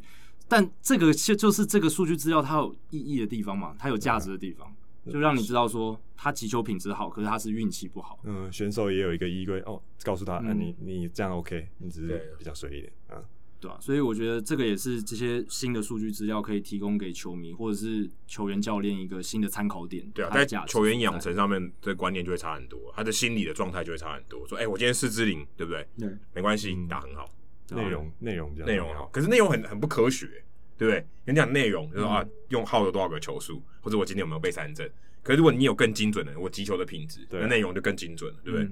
[0.50, 4.74] 但这个就就是这个数据资料它有意义的地方嘛，它有价值的地方，
[5.08, 8.18] 就让你知道说他击球品质好，可是他是运气不好。
[8.24, 13.22] 嗯，选手也有一个依归哦，告诉他，嗯、啊，你你这样 OK，你只是比较随一点啊，
[13.60, 20.10] 对啊，所以我觉得这个也是这些新的数据资料可以提供给球迷或者是球员教练一个新的参考点。
[20.10, 24.46] 对啊，在球员养成上面这观念就会差很多，他的心理的状态就会差很多。
[24.48, 25.86] 说，哎、欸，我今天四支零，对不对？
[25.98, 27.24] 对，没关系，你打很好。
[27.76, 30.26] 内容内容内容好，可是内容很很不科学，
[30.76, 31.06] 对不对？
[31.26, 34.90] 你讲内容就是说啊，用耗了多少个球数，或者我今天有没有被三振？
[35.22, 38.68] 可是如果你有更精准的，我击球的品质，那内容就更精准了，对不对？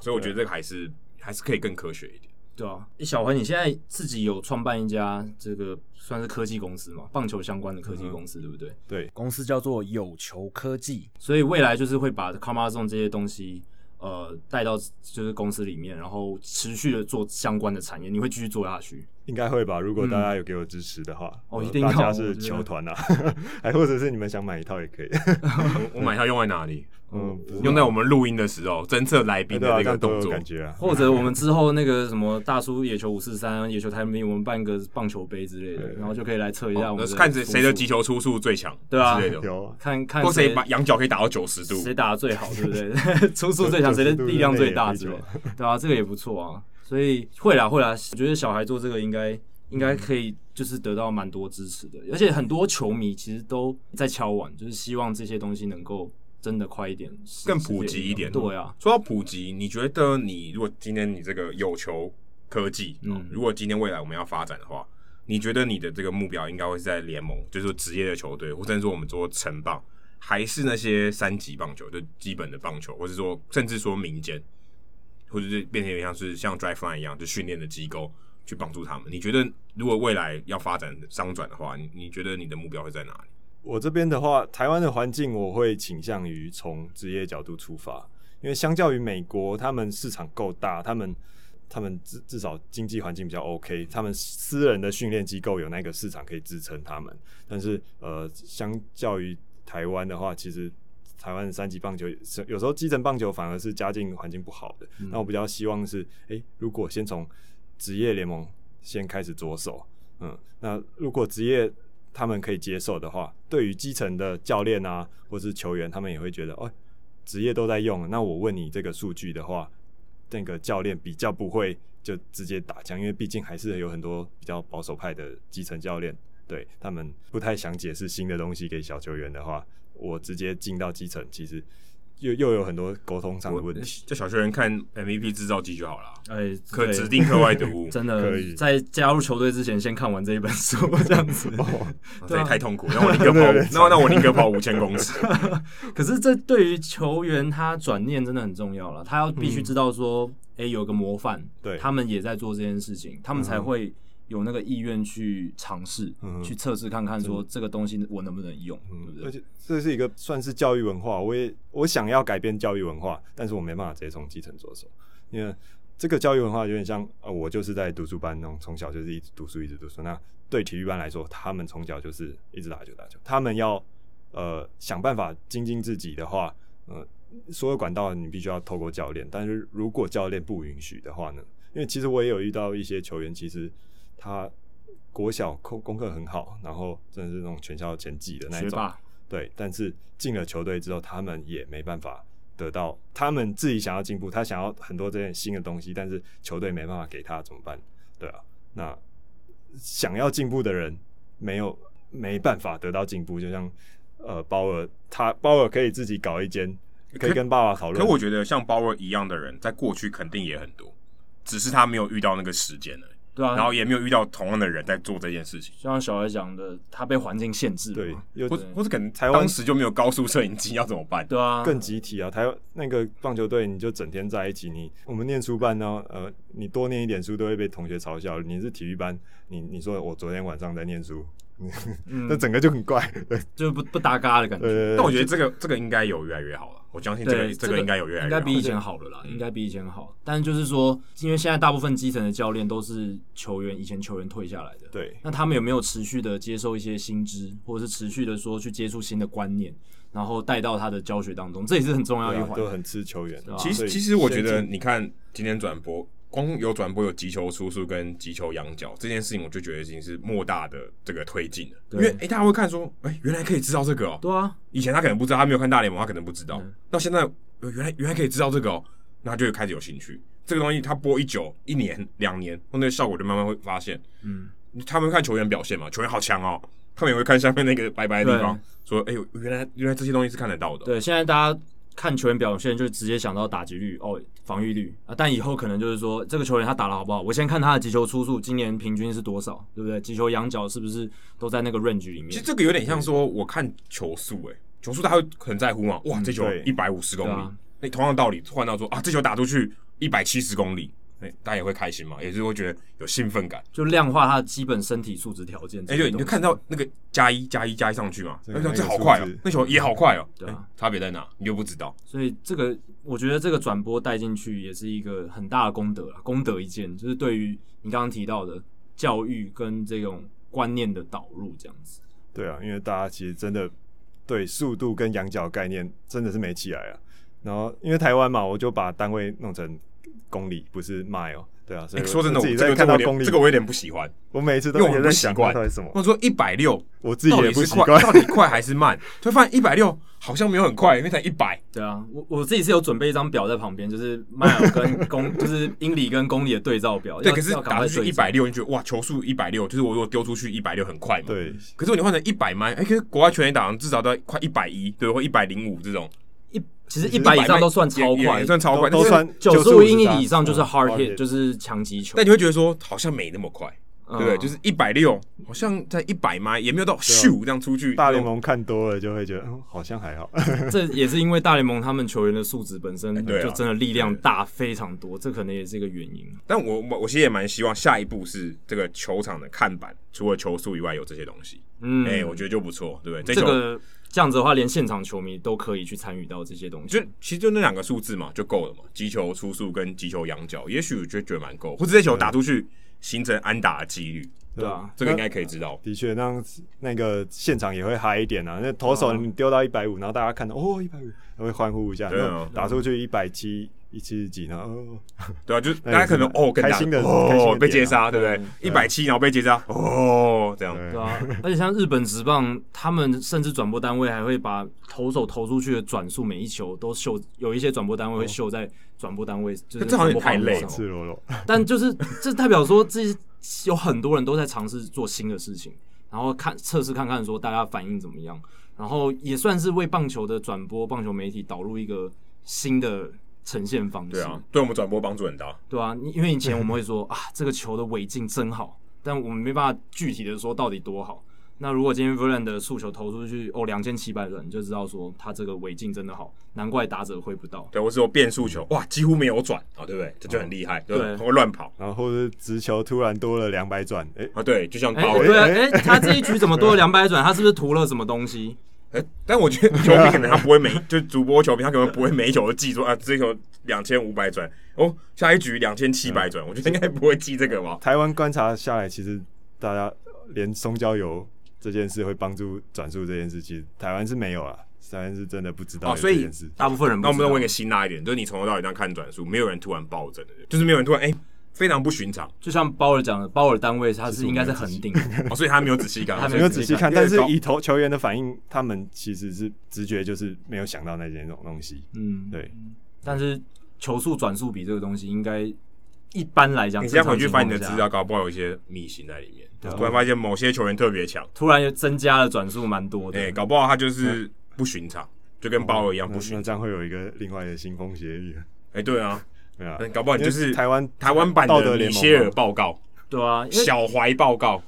[0.00, 2.30] 所以我觉得这个还是还是可以更科学一点。
[2.56, 7.08] 对啊，小何，你现在自己有创办一家这个算是科技公司嘛？
[7.12, 8.72] 棒球相关的科技公司，对不对？
[8.86, 13.62] 对，公司叫做有球科技，所以未来就是会把 COMAZONE 这些东西。
[14.00, 19.06] 呃，带到就是公司里面，然后持续的做相关的产业，你会继续做下去？
[19.26, 22.94] 应该会吧，如果大家有给我支持的话，哦，一定要，大家是球团啊，
[23.62, 25.08] 还或者是你们想买一套也可以。
[25.94, 26.86] 我买一套用在哪里？
[27.12, 30.72] 嗯，用在我们录音的时候，侦测来宾的那个动作，感觉啊。
[30.78, 39.40] 或者我们之后那个什么大叔野球五四三野球台名，我们办个棒球杯之类的，然后就可以来测一下我们看谁谁的击球出速最强，对啊，之类的。
[39.78, 43.30] 看看或谁把仰角可以打到九十度，谁打的最好，对不对？
[43.34, 45.22] 出速最强，谁的力量最大之类的，
[45.56, 46.62] 对啊，这个也不错啊。
[46.82, 49.38] 所以会啦会啦，我觉得小孩做这个应该
[49.70, 56.08] 应该可以，就是得到蛮多支持的，而且很多球迷其实都在敲碗，就是希望这些东西能够。
[56.40, 57.10] 真的快一点，
[57.44, 58.30] 更普及一点。
[58.32, 62.12] 对啊，说到普及，你觉得你如果今天你这个有球
[62.48, 64.86] 科技，嗯，如果今天未来我们要发展的话，
[65.26, 69.82] 你觉得你的这个目标应该会是在联盟，就是说职业的球队，或者说我们说城棒，
[70.18, 74.42] 还是那些三级棒球，就基本的棒球，或者说甚至说民间，
[75.28, 78.12] 或者是变成像是像 Driveline 一样，就训练的机构
[78.44, 79.12] 去帮助他们？
[79.12, 83.28] 你觉得如果未来要发展商转的话，你你觉得你的目标会在哪里？
[83.62, 88.08] 我这边的话，台湾的环境我会倾向于从职业角度出发，
[88.40, 91.14] 因为相较于美国，他们市场够大，他们
[91.68, 97.14] 他们至至少经济环境比较 OK，他们私人的训练机构有那个市场可以支撑他们。
[97.46, 100.72] 但是呃，相较于台湾的话，其实
[101.18, 102.06] 台湾的三级棒球
[102.46, 104.86] 有时候基层棒球反而是家境环境不好的。
[105.00, 107.28] 嗯、那我比较希望是，诶、欸，如果先从
[107.76, 108.46] 职业联盟
[108.80, 109.86] 先开始着手，
[110.20, 111.70] 嗯，那如果职业。
[112.12, 116.70] 他们可以接受的话，对于基层的教练啊，或是球员，他们也会觉得，哦，
[117.24, 119.70] 职业都在用，那我问你这个数据的话，
[120.30, 126.16] 那个教练比较不会就直接打枪，因为毕竟还是有很多比较保守派的基层教练，
[126.46, 131.62] 对，他们不太想解释新的东西给小球员的话，我直接进到基层，其实。
[132.20, 136.04] 又又有很多沟通上的问题，就小学员看 MVP 制造机就好了。
[136.28, 140.76] 哎、欸，可指定课外读物， 真的可以在加入球队之前先看完这一本书，
[141.06, 141.50] 这样子。
[141.58, 141.86] 哦，
[142.28, 145.18] 这也太痛苦，那我宁可跑，那那我宁可跑五千公尺。
[145.94, 153.92] 可是这对于球员他转念真的很重要了，他要必须知道说，哎、嗯欸，有个模范，对，他们也在做这件事情，他们才会。
[154.30, 159.26] 有那个意愿去尝试，嗯、去测试看看，说这个东西我能不能用，嗯、对不对？
[159.26, 164.86] 而且这是一个算是教育文化，我也我想要改变教育文化，但是我没办法直接从基层着手，
[165.30, 165.52] 因为
[165.98, 170.00] 这个教育文化有点像，呃，我就是在读书班那种，从小就是一直读书，一直读书。
[170.02, 170.16] 那
[170.48, 173.84] 对体育班来说，他们从小就是一直打球打球，他们要
[174.30, 176.54] 呃想办法精进自己的话，
[176.86, 177.04] 呃，
[177.48, 181.42] 所有管道你必须要透过教练，但是如果教练不允许的话呢？
[181.74, 183.68] 因为其实我也有遇到一些球员，其实。
[184.22, 184.48] 他
[185.10, 189.50] 国小功功课很好，然后真的是那种全校前几的那种，霸对。
[189.56, 192.22] 但是进了球队之后，他们也没办法
[192.54, 197.80] 得到他们自己想要进步，他想要很多这些新的东西，但是球队没办法给他怎么办？
[198.18, 198.40] 对啊，
[198.74, 198.96] 那
[199.78, 200.96] 想要进步的人
[201.38, 201.76] 没有
[202.10, 203.70] 没办法得到进步，就像
[204.18, 206.76] 呃鲍尔，他鲍尔可以自己搞一间，
[207.18, 208.04] 可以跟爸爸讨论。
[208.04, 210.94] 可我觉得像鲍尔一样的人，在过去肯定也很多，
[211.44, 213.08] 只是他没有遇到那个时间了。
[213.40, 215.74] 对啊，然后也没有遇到同样的人在做这件事情。
[215.76, 221.26] 就像小孩讲的，他被环境限制了对或或者可能台湾当时就没有高速摄影机，要怎么办？
[221.26, 222.30] 对啊，更集体啊！
[222.30, 228.40] 台湾那个棒球队，你就整天在一起，你我们念书班呢，呃，你多念一点书都会被同学嘲笑。
[228.40, 229.18] 你是体育班，
[229.48, 231.24] 你你说我昨天晚上在念书，
[232.06, 233.10] 嗯那整个就很怪。
[233.28, 234.96] 对 就不不搭嘎的感觉。
[234.96, 236.80] 但我觉得这个这个应该有越来越好了。
[236.92, 240.16] 我相信这个，这个应该有越来越好应该比以前好了啦，嗯应该比以前好。
[240.24, 249.72] 但是就是说，因为现在大部分基层的教练都是球员，以前球员退下来的，对那他们有没有持续的接受一些新知，或者是持续的说去接触新的观念，
[250.10, 252.58] 然后带到他的教学当中，这也是很重要一环。
[252.58, 253.40] 都很吃球员。
[253.48, 261.76] 啊其实其实我觉得，你看今天转播，光有转播有急球出速跟急球仰角这件事情，我就觉得已经是莫大的这个推进了。
[261.90, 266.60] 因对为诶、大家会看说，诶、原来可以知道这个哦、对啊，以前他可能不知道，他没有看大联盟，他可能不知道。
[266.62, 267.20] 嗯那现在、
[267.60, 268.82] 呃原来原来可以知道这个哦、
[269.22, 270.18] 那他就会开始有兴趣。
[270.46, 274.00] 这个东西他播一久、一年、两年，那个效果就慢慢会发现。
[274.22, 274.48] 嗯，
[274.86, 276.60] 他们看球员表现嘛，球员好强哦，
[276.96, 280.86] 他们也会看下面那个白白的地方，说，哎呦，原来原来这些东西是看得到的哦。
[280.86, 281.60] 对，现在大家
[282.00, 290.00] 看球员表现，就直接想到打击率哦，防御率啊，但以后可能就是说，这个球员他打得好不好，我先看他的击球出速，今年平均是多少，对不对？
[290.00, 292.30] 击球仰角是不是都在那个 range 里面？
[292.30, 296.00] 其实这个有点像说，我看球速，诶，球速他会很在乎嘛。
[296.06, 297.50] 哇，这球对一百五十公里
[297.80, 301.09] 那同样的道理换到说啊，这球打出去一百七十公里，哎，
[301.42, 303.62] 大家也会开心嘛，也是会觉得有兴奋感。
[303.72, 305.82] 就量化他的基本身体素质条件。
[305.88, 311.28] 哎，对，你就看到那个加一加一加一上去嘛，那球这个那个这好快那球也好快哦，对啊哎差别在哪？
[311.38, 311.94] 你就不知道。
[312.04, 318.62] 所以这个我觉得这个转播带进去也是一个很大的功德啦，功德一件，就是对于你刚刚提到的
[318.96, 322.00] 教育跟这种观念的导入这样子。
[322.32, 323.68] 对啊，因为大家其实真的
[324.26, 326.98] 对速度跟仰角概念真的是没起来啊。
[327.42, 329.78] 然后因为台湾嘛，我就把单位弄成
[330.30, 331.44] 公里，不是 mile。
[331.66, 335.88] 对啊，所以哎，说真的，我自己在我这个这个我有点看到公里，这个我有点不喜欢，我每次都因为我很不习惯它到底什么。
[335.90, 336.82] 或者说一百六。
[337.00, 338.02] 我自己也不习惯。
[338.02, 338.98] 到底快还是慢？
[339.20, 341.58] 就发现一百六好像没有很快，因为才一百。
[341.72, 347.22] 对啊，我我自己是有准备一张表在旁边，就是 mile 跟公， 就是英里跟公里的对照表。
[347.22, 351.28] 对，可是打出去一百六，你觉得哇，球速一百六，就是我如果丢出去一百六很快嘛。。
[351.28, 356.10] 对，可是你换成一百迈，哎，可是国外全垒打至少都要快一百一，对，或一百零五这种，
[356.52, 362.14] 一其实一百以上都算超快也，算超快，都都算九十五英里以上就是嗯 hard hit，hit 就是强击球。
[362.16, 363.68] 但你会觉得说好像没那么快，
[364.08, 364.36] 对不对？
[364.36, 367.94] 嗯就是一百六，好像在一百迈也没有到咻这样出去。
[367.94, 370.28] 大联盟看多了就会觉得，嗯，好像还好。
[370.68, 376.26] 这也是因为大联盟他们球员的素质本身就真的力量大非常多，这可能也是一个原因。
[376.44, 381.62] 但我我我其实也蛮希望下一步是这个球场的看板，除了球速以外有这些东西。
[381.82, 383.34] 嗯，哎、我觉得就不错，对不对？
[383.34, 383.80] 球这个
[384.12, 387.00] 这样子的话，连现场球迷都可以去参与到这些东西就。
[387.20, 388.80] 其实就那两个数字嘛，就够了嘛。
[388.92, 392.66] 击球出速跟击球仰角，也许我觉得觉得蛮够，或者这球打出去
[393.00, 395.80] 形成安打的几率，对啊，这个应该可以知道。
[395.82, 396.42] 的确，那
[396.80, 398.58] 那个现场也会嗨一点啊。
[398.60, 402.10] 那投手你丢到一百五，然后大家看到哦一百五，会欢呼一下。
[402.10, 404.98] 对啊打出去一百七、一七十几，呢哦，
[405.44, 408.40] 对啊，就大家可能哦更大开心的哦被接杀，对不对？
[408.68, 410.76] 一百七然后被接杀，哦这样。
[410.76, 421.22] 对对啊，而且像日本职棒，他们甚至转播单位还会把投手投出去的转速每一球都秀，有一些转播单位会秀在转播单位，就是这好像也太累赤裸裸。
[421.46, 421.92] 但就是
[422.22, 423.00] 这代表说，这
[423.64, 425.72] 有很多人都在尝试做新的事情，
[426.10, 428.40] 然后看测试看看说大家反应怎么样，
[428.76, 432.08] 然后也算是为棒球的转播、棒球媒体导入一个
[432.44, 433.10] 新的
[433.44, 434.12] 呈现方式。
[434.12, 435.56] 对啊，对我们转播帮助很大。
[435.68, 441.22] 对啊，因为以前我们会说啊，这个球的尾劲真好，但我们没办法具体的说到底多好。
[441.62, 447.68] 那如果今天 Verlander 的速球投出去哦两千七百人，你就知道说他这个尾劲真的好，难怪打者挥不到。
[447.70, 450.16] 对，我是有变速球，哇，几乎没有转啊，对不对？
[450.18, 457.22] 这就很厉害，对，对会乱跑然后或者直球突然多了两百转，哎，啊，对，就像哎、包对啊，哎哎、他这一局怎么多了两百转？
[457.22, 458.56] 他是不是涂了什么东西？
[458.92, 463.34] 哎，但我觉得 球迷可能他不会每就主播球迷他可能不会每一球都记住啊，这球
[463.64, 467.78] 两千五百转哦，下一局两千七百转，我觉得应该不会记这个吧。
[467.80, 469.20] 台湾观察下来，其实
[469.58, 469.92] 大家
[470.30, 471.28] 连松焦油
[471.60, 474.58] 这件事会帮助转速这件事，其实台湾是没有啊，
[474.90, 476.50] 台湾是真的不知道所以这件事。
[476.56, 481.14] 大部分人不知道那我们再问一个辛辣一点，就是你从头到尾这样看转速，没有人突然暴增的，就是没有人突然哎、
[481.60, 491.84] 非常不寻常就像鲍尔讲的，鲍尔单位他是应该是恒定的，哦，所以他没有仔细看，他没有仔细看，但是以投球员的反应，他们其实是直觉就是没有想到那件这种东西。
[491.92, 492.50] 嗯，对，
[493.04, 493.38] 但是
[493.78, 495.42] 球速转速比这个东西应该
[496.14, 499.46] 一般来讲，你现在回去翻你的资料，搞不好有一些秘辛在里面。
[499.76, 503.20] 突然发现某些球员特别强，突然又增加了转速蛮多的。
[503.20, 505.06] 哎、搞不好他就是不寻常，
[505.38, 506.38] 就跟鲍尔一样不寻常。
[506.38, 508.34] 那这样会有一个另外的腥风血雨。
[508.72, 509.22] 哎、对啊，
[509.60, 512.80] 对啊，搞不好你就是台湾台湾版的米道德联盟嘛歇尔报告，
[513.10, 514.62] 对啊，小怀报告。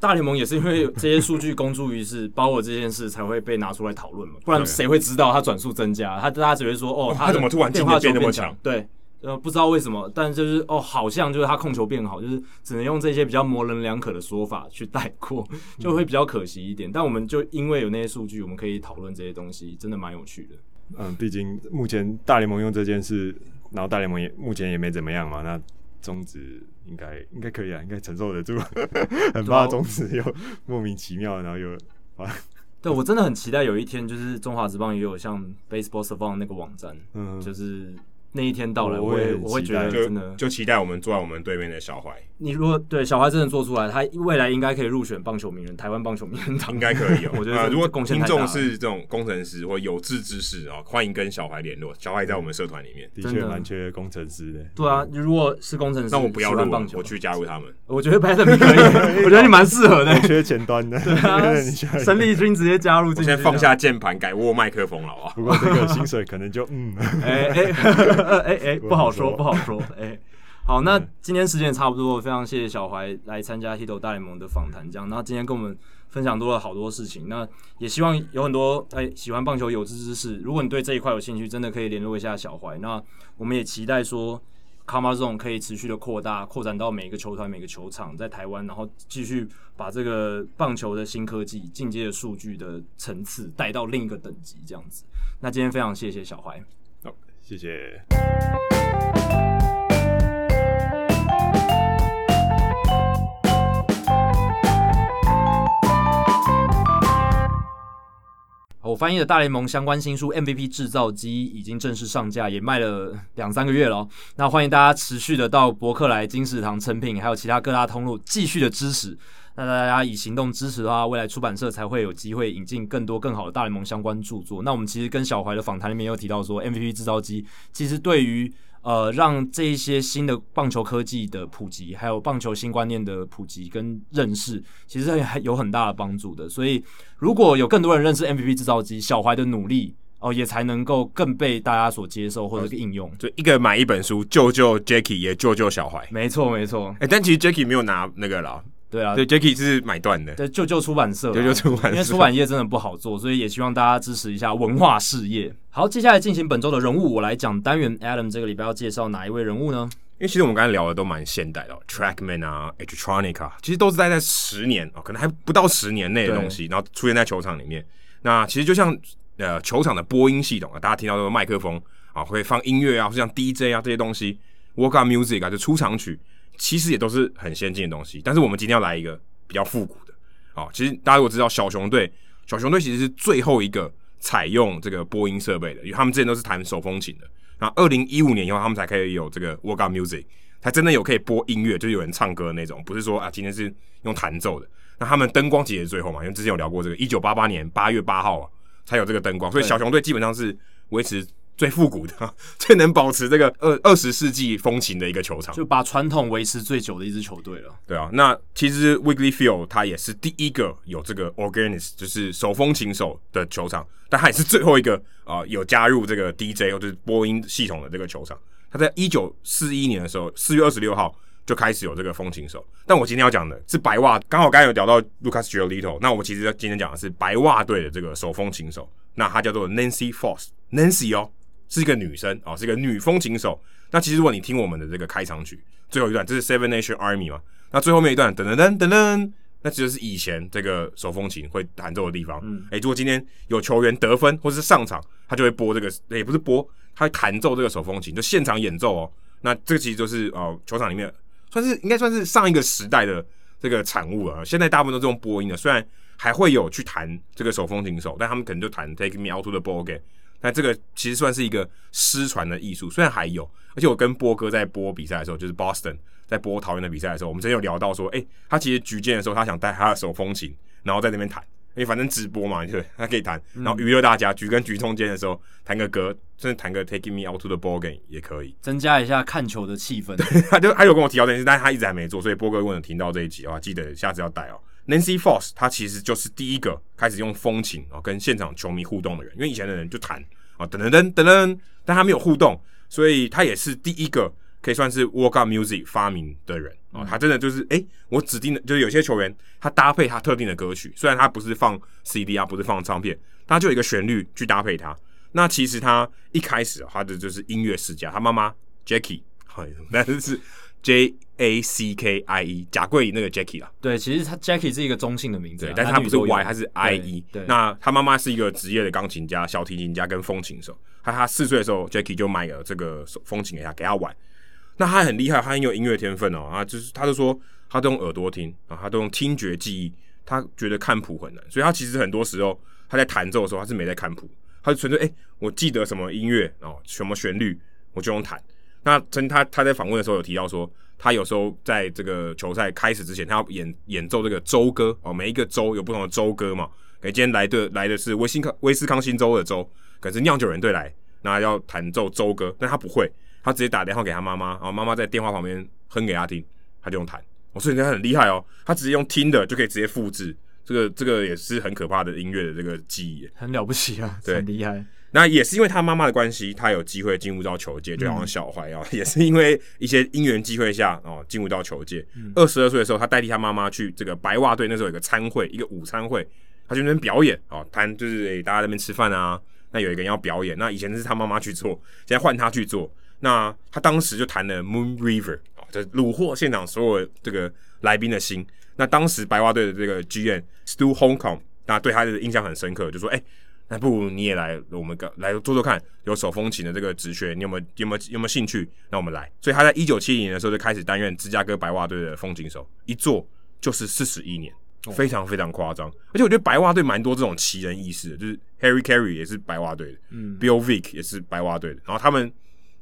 [0.00, 6.18] 大联盟也是因为这些数据公诸于世，包括这件事才会被拿出来讨论嘛， 不然谁会知道他转速增加？
[6.20, 8.56] 他大家只会说哦，他怎么突然变化变那么强？
[8.62, 8.86] 对，
[9.22, 15.44] 呃，不知道为什么，但就是哦，好像就是他控球变好，就是只能用这些比较模棱两可的说法去带过，
[15.80, 16.88] 就会比较可惜一点。
[16.90, 20.54] 但我们就因为有那些数据，我们可以讨论这些东西，真的蛮有趣的。
[20.96, 23.34] 嗯，毕竟目前大联盟用这件事，
[23.70, 25.60] 然后大联盟也目前也没怎么样嘛，那。
[26.00, 28.56] 中职应该应该可以啊，应该承受得住。
[29.34, 30.34] 很怕中职又
[30.64, 31.72] 莫名其妙，然后又
[32.16, 32.32] 啊，
[32.80, 37.94] 对我真的很期待有一天，就是中华职棒也有像 Baseball Savant 那个网站，嗯，就是。
[38.30, 42.14] 那一天到来，我也我会觉得真的就期待我们坐在我们对面的小怀。
[42.38, 47.30] 你如果对小孩真的做出来，他未来应该可以入选棒球名人，台湾棒球名人 堂应该可以哦。
[47.36, 51.92] 我觉得如果听众是这种工程师或有志之士啊，欢迎跟小孩联络。
[51.98, 54.60] 小孩在我们社团里面，的确蛮缺工程师的。
[54.74, 57.68] 对啊，如果是工程师，那我不要入棒球，我去加入他们。
[57.86, 58.78] 我觉得你可以，
[59.24, 61.00] 我觉得你蛮适合的，缺前端的。
[61.00, 61.40] 对啊，
[61.98, 65.32] 生力军直接加入，我现在放下键盘，改握麦克风了啊。
[65.34, 67.72] 不过这个薪水可能就嗯，哎哎
[68.44, 68.88] 哎哎不。
[68.88, 69.80] 不好说，不好说。
[69.98, 70.20] 哎、欸，
[70.68, 75.08] 好，那今天时间也差不多，非常谢谢小怀来参加《Hito 大联盟》的访谈，这样。
[75.08, 75.74] 那今天跟我们
[76.10, 82.76] 分享多了好多事情，那也希望有很多哎、欸、喜欢棒球有志之士，如果你对这一块有兴趣，真的可以联络一下小怀。
[82.80, 83.02] 那
[83.38, 84.38] 我们也期待说
[84.86, 95.04] ，Karma Zone 可以持续的扩大，扩展到每个球团、每个球场，在台湾，然后继续把这个棒球的新科技、进阶的数据的层次带到另一个等级，这样子。
[95.40, 96.62] 那今天非常谢谢小怀，
[97.02, 97.98] 好，谢谢。
[108.80, 114.06] 我翻译的大联盟相关新书《MVP 制造机》已经正式上架，也卖了两三个月了。
[114.36, 119.18] 那欢迎大家持续的到博客来、金石堂、成品，还有其他各大通路继续的支持。
[119.56, 124.62] 那大家以行动支持的话，未来出版社才会有机会引进更多更好的大联盟相关著作。
[124.62, 127.42] 那我们其实跟小怀的访谈里面有提到说，《MVP 制造机》
[127.72, 128.50] 其实对于
[128.82, 136.48] 呃，让这一些新的棒球科技的普及，还有棒球新观念的普及跟认识，其实还有很大的帮助的。
[136.48, 136.82] 所以，
[137.16, 143.10] 如果有更多人认识 MVP 制造机，小怀的努力哦，也才能够更被大家所接受或者是应用。
[143.18, 146.06] 就一个买一本书，救救 Jacky，也救救小怀。
[146.10, 146.88] 没错，没错。
[146.94, 148.62] 哎、欸，但其实 Jacky 没有拿那个啦。
[148.90, 155.54] 对啊，对，Jacky 是买断的，对，就就出版社，救救出版社，因为出版业真的不好做，所以也希望大家支持一下文化事业。
[155.68, 157.98] 好，接下来进行本周的人物，我来讲单元。
[157.98, 159.88] Adam 这个礼拜要介绍哪一位人物呢？
[160.18, 167.86] 因为其实我们刚才聊的都蛮现代的，Trackman 啊，Electronic 啊，其实都是待在十年哦，可能还不到十年内的东西，然后出现在球场里面。
[168.22, 168.96] 那其实就像
[169.36, 171.80] 呃球场的播音系统啊，大家听到这个麦克风
[172.14, 174.40] 啊，会放音乐啊，或像 DJ 啊这些东西
[174.74, 176.18] ，Walk-up Music 啊，就出场曲，
[176.58, 178.20] 其实也都是很先进的东西。
[178.22, 179.18] 但是我们今天要来一个。
[179.48, 180.12] 比较复古的，
[180.52, 182.12] 哦，其实大家如果知道小熊队，
[182.44, 183.90] 小熊队其实是最后一个
[184.20, 187.26] 采用这个播音设备的，因为他们之前都是弹手风琴的。
[187.58, 190.26] 然后二零一五年以后，他们才可以有这个 Workout Music，
[190.60, 194.68] 才真的有可以播音乐，就是有人唱歌的那种，不是说啊今天是用弹奏的。
[194.98, 198.50] 那他们灯光其实也是最后嘛，因为之前有聊过这个，一九八八年八月八号啊
[198.84, 200.54] 才有这个灯光，所以小熊队基本上是
[200.90, 201.26] 维持。
[201.58, 207.74] 最复古的， 最能保持这个二二十世纪风情的一个球场，就把传统维持最久的一支球队了。
[207.84, 214.94] 对啊，那其实 Wrigley Field 它也是第一个有这个 organist，就是手风琴手的球场，但它也是最后一个
[215.24, 218.38] 啊、呃、有加入这个 DJ 或者是播音系统的这个球场。
[218.70, 221.12] 它在一九四一年的时候，四月二十六号
[221.44, 222.64] 就开始有这个风琴手。
[222.86, 231.32] 但我今天要讲的是白袜，刚好刚才有聊到 Lucas Giolito，那我们其实今天讲的是白袜队的这个手风琴手，那他叫做 Nancy Foss，Nancy 哦。
[231.68, 233.60] 是一个女生哦，是一个女风琴手。
[233.90, 237.40] 那其实如果你听我们的这个开场曲最后一段，这是 Seven Nation Army 嘛？
[237.70, 239.32] 那最后面一段噔噔噔噔噔，
[239.62, 242.40] 那其实是以前这个手风琴会弹奏的地方。
[242.42, 249.12] 嗯，哎，如果今天有球员得分或者是上场，他就会播这个，也不是播，他会弹奏这个手风琴，就现场演奏哦。
[249.40, 251.12] 那这个其实就是哦，球场里面
[251.50, 253.24] 算是应该算是上一个时代的
[253.60, 254.44] 这个产物了。
[254.44, 255.86] 现在大部分都是用播音的，虽然
[256.16, 260.00] 还会有去弹这个手风琴手，但他们可能就弹 Take Me Out to the Ball Game。
[260.40, 265.96] 那这个其实算是一个失传的艺术，虽然还有，而且我跟波哥在播比赛的时候，就是 Boston
[266.26, 271.42] 在播桃园的比赛的时候，我们之前有聊到说，哎、欸，他其实举剑的时候，他想带他的手风琴，然后在那边弹，
[271.74, 280.16] 因为反正直播嘛，对，他可以弹，然后娱乐大家，举跟举中间的时候弹个歌，甚至弹个 Taking Me Out to the Ball Game 也可以，增加一下看球的气氛。
[280.50, 284.60] 他就他有跟我提到这件事，但是他一直还没做，所以波哥如果听到这一集的话，记得下次要带哦。
[284.88, 290.20] Nancy Foss 他其实就是第一个开始用风琴哦跟现场球迷互动的人，因为以前的人就弹。
[290.56, 294.28] 啊，噔噔噔噔噔，但他没有互动，所以他也是第一个
[294.60, 296.76] 可以算是 Walk-up Music 发明的人。
[296.90, 303.16] 哦，他真的就是哎、欸，我指定的，就是有些球员他搭配他特定的歌曲，虽然他不是放 CD 啊，不是放唱片，
[303.46, 304.96] 他就有一个旋律去搭配他。
[305.30, 308.52] 那其实他一开始他的就是音乐世家，他妈妈
[308.84, 309.22] Jackie，
[309.90, 310.40] 那就是
[310.82, 313.72] J A C K I E 贾桂林那个 Jackie 啦。
[313.80, 317.24] 对，其实他 Jackie 是一个中性的名字，对，但是他不是 Y，他是 I E。
[317.32, 320.76] 对，那他妈妈是一个职业的钢琴家、小提琴家跟风琴手。
[321.02, 324.14] 他他四岁的时候，Jackie 就买了这个风琴给他，给他玩。
[324.76, 327.38] 那他很厉害，他很有音乐天分哦啊，就是他就说
[327.68, 329.92] 他都用耳朵听啊，他都用听觉记忆，
[330.24, 334.30] 他觉得看谱很难，所以他其实很多时候他在弹奏的时候他是没在看谱，
[334.62, 337.58] 他就纯粹哎，我记得什么音乐哦，什么旋律
[337.92, 338.40] 我就用弹。
[338.82, 346.68] 那曾他他在访问的时候有提到说，他有时候在这个球赛开始之前，他要演演奏这个州歌哦，每一个州有不同的州歌嘛，
[347.00, 349.70] 哎，今天来的来的是威斯康威斯康星州的州，
[350.00, 350.92] 可是酿酒人队来，
[351.22, 353.10] 那要弹奏州歌，但他不会。
[353.40, 356.44] 他直接打电话给他妈妈，然后妈妈在电话旁边哼给他听，
[356.82, 357.22] 他就用弹。
[357.52, 364.84] 我说人家很厉害哦，他直接用听的就可以直接复制，这个这个也是很可怕的音乐的这个记忆，很了不起啊，对，很厉害。
[365.10, 372.06] 那也是因为他妈妈的关系，他有机会进入到球界，就好像小怀啊，也是因为一些因缘机会下哦，进入到球界。
[372.34, 376.26] 二十二岁的时候，他代替他妈妈去这个白袜队，那时候有个餐会，一个午餐会，
[376.68, 379.40] 他去那边表演哦，谈就是诶，大家在那边吃饭啊，
[379.72, 381.70] 那有一个人要表演，那以前是他妈妈去做，
[382.06, 382.92] 现在换他去做。
[383.20, 388.46] 那他当时就弹了《Moon River》啊，就虏获现场所有这个来宾的心。
[388.76, 393.24] 那当时白袜队的这个 GM Stu Hong Kong，那对他的印象很深刻，就说：“哎、欸，
[393.68, 398.68] 那不如你也来，我们来做做看，有手风琴的这个职缺，你有没有有没有有没有兴趣？
[398.90, 403.26] 那我们来。”所以他在一九七零年的时候就开始担任芝加哥白袜队的风琴手，一做
[403.60, 404.52] 就是四十一年，
[404.92, 405.88] 非常非常夸张。
[406.12, 412.32] 而且我觉得白袜队蛮多这种奇人异事的，就是 Harry Carey 也是白袜队的，嗯，Bill Veeck 也是白袜队的，然后他们。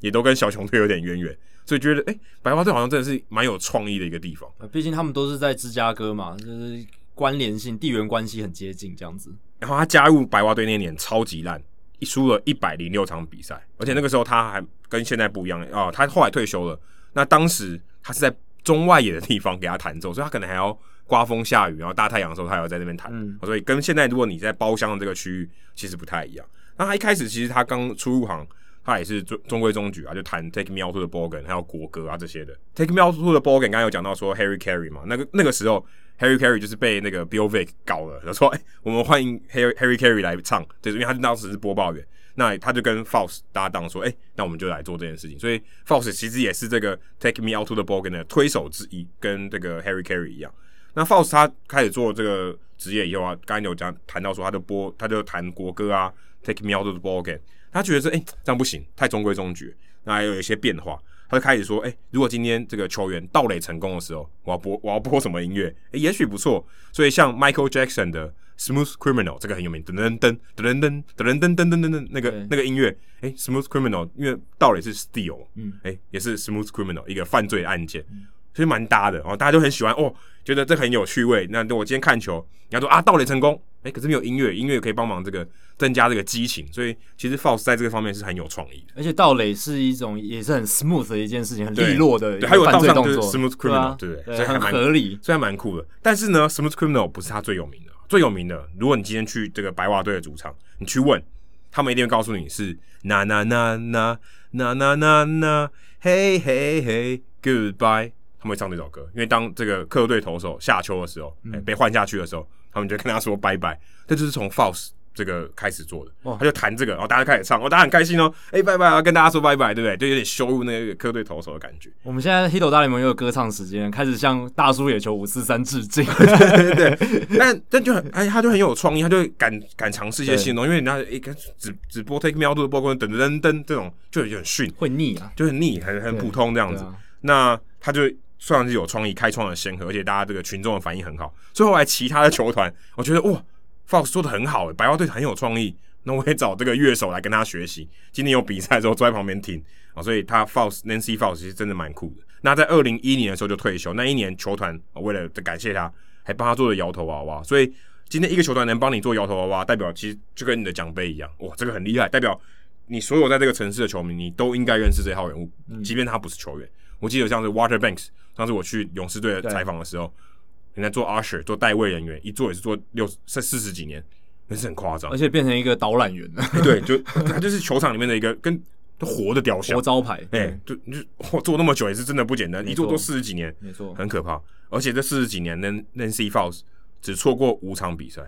[0.01, 4.49] 也都跟小熊队有点渊源，所以觉得哎、欸，白袜队好像真的是蛮有创意的一个地方。
[4.71, 9.35] 毕竟他们都是在芝加哥嘛，就是关联性、地缘关系很接近这样子。
[9.59, 11.63] 然后他加入白袜队那年超级烂，
[11.99, 16.79] 一输了一百零六场比赛，而且那个时候他还跟现在不一样啊、哦，他后来退休了。
[17.13, 26.47] 那当时他是在中外野的地方给他弹奏，所以他可能还要刮风下雨，然后大太阳的时候他还要在那边弹、嗯，所以跟现在如果你在包厢的这个区域其实不太一样。
[26.77, 28.47] 那他一开始其实他刚出入行。
[28.89, 32.57] 他也是中中规中矩啊，就弹 Take Me Out to the Game，还有国歌啊这些的。
[32.73, 35.85] Take Me Out to the Game 刚刚有讲到说 Harry Carey 嘛，那个那个时候
[36.19, 42.07] Harry Carey 就是被那个 Bill Vick 搞了，他说哎、我们欢迎 Harry Harry Carey 来唱，就是因为他当时是播报员，
[42.37, 45.39] 那他就跟 Fox 搭档说，哎、那我们就来做这件事情。
[45.39, 50.53] 所以 Fox 其实也是这个 Take Me Out to the Ball Game 的推手之一，跟这个 Harry Carey 一样。
[50.95, 56.13] 那 Fox 他开始做这个职业以后啊，刚才有讲谈到说，他就播他就弹国歌啊
[56.43, 57.41] ，Take Me Out to the Ball Game。
[57.71, 59.77] 他觉得说哎、欸、这样不行，太中规中矩。
[60.05, 65.69] 那还有一些变化，他就开始说：哎、欸，如果今天这个球员盗垒成功的时候，我要播我要播什么音乐？
[65.87, 66.67] 哎、欸，也许不错。
[66.93, 78.05] 所以像 Michael Jackson 的 Smooth Criminal 这个很有名，噔噔噔噔噔噔噔噔噔噔噔那个那个音乐，哎、欸、，Smooth Criminal 因为盗垒是 Steal，嗯，哎、欸，也是 Smooth Criminal 一个犯罪案件。
[78.11, 78.27] 嗯
[78.57, 80.11] 其实蛮搭的哦，大家都很喜欢哦，
[80.43, 81.47] 觉得这很有趣味。
[81.51, 83.53] 那我今天看球，你要说啊，盗垒成功，
[83.83, 85.47] 哎、欸，可是没有音乐，音乐可以帮忙这个
[85.77, 88.95] 增加这个激情，所以其实 Fox 在这个方面是很有创意的。
[88.97, 94.47] 而且盗垒是一种也是很 smooth 的一件事情，很利落的，对，还有道上就是 smooth criminal，对不对？
[94.47, 95.87] 还蛮合理，虽然蛮酷的。
[96.01, 101.23] 但是呢，smooth criminal 不是他最有名的，最有名的，如果你今天去这个白袜队的主场，你去问
[101.71, 104.19] 他们，一定会告诉你是那那那那
[104.53, 105.71] 那那那那
[106.01, 108.13] 嘿嘿嘿 goodbye。
[108.51, 113.79] 会唱这首歌，因为当这个客队投手下球的时候，欸、被换下去的时候，他们就跟他说拜拜。
[114.07, 119.97] 这就是从 False 这个开始做的，他就弹这个，然后大家开始唱，哦，大家很开心哦，哎、欸，拜拜啊，跟大家说拜拜，对不对？
[119.97, 121.91] 就有点羞辱那个客队投手的感觉。
[122.05, 126.05] 我们现在 Hito 大联盟又有歌唱时间，开始向大叔野球五四三致敬。
[126.19, 136.85] 对对对，但但就很哎，他就很有创意，他就会敢敢尝试一些新东西，因为人家一开始只只播 Take Me Out to the Ball Game 噔噔噔这种就很逊，会腻啊，就很腻，很很普通这样子。
[136.85, 138.03] 啊、那他就。
[138.39, 141.35] 算是有创意，开创了先河，而且大家这个群众的反应很好。
[141.53, 143.43] 最后来其他的球团，我觉得哇
[143.89, 145.77] ，Fox 做的很好，白袜队很有创意。
[146.05, 147.89] 那我也找这个乐手来跟他学习。
[148.13, 149.61] 今天有比赛的时候坐在旁边听
[149.93, 152.23] 啊，所以他 Fox Nancy Fox 其实真的蛮酷的。
[152.43, 155.93] 那在二零一一年的时候就退休，那一年球团为了感谢他，
[156.23, 157.43] 还帮他做了摇头娃娃。
[157.43, 157.73] 所以
[158.09, 162.41] 今天一个球团能帮你做摇头娃娃，代表其实就跟你的奖杯一样，哇，这个很厉害，代表
[162.87, 165.51] 你所有在这个城市的球迷，你都应该认识这号人物，
[165.83, 166.69] 即便他不是球员。
[167.01, 170.13] 我记得像是 Walter Banks，上次我去勇士队的采访的时候，
[170.75, 174.05] 人家做 Usher 做代位人员，一做也是做六四四十几年，
[174.49, 176.31] 那是很夸张，而且变成一个导览员。
[176.35, 176.45] 了。
[176.63, 178.61] 对，就 他就是球场里面的一个跟
[179.01, 184.41] 活的雕像，活招牌，哎、欸，就就做那么久也是真的不简单，一做做四十几年，没错，很可怕。
[184.69, 186.61] 而且这四十几年，Nancy Fox
[187.01, 188.23] 只错过五场比赛，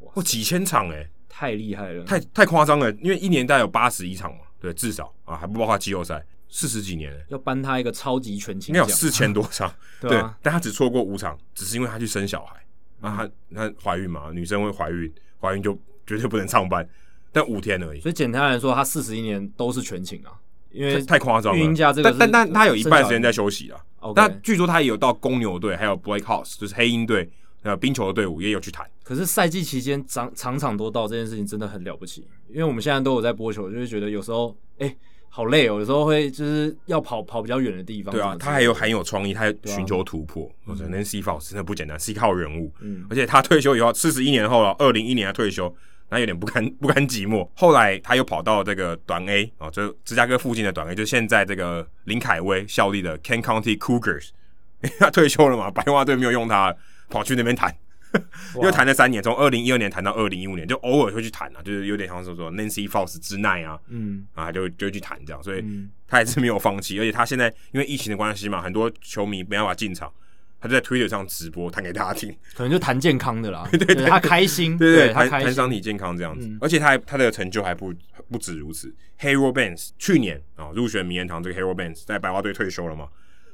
[0.00, 2.90] 哇，几千场哎、欸，太厉害了，太太夸张了。
[3.00, 6.24] 因为一年大概有八十一场嘛，对，至少啊，还不包括季后赛，
[6.56, 12.64] 四十几年、欸，要颁他一个超级全勤，应该有四千多场， 对、啊，但他只错过五场，只是因为他去生小孩，
[13.00, 15.76] 嗯、啊，他他怀孕嘛，女生会怀孕，怀孕就
[16.06, 16.88] 绝对不能上班。
[17.32, 20.30] 但五天而已，所以简单来说，他四十一年都是全勤啊，
[20.70, 21.74] 因为太夸张了。
[22.04, 23.80] 但但但他有一半时间在休息啊。
[24.14, 27.28] 但据说他也有到公牛队，还有 Black Hawks，就是黑鹰队，
[27.64, 28.88] 还有冰球的队伍也有去谈。
[29.02, 34.96] 可是赛季期间场场场都到这件事情真的很了不起，因为我们现在都有在播球，就是觉得有时候哎、欸、
[35.36, 38.14] 好累哦，有时候会就是要跑跑比较远的地方。
[38.14, 40.48] 对啊，他还有很有创意，他寻求突破。
[40.64, 42.72] 我觉得 Nancy Fox 真的不简单，是一号人物。
[42.78, 45.74] 嗯，而且他退休以后，四十一年后了，二零一一年他退休。
[46.08, 54.28] 那有点不甘不甘寂寞，后来他又跑到这个短 A 哦，就芝加哥附近的短 A，就现在这个林凯威效力的 Kent County Cougars，
[55.00, 56.72] 他退休了嘛，白袜队没有用他，
[57.08, 57.74] 跑去那边谈，
[58.62, 65.64] 又谈了三年，从二零一二年谈到二零一五年，就偶尔会去谈啊，就是有点像说说 Nancy Fox 之奈啊，嗯啊，就就去谈这样，所以
[66.06, 70.12] 他还是没有放弃，而且他现在因为疫情的关系嘛，很多球迷没办法进场。
[70.60, 73.68] 他就在 Twitter 上直播，弹给大家听， 可能就谈健康的啦。
[73.72, 76.46] 对对，对，他开心，对对，谈谈身体健康这样子。
[76.46, 77.92] 嗯、而且他还他的成就还不
[78.30, 78.90] 不止如此。
[79.20, 83.08] Harold Baines 去年啊、哦、入选名人堂，这个 Harold Baines 在白袜队退休了嘛？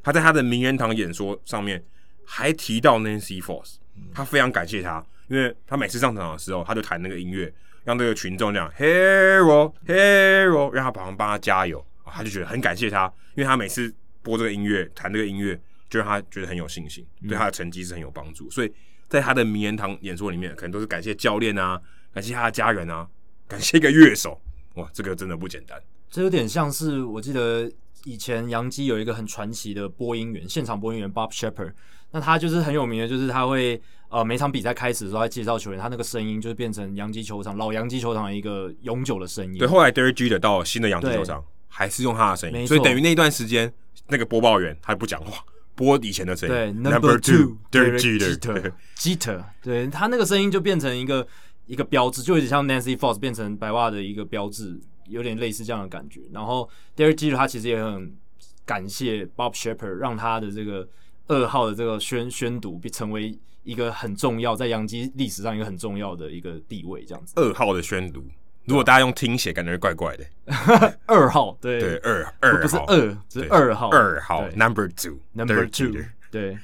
[0.04, 1.82] 他在他的名人堂演说上面
[2.24, 3.78] 还提到 Nancy Fox，
[4.14, 7.52] 他非常感谢他，因为他每次上场的时候，他就弹那个音乐，
[7.84, 15.60] 让这个群众这样 Harold Harold，让他帮帮他加油、哦，他就觉得很感谢他，因为他每次播这个音乐，弹这个音乐。
[15.90, 18.72] 就让他觉得很有信心，对他的成绩是很有帮助，嗯、所以
[19.08, 21.82] 在他的名人堂演说里面，可能都是感谢教练啊，
[22.14, 23.04] 感谢他的家人啊，
[23.48, 24.40] 感谢一个乐手，
[24.74, 25.76] 哇，这个真的不简单。
[26.08, 27.68] 这有点像是我记得
[28.04, 31.72] 以前洋基有一个很传奇的播音员，现场播音员 Bob Shepard，
[32.12, 39.58] 那他就是很有名的，就是他会呃每场比赛开始的时候，他介绍球员，他那个声音就是变成洋基球场老洋基球场的一个永久的声音。
[39.58, 43.72] 对，后来 Derek Jeter 到新的洋基球场，还是用他的声音，所以等于那一段时间
[44.08, 45.44] 那个播报员他不讲话。
[45.76, 51.26] 播以前的声音，对，Number Two，Derek Jeter，Jeter，对 他那个声音就变成一个
[51.64, 54.78] 一个标志，就有点像 Nancy Fox 变成白袜的一个标志，
[55.10, 56.22] 有点类似这样的感觉。
[56.32, 58.16] 然后 Derek Jeter 他其实也很
[58.64, 60.88] 感谢 Bob Shepard，让他的这个
[61.26, 67.34] 二号的这个宣宣读成为一个很重要，在洋基历史上一个很重要的一个地位，这样子。
[67.36, 68.24] 二号的宣读。
[68.66, 70.24] 如果大家用听写，感觉怪怪的。
[71.06, 76.04] 二号，对对，二二不是二，是二号，二号，Number Two，Number Two。
[76.30, 76.56] 对，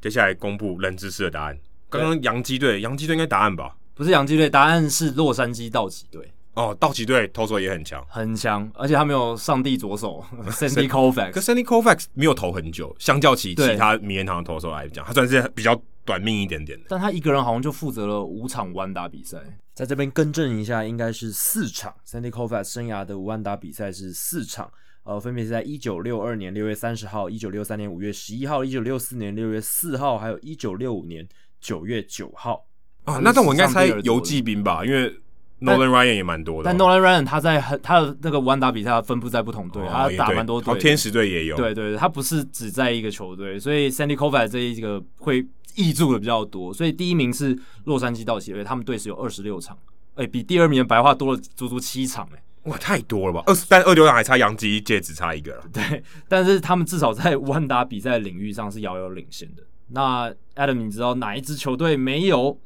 [0.00, 1.58] 接下来公布冷知识的答案。
[1.88, 3.76] 刚刚洋基队，洋基队应该答案吧？
[3.94, 6.32] 不是洋基队，答案是洛杉矶道奇队。
[6.54, 11.32] 哦，道奇队投手也很强，很强，而且他没有上帝左手 Sandy Koufax。
[11.32, 16.84] 可 Sandy Koufax 没有投很久，相较起其他名人堂的投手来讲，他算是比较短命一点点的。
[16.90, 19.38] 但他一个人好像就负责了五场完打比赛。
[19.72, 21.94] 在这边更正一下，应该是四场。
[22.06, 24.70] Sandy Koufax 生涯的五万打比赛是四场，
[25.04, 31.26] 呃，分别是在一九六二年六月三十号、一九六三年五月十一号、一九六四年六月四号，还有一九六五年
[31.62, 32.66] 九月九号。
[33.04, 35.10] 啊，那但我应该猜游骑兵吧，因为
[35.62, 36.68] Nolan Ryan 也蛮多的。
[36.68, 40.78] 但 Nolan Ryan 他在很他的那个无安打比赛分布在不同队，哦、他打蛮多队。
[40.78, 41.56] 天使队也有。
[41.56, 45.46] 对，对对，他不是只在一个球队，所以 Sandy Koufax 这一个会。
[45.74, 49.74] 挹注的比较多，所以第一名是洛杉矶道奇队，他们队是有二十六场，
[50.16, 53.42] 哎、欸，比第二名的白话多了足足七场，哎，哇，太多了吧？
[53.46, 55.64] 二十，但二六场还差杨基界只差一个了。
[55.72, 59.62] 对，但是他们至少在无安打比赛领域上是遥遥领先的。
[59.88, 62.60] 那 Adam，你知道哪一支球队没有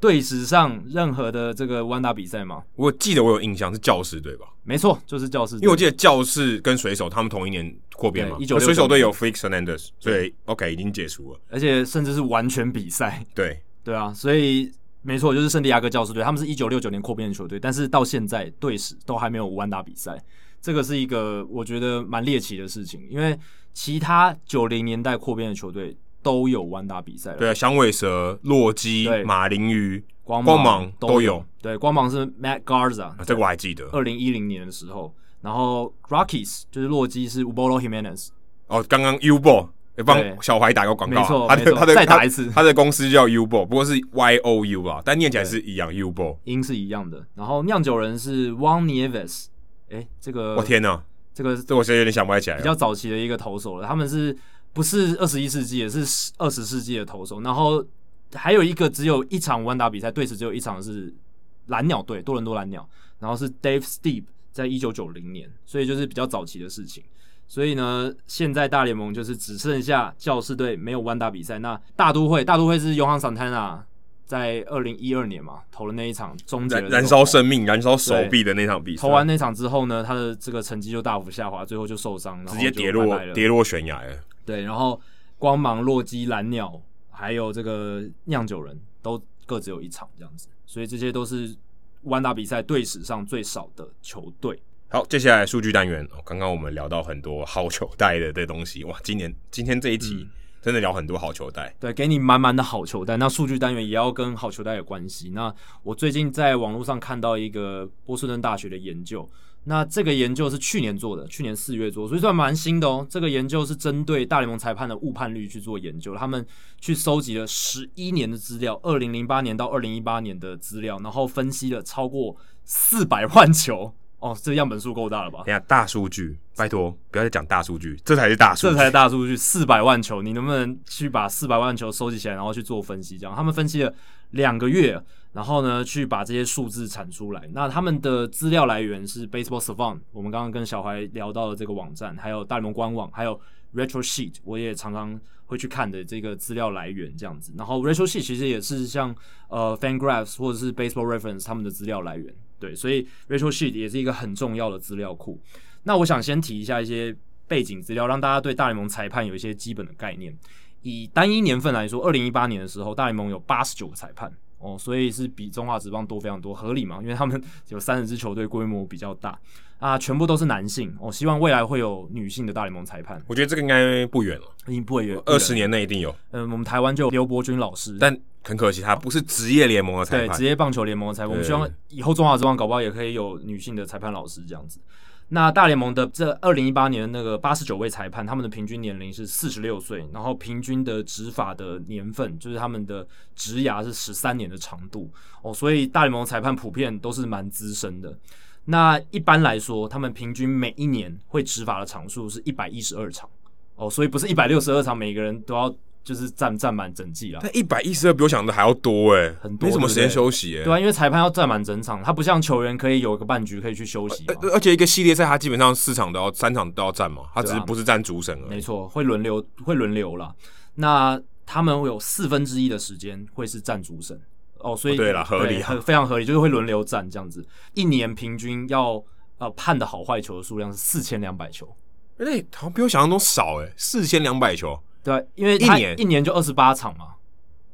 [0.00, 2.62] 队史上任何的这个无安打比赛吗？
[2.76, 4.46] 我记得我有印象是教士队吧？
[4.62, 7.76] 没错，就是教士队，因为我记得教士跟水手他们同一年。
[7.98, 13.26] 扩编嘛，一九水手队有 Felix Hernandez，所以 OK 已经解除了，而且甚至是完全比赛。
[13.34, 14.70] 对对啊，所以
[15.02, 20.16] 没错，就是圣地亚哥教士队，他们是一九六九年扩编的球队，但是到现在队史都还没有无安打比赛，
[20.62, 23.36] 这个是一个我觉得蛮猎奇的事情，因为
[23.74, 25.96] 其他九零年代扩编的球队
[26.28, 27.32] 都有无安打比赛。
[27.38, 31.42] 对啊，响尾蛇、洛基、马林鱼、光芒，光芒都有。
[31.62, 35.14] 对，光芒是 Matt Garza，啊，这个我还记得，二零一零年的时候。
[35.40, 38.28] 然后 Rockies 就是洛基是 Ubaldo Jimenez
[38.66, 47.24] 哦，刚刚 Uball 也帮小怀打个广告，没错，他的他的再打一次，他的公司叫 Uball，不过是 Y O U 啊，但念起来是一样 Uball，音是一样的。
[47.36, 49.46] 然后酿酒人是 Juan Nieves，
[49.90, 51.00] 哎，这个我天哪，
[51.32, 54.36] 这个这我现在有点想不起来，比较早期的一个投手了，他们是
[54.78, 57.40] 不是二十一世纪也是二十世纪的投手？
[57.40, 57.84] 然后
[58.32, 61.12] 还有一个只有一场无安打比赛，队史只有一场是
[61.66, 62.88] 蓝鸟队多伦多蓝鸟，
[63.18, 64.24] 然后是 Dave Steep。
[64.50, 67.04] 在一九九零年，所以就是比较早期的事情。
[67.46, 71.60] 所以呢，现在大联盟就是只剩下教士队没有弯打比赛。
[71.60, 73.78] 那大都会，大都会是 Johan Santana
[74.24, 79.02] 在二零一二年嘛投了那一场终结燃烧生命、燃烧手臂的那场比赛。
[79.02, 84.16] 投完那场之后呢，他的这个成绩就大幅下滑，最后就受伤，直接跌落跌落悬崖了。
[84.48, 84.98] 对，然后
[85.36, 86.80] 光芒、洛基、蓝鸟
[87.10, 91.54] 还有这个酿酒人都各自有一场这样子，所以这些都是
[92.04, 94.58] 弯打比赛队史上最少的球队。
[94.88, 96.08] 好，接下来数据单元。
[96.24, 100.26] 刚刚我们聊到很多好球带的这东西，哇，今年今天这一集
[100.62, 103.18] 真的聊很多好球带，对，给你满满的好球带。
[103.18, 105.28] 那数据单元也要跟好球带有关系。
[105.34, 109.28] 那我最近在网络上看到一个波士顿大学的研究，
[109.64, 113.06] 那这个研究是去年做的，去年四月做，所以算蛮新的哦。
[113.10, 116.46] 这个研究是针对大联盟裁判的误判率去做研究，他们
[116.80, 123.94] 去收集了十一年的资料，二零零八年到二零一八年的资料，然后分析了超过四百万球。
[124.20, 125.44] 哦，这个样本数够大了吧？
[125.46, 129.36] 等下大数据，拜托不要再讲大数据，这才是大数据，这才是大数据。
[129.36, 133.16] 四百万球，你能不能去把四百万球收集起来，然后去做分析？
[133.16, 133.94] 这样，他们分析了
[134.30, 135.00] 两个月，
[135.32, 137.48] 然后呢，去把这些数字产出来。
[137.52, 143.38] 那他们的资料来源是 Baseball Savant，我们刚刚跟小孩聊到的这个网站，还有大联盟官网，还有
[143.74, 147.52] Retro Sheet，我也常常会去看的这个资料来源这样子。
[147.56, 149.14] 然后 Retro Sheet 其实也是像
[149.48, 152.34] 呃 FanGraphs 或者是 Baseball Reference 他们的资料来源。
[152.58, 155.40] 对，所以 Retro Sheet 也是一个很重要的资料库。
[155.84, 157.14] 那我想先提一下一些
[157.46, 160.36] 背景资料，让大家对大联盟裁判有一些基本的概念。
[160.82, 166.98] 以单一年份来说，二零一八年的时候，大联盟有八十九个裁判哦，所以是比中华职棒多非常多，合理嘛？
[167.00, 169.38] 因为他们有三十支球队，规模比较大
[169.78, 170.94] 啊，全部都是男性。
[171.00, 173.22] 我、哦、希望未来会有女性的大联盟裁判。
[173.26, 176.14] 我觉得这个应该不远了，已经不远，二十年内一定有。
[176.32, 178.18] 嗯，我们台湾就有刘伯钧老师，但。
[178.44, 181.30] 很可惜，他不是职业联盟的裁判，对职业棒球联盟的裁判。
[181.30, 184.80] 我们希望以后中华职棒搞不好也可以有女性的裁判老师这样子。
[185.30, 195.10] 那大联盟的这二零一八年的那个八十九位裁判，他们的平均年龄是四十六岁，然后平均的执法的年份就是他们的职涯是十三年的长度
[195.42, 198.18] 哦，所以大联盟裁判普遍都是蛮资深的。
[198.64, 203.28] 那一般来说，他们平均每一年会执法的场数是一百一十二场
[203.76, 205.74] 哦，所以不是一百六十二场，每个人都要。
[206.08, 210.64] 就是站站满整季啦，但一百一十二比我想的还要多诶、欸，很多，没什么时间休息诶、欸。
[210.64, 214.24] 对啊，因为裁判要站满整场，他不像球员可以有一个半局可以去休息。
[214.40, 218.48] 而而且一个系列赛，他基本上四场都要，三场都要站嘛，他只是不是站主审而已。
[218.48, 220.34] 没错，会轮流，会轮流啦。
[220.76, 224.18] 那他们会有四分之一的时间会是站主审
[224.60, 227.46] 哦，所以、哦、对了，合理，非常合理，就是会轮流站这样子。
[227.74, 229.04] 一年平均要
[229.36, 231.68] 呃判的好坏球的数量是四千两百球，
[232.16, 234.80] 哎、欸，好像比我想象中少诶，四千两百球。
[235.08, 235.98] 对，因为他一年。
[235.98, 237.06] 一年就二十八场嘛，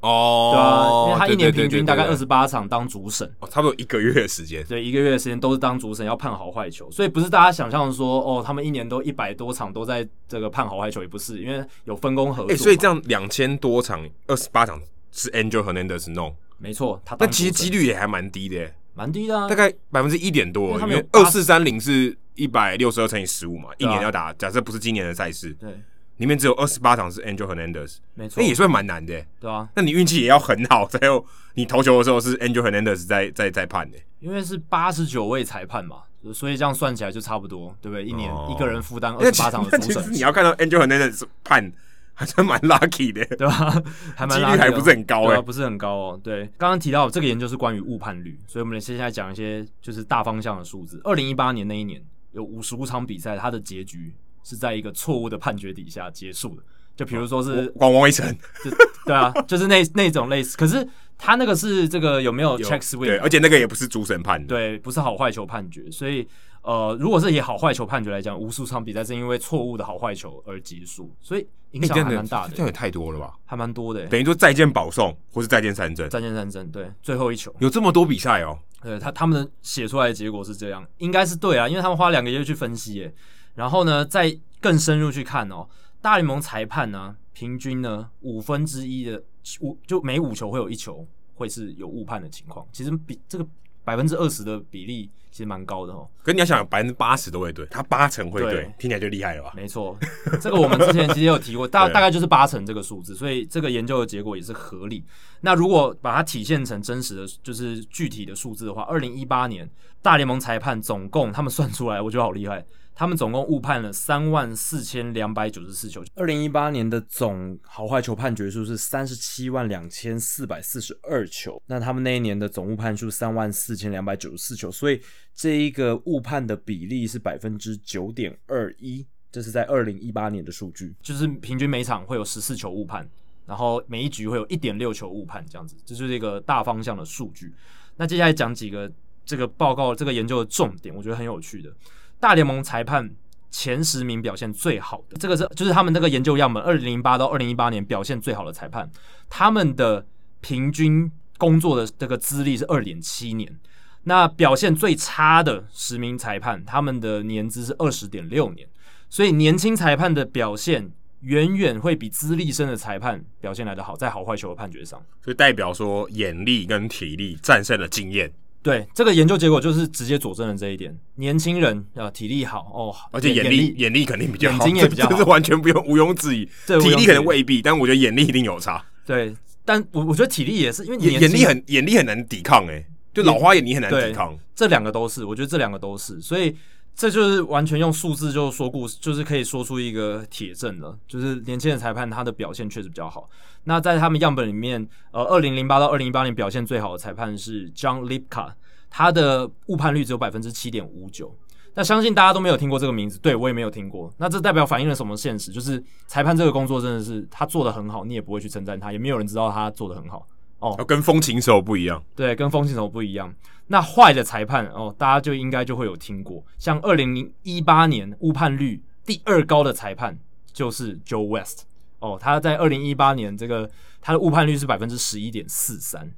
[0.01, 14.81] 哦，对啊，因为他一年平均大概二十八场当主审，哦，差不多一个月的时间，对，一个月的时间都是当主审要判好坏球，所以不是大家想象的说，哦，他们一年都一百多场都在这个判好坏球，也不是，因为有分工合作，欸，所以这样两千多场二十八场
[15.11, 25.71] 是 Angel Hernandez 弄，没错，他但其实几率也还蛮低的，蛮低的，啊，大概百分之一点多，因为二四三零是一百六十二乘以十五嘛，一年要打，假设不是今年的赛事，对。
[26.19, 29.69] 里面只有二十八场是 Angel Hernandez，没错，那也算蛮难的，对啊。
[29.75, 31.25] 那你运气也要很好，才有
[31.55, 33.99] 你投球的时候是 Angel Hernandez 在在在判的。
[34.21, 35.99] 因为是八十九位裁判嘛，
[36.33, 38.05] 所以这样算起来就差不多，对不对？
[38.05, 40.03] 一年一个人负担二十八场的主审。
[40.03, 41.71] 其实你要看到 Angel Hernandez 判，
[42.15, 43.83] 还算蛮 lucky 的， 对吧？
[44.17, 46.21] 还蛮几率还不是很高哎，不是很高哦。
[46.23, 51.01] 对，刚刚提到这个研究是关于误判率，所以我们现在讲一些就是大方向的数字。
[51.05, 52.01] 二零一八年那一年
[52.33, 54.15] 有五十五场比赛，它的结局
[54.45, 56.63] 是在一个错误的判决底下结束的。
[56.97, 58.25] 就比如说是广王一城，
[59.05, 60.87] 对啊，就是那那种类似，可是
[61.19, 63.07] 他那个是这个有没有 check swing？
[63.07, 66.25] 对，而且那个也不是主审判的，对，不是好坏球判决，所以
[66.63, 73.35] 呃，如果是以好坏球判决来讲，无数场比赛是因为错误的好坏球而结束，所以影响还蛮大的，这样也太多了吧？
[73.45, 77.53] 还蛮多的，等于说再见保送或是再见三振，再见三振，对，最后一球。
[77.59, 83.13] 有这么多比赛哦，对他他们写出来的结果是这样，应该是对啊，因为他们花两个月去分析，耶，
[83.55, 85.69] 然后呢，再更深入去看哦，
[86.01, 87.17] 大联盟裁判呢。
[87.37, 89.21] 平均呢，五分之一的
[89.61, 91.05] 五就每五球会有一球
[91.35, 93.45] 会是有误判的情况，其实比这个
[93.83, 96.09] 百分之二十的比例其实蛮高的哦。
[96.23, 99.53] 可你要想，百分之八十都会对，他八成会对，对听起来就厉害了吧？
[99.57, 99.99] 没错，
[100.41, 105.05] 这个我们之前其实也有提过，大 大概就是八成这个数字，所以这个研究的结果也是合理。
[105.41, 109.69] 那如果把它体现成真实的就是具体的数字的话，二零一八年
[110.01, 112.65] 大联盟裁判总共他们算出来，我觉得好厉害。
[112.95, 116.03] 他们总共误判了三万四千两百九十四球。
[116.15, 121.61] 二零一八年的总好坏球判决数是三十七万两千四百四十二球。
[121.67, 125.01] 那他们那一年的总误判数三万四千两百九十四球，所以
[125.35, 133.09] 这一个误判的比例是百分之九点二一，这是在二零一八年的数据，就是平均每场会有十四球误判，
[133.45, 137.53] 然后每一局会有一点六球误判，这样子，这就是一个大方向的数据。
[137.97, 138.91] 那接下来讲几个
[139.25, 141.75] 这个报告这个研究的重点，我觉得很有趣的，
[142.25, 143.11] 大联盟裁判
[143.51, 148.91] 前十名表现最好的，这个是就是他们那个研究样本，二零零八到二零一八年表现最好的裁判，
[149.29, 150.07] 他们的
[150.41, 153.55] 平均工作的这个资历是二点七年。
[154.05, 158.67] 那表现最差的十名裁判，他们的年资是二十点六年，
[159.11, 160.91] 所以年轻裁判的表现
[161.21, 168.33] 远远会比资历深的裁判表现来得好，在好坏球的判决上，所以代表说眼力跟体力战胜了经验。
[168.65, 170.99] 对，这个研究结果就是直接佐证了这一点。
[171.17, 176.47] 年轻人啊，体力好哦，而且眼力眼力，肯定比较好，眼睛也比较好，这是完全不用毋庸置疑。
[176.81, 178.83] 体力可能未必，但我觉得眼力一定有差。
[179.05, 179.37] 对，
[179.67, 182.87] 但我我觉得体力也是，因为眼眼力很眼力很难抵抗诶、欸。
[183.13, 186.57] 就老花眼你很难抵抗，这两个都是，我觉得这两个都是，所以
[186.95, 193.29] 这就是完全用数字就说故事，就是可以说出一个铁证了，就是年轻的裁判他的表现确实比较好。
[193.65, 198.53] 那在他们样本里面，呃，二零零八到二零一八年表现最好的裁判是 John Lipka，
[198.89, 201.37] 他的误判率只有百分之七点五九。
[201.75, 204.13] 那相信大家都没有听过这个名字，对，我也没有听过。
[204.19, 205.51] 那这代表反映了什么现实？
[205.51, 210.25] 就是裁判这个工作真的是他做得很好，你也不会去称赞他，也没有人知道他做得很好。
[210.61, 213.35] 哦，跟风琴手不一样，对，跟风琴手不一样。
[213.69, 220.19] 那坏的裁判哦，大家就应该就会有听过，像二零零一八年误判率第二高的裁判
[220.53, 221.65] 就是 Joe West
[221.99, 223.71] 哦，他在二零一八年这个
[224.01, 226.13] 他的误判率是百分之十一点四三，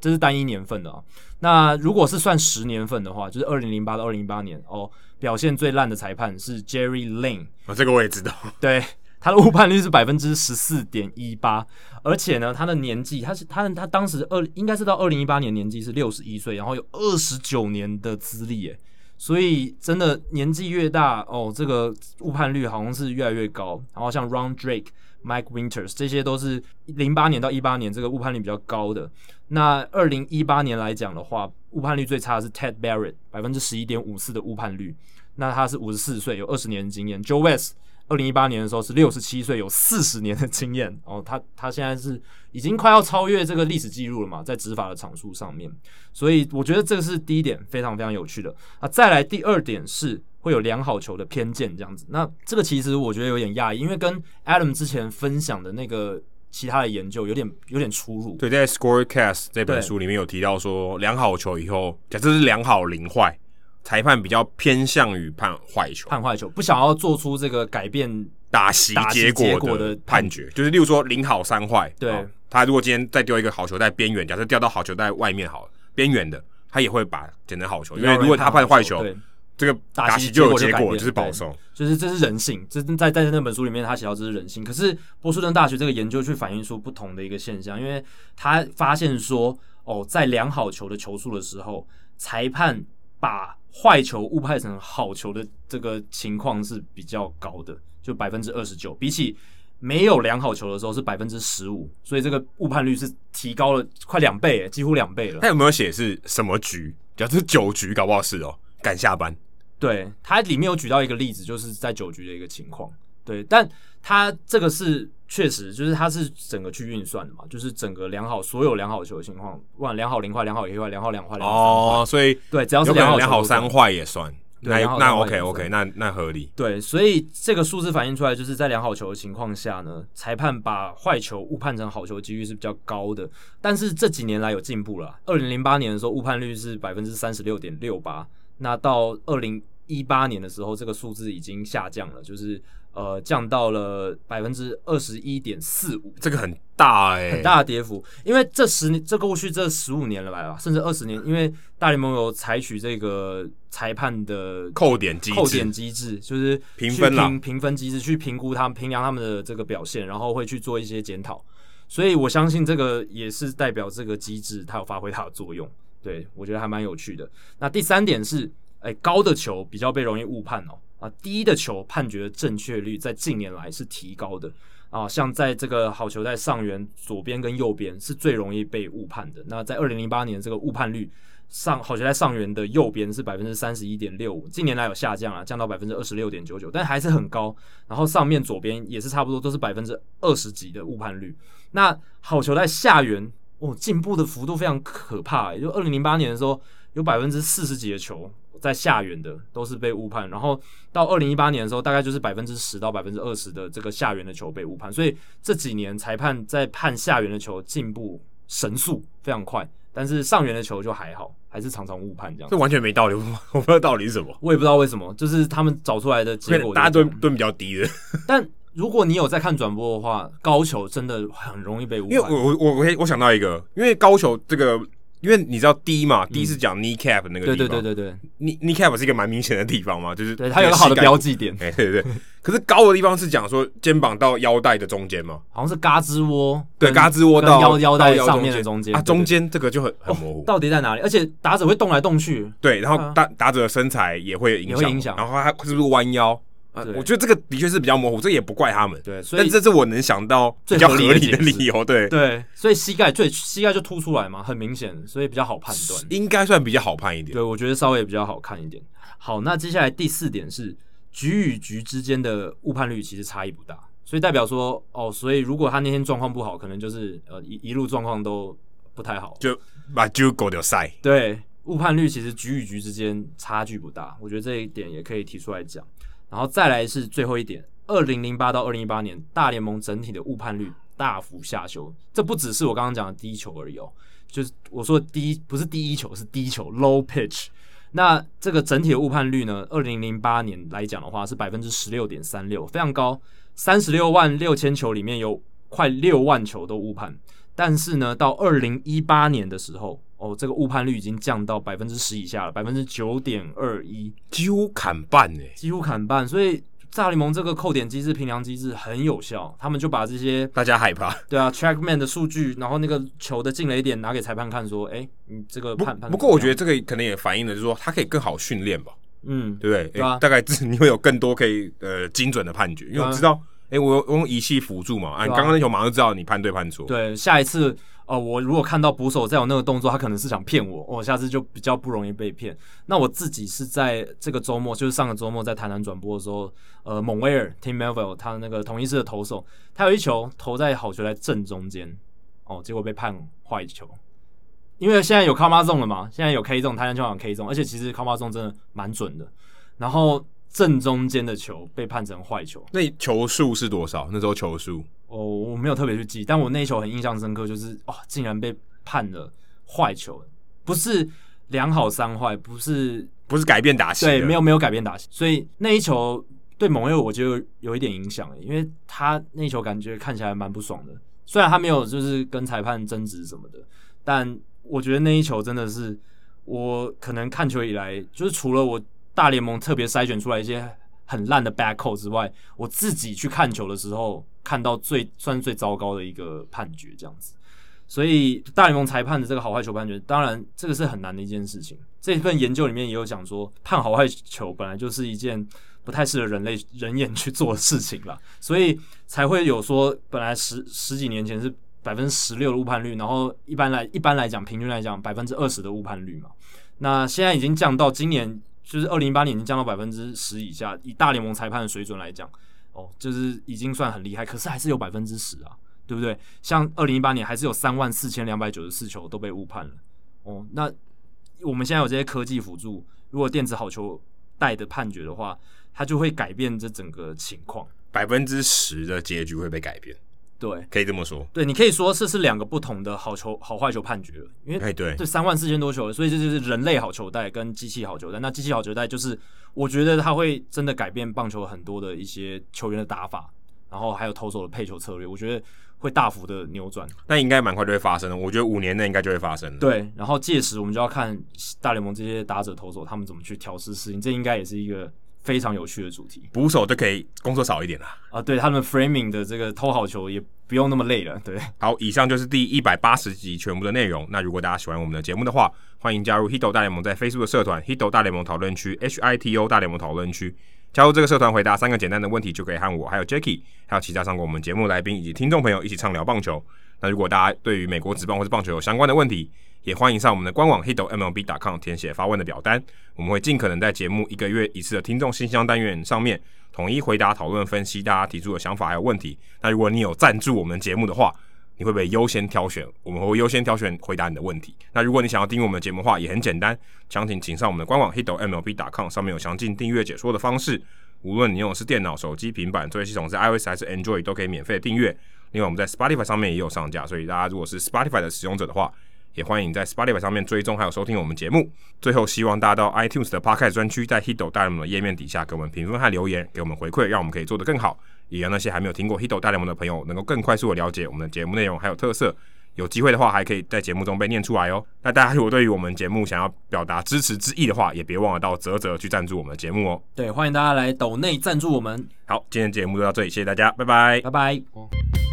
[0.00, 1.04] 这是单一年份的哦。
[1.38, 8.84] 那如果是算十年份的话，就是二零零八到二零一八年哦，表现最烂的裁判是 Jerry Lane，哦，这个我也知道，对。
[9.20, 11.66] 他的误判率是百分之十四点一八，
[12.02, 18.78] 而且呢，他的年纪，他是他他当时二应该是到二零一八年年纪是六十一岁，然后有二十九年的资历，诶，
[19.18, 23.82] 所以真的年纪越大哦，这个误判率好像是越来越高。
[23.92, 24.86] 然后像 Ron Drake、
[25.22, 29.10] Mike Winters 这些都是零八年到一八年这个误判率比较高的。
[29.48, 34.96] 那二零一八年来讲的话，误判率最差的是 Ted Barrett，百分之十一点五四的误判率，
[35.34, 37.22] 那他是五十四岁，有二十年的经验。
[37.22, 37.74] Joe West。
[38.10, 41.22] 二零一八年的时候是六十七岁，有四十年的经验哦。
[41.24, 42.20] 他他现在是
[42.50, 45.70] 已经快要超越这个历史记录了嘛，在执法的场数上面。
[46.12, 48.88] 所以我觉得这个是第一点，非常非常有趣的啊。
[48.88, 52.04] 再来第二点是会有良好球的偏见这样子。
[52.08, 56.20] 那这个其实我觉得有点讶异，因为跟 Adam 之前分享的那个
[56.50, 58.36] 其他的研究有点有点出入。
[58.36, 63.38] 对，在 Scorecast 这本书里面有提到说，良好球以后，假设是良好零坏。
[63.82, 71.92] 裁判比较偏向于判坏球，判坏球，不想要做出这个改变打席结果的判决，就是例如说零好三坏。
[71.98, 79.04] 对，他如果今天再丢一个好球在边缘，假设掉到好球在外面好了，边缘的，他也会把捡成好球，因为如果他判坏球，
[79.56, 84.64] 这个打席就有结果就是保送，就是这是人性，这在在那本书里面他写到这是人性。
[84.64, 88.02] 可是波士顿大学这个研究却反映出不同的一个现象，因为
[88.34, 89.54] 他发现说，
[89.84, 91.86] 哦，在量好球的球数的时候，
[92.16, 92.82] 裁判
[93.18, 99.36] 把坏球误判成好球的这个情况是比较高的，就百分之二十九，比起
[99.78, 105.40] 没有量好球的时候是百分之十五，所以这个误判率是提高了快两倍，几乎两倍了。
[105.40, 106.94] 他有没有写是什么局？
[107.16, 109.34] 假设是九局，搞不好是哦，赶下班。
[109.78, 112.90] 对，他里面有举到一个例子，就是在九局的一个情况。
[113.24, 113.66] 对，但
[114.02, 126.50] 他这个是确实，就是它是整个去运算的嘛，就是整个良好所有良好球的情况，不管量好零坏、良好一坏、良好两坏、哦，所以对，只要是良好良好三坏也算，那那 OK OK，那那合理。
[126.56, 133.30] 对，所以这个数字反映出来，就是在良好球的情况下呢，裁判把坏球误判成好球的几率是比较高的。
[133.60, 138.26] 但是这几年来有进步了，二零零八年的时候误判率是百分之三十六点六八，
[138.58, 142.60] 那到二零一八年的时候，这个数字已经下降了，就是。
[142.92, 148.04] 呃，降到了百分之二十一点四五，这个很大哎、欸，很大的跌幅。
[148.24, 161.44] 因为这十年，这过去这十五年了吧，甚至二十年，因为大联盟有采取这个裁判的扣点机制，扣点机制就是评分评评分机制去评估他们评量他们的这个表现，然后会去做一些检讨。
[161.86, 165.70] 所以我相信这个也是代表这个机制它有发挥它的作用。
[166.02, 167.30] 对，我觉得还蛮有趣的。
[167.58, 168.50] 那第三点是，
[168.80, 170.78] 哎，高的球比较被容易误判哦。
[171.00, 174.52] 啊，低的球判决正确率在近年来是提高的
[174.90, 179.42] 啊，像在这个好球在上缘左边跟右边是最容易被误判的。
[179.46, 181.10] 那在二零零八年这个误判率
[181.48, 187.54] 上，好球在上缘的右边是百分之三十一点六五，近年来有下降啊，降到百分之二十六点九九，但还是很高。
[187.88, 191.34] 然后上面左边也是差不多都是百分之二十几的误判率。
[191.70, 196.60] 那好球在下缘哦，进步的幅度非常可怕，也就二零零八年的时候。
[196.94, 198.28] 有百分之四十几的球
[198.60, 200.60] 在下缘的都是被误判，然后
[200.92, 209.68] 到二零一八年的时候，大概就是百分之十到百分之二十的这个下缘的球被误判，所以这几年裁判在判下缘的球进步神速，非常快。
[209.92, 212.50] 但是上缘的球就还好，还是常常误判这样。
[212.50, 216.72] 这完全没道理，我不知道道理是什么，我也不知道为什么，就是他们找出来的结果。
[216.72, 217.88] 大家蹲蹲比较低的，
[218.28, 222.12] 但如果你有在看转播的话，高球真的很容易被误判。
[222.12, 224.80] 因为我我我我我想到一个，因为高球这个。
[225.20, 232.12] 因为你知道低嘛，低是讲 knee cap 那个地方，对对对对对，knee knee cap 是一个蛮明显的地方嘛，就是对它有个好的标记点，哎对对对。
[232.42, 238.96] 可是高的地方是讲说肩膀到腰带的中间嘛，好像是嘎吱窝，对，嘎吱窝到腰腰带上面的中间。
[238.96, 241.02] 啊，中间这个就很很模糊，到底在哪里？
[241.02, 246.40] 而且打者会动来动去，对，然后打打者的身材也会影响，然后他是不是弯腰？
[246.72, 249.00] 啊，我觉得这个的确是比较模糊，这也不怪他们。
[249.02, 251.84] 对，所以但这是我能想到比较合理的理由。
[251.84, 257.32] 对对，所以膝盖最膝盖就凸出来嘛，很明显，所以比较好判断，应该算比较好判一点。
[257.32, 258.80] 对，我觉得稍微比较好看一点。
[259.18, 260.76] 好，那接下来第四点是
[261.10, 268.56] 局与局之间的误判率其实差异不大，所以代表说哦，所以如果他那天状况不好，可能就是呃一一路状况都
[268.94, 269.58] 不太好，就
[269.92, 270.88] 把就狗掉赛。
[271.02, 275.84] 对，误判率其实局与局之间差距不大，我觉得这一点也可以提出来讲。
[276.30, 283.90] 然后再来是最后一点，二零零八到二零一八年大联盟整体的误判率大幅下修，这不只是我刚刚讲的第一球而已哦，
[284.28, 287.48] 就是我说的第一不是第一球是第一球 low pitch。
[287.92, 293.20] 那这个整体的误判率呢，二零零八年来讲的话是百分之十六点三六，非常高，
[293.56, 297.18] 三十六万六千球里面有快六万球都误判。
[297.56, 306.28] 但是呢，到二零一八年的时候，哦，这个误判率已经降到百分之十以下了，百分之九点二一，几乎砍半呢，几乎砍半。
[306.28, 306.62] 所以
[306.94, 316.10] 大联盟这个扣点机制、评量机制很有效，他们就把这些大家害怕，对啊，TrackMan 的数据，然后那个球的进雷点拿给裁判看，说，哎，你这个判判。
[316.10, 318.92] 不过我觉得这个可能也反映了，就是说他可以更好训练吧，
[319.22, 319.88] 嗯，对不对？
[319.88, 323.40] 对啊，大概你会有更多可以呃精准的判决，因为我知道。
[323.70, 326.84] 哎、欸，我我用仪器辅助嘛，啊，你刚刚那球马上就知道你判对判错。
[326.86, 332.56] 对，下一次，呃，我如果看到捕手再有那个动作，他可能是想骗我，我下次就比较不容易被骗。
[332.86, 336.52] 那我自己是在这个周末，就是上个周末在台南转播的时候，
[336.82, 341.96] 呃，蒙威尔 Tim Melville 他那个同一次的投手，他有一球投在好球在正中间，
[342.46, 343.16] 哦，结果被判
[343.48, 343.88] 坏球。
[344.78, 349.30] 因为现在有 Karma Zone 了嘛，现在有 K Zone，台南球场 K Zone，而且其实 Karma Zone 真的蛮准的。
[349.76, 350.26] 然后。
[350.52, 354.08] 正中间的球被判成坏球，那球数是多少？
[354.10, 354.82] 那时候球数？
[355.06, 358.54] 哦，我没有特别去记，但我那一球很印象深刻，就是哦，竟然被
[358.84, 359.32] 判了
[359.68, 360.20] 坏球，
[360.64, 361.08] 不是
[361.48, 366.24] 两好三坏，不是不是改变打席，对，没有没有改变打席，所以那一球
[366.58, 370.92] 对蒙威尔我就有一点影响，因为他那一球感觉看起来蛮不爽的，
[371.26, 373.60] 虽然他没有就是跟裁判争执什么的，
[374.02, 375.96] 但我觉得那一球真的是
[376.44, 378.80] 我可能看球以来，就是除了我。
[379.20, 380.66] 大联盟特别筛选出来一些
[381.04, 387.34] 很烂的 bad call 之外，我自己去看球的时候，看到最算是最糟糕的一个判决这样子。
[387.86, 391.76] 所以大联盟裁判的这个好坏球判决，当然这个是很难的一件事情。
[392.00, 395.46] 这一份研究里面也有讲说，判好坏球本来就是一件
[395.84, 406.30] 不太适合人类 人眼去做的事情了，所以才会有说，本来十十几年前是百分之十六的误判率，然后一般来一般来讲，平均来讲百分之二十的误判率嘛。
[406.78, 408.40] 那现在已经降到今年。
[408.70, 412.30] 就是二零一八年已经降到百分之十以下，以大联盟裁判的水准来讲，
[412.72, 415.50] 哦，就是已经算很厉害，可是还是有百分之十啊，
[415.88, 416.16] 对不对？
[416.40, 419.72] 像二零一八年还是有三万四千两百九十四球都被误判了，
[420.22, 420.72] 哦，那
[421.42, 424.00] 我们现在有这些科技辅助，如果电子好球
[424.38, 425.36] 带的判决的话，
[425.74, 429.96] 它就会改变这整个情况，百分之十的结局会被改变。
[430.40, 431.24] 对，可以这么说。
[431.34, 434.14] 对，你可以说这是两个不同的好球好坏球判决，
[434.46, 438.18] 因为对这三万四千多球，所以这就是人类好球带跟机器好球带。
[438.18, 439.16] 那机器好球带就是，
[439.52, 443.30] 我觉得它会真的改变棒球很多的一些球员的打法，
[443.68, 445.44] 然后还有投手的配球策略，我觉得
[445.76, 446.88] 会大幅的扭转。
[447.06, 449.58] 那应该蛮快就会发生的，我觉得五年内应该就会发生。
[449.58, 451.22] 对，然后届时我们就要看
[451.60, 454.90] 大联盟这些打者投手他们怎么去调试适应，这应该也是一个。
[455.22, 458.22] 非常有趣的主题，捕手就可以工作少一点了啊！
[458.22, 461.20] 对他们 framing 的这个偷好球也不用那么累了。
[461.24, 464.06] 对，好，以上就是第一百八十集全部的内容。
[464.10, 470.34] 那如果大家喜欢我们的节目的话，欢迎加入 Hito 大联盟在 Facebook 的社团 Hito 大联盟讨论区 H I T O 大联盟讨论区。
[470.72, 476.40] 加入这个社团，回答三个简单的问题，就可以和我、还有 Jacky，还有其他上过我们节目来宾以及听众朋友一起畅聊棒球。
[476.80, 479.30] 那如果大家对于美国职棒或是棒球有相关的问题，
[479.62, 482.62] 也欢迎上我们的官网 hito MLB 点 com 填写发问的表单，
[482.96, 486.20] 我们会尽可能在节目一个月一次的听众信箱单元上面
[486.52, 489.18] 统一回答、讨论、分析大家提出的想法还有问题。
[489.42, 491.14] 那如果你有赞助我们节目的话，
[491.58, 494.56] 你会被优先挑选，我们会优先挑选回答你的问题。
[494.72, 496.58] 那如果你想要订阅我们节目的话，也很简单，
[496.88, 500.60] 详情请上我们的官网 hiddlemlb.com，上面有详尽订阅解说的方式。
[501.02, 504.96] 无论你用的是电脑、手机、平板，作业系统是 iOS 还是 Android，都可以免费订阅。
[505.32, 508.72] 另外，我们在 Spotify 上面也有上架，所以大家如果是 Spotify 的使用者的话，
[509.14, 511.50] 也欢迎在 Spotify 上面追踪还有收听我们节目。
[511.80, 517.78] 最后，希望大家到 iTunes 的 Podcast 专区，在 Hiddle 大联盟的页面底下给我们评分和留言，给我们回馈，让我们可以做得更好。
[518.08, 522.14] 也让那些还没有听过 Hiddle 大联盟的朋友，能够更快速的了解我们的节目内容还有特色。
[522.56, 524.62] 有机会的话，还可以在节目中被念出来哦。
[524.82, 529.82] 那大家如果对于我们节目想要表达支持之意的话，也别忘了到泽泽去赞助我们的节目哦。
[529.94, 531.88] 对，欢迎大家来抖内赞助我们。
[532.06, 535.09] 好，今天节目就到这里，谢谢大家，拜拜，拜拜。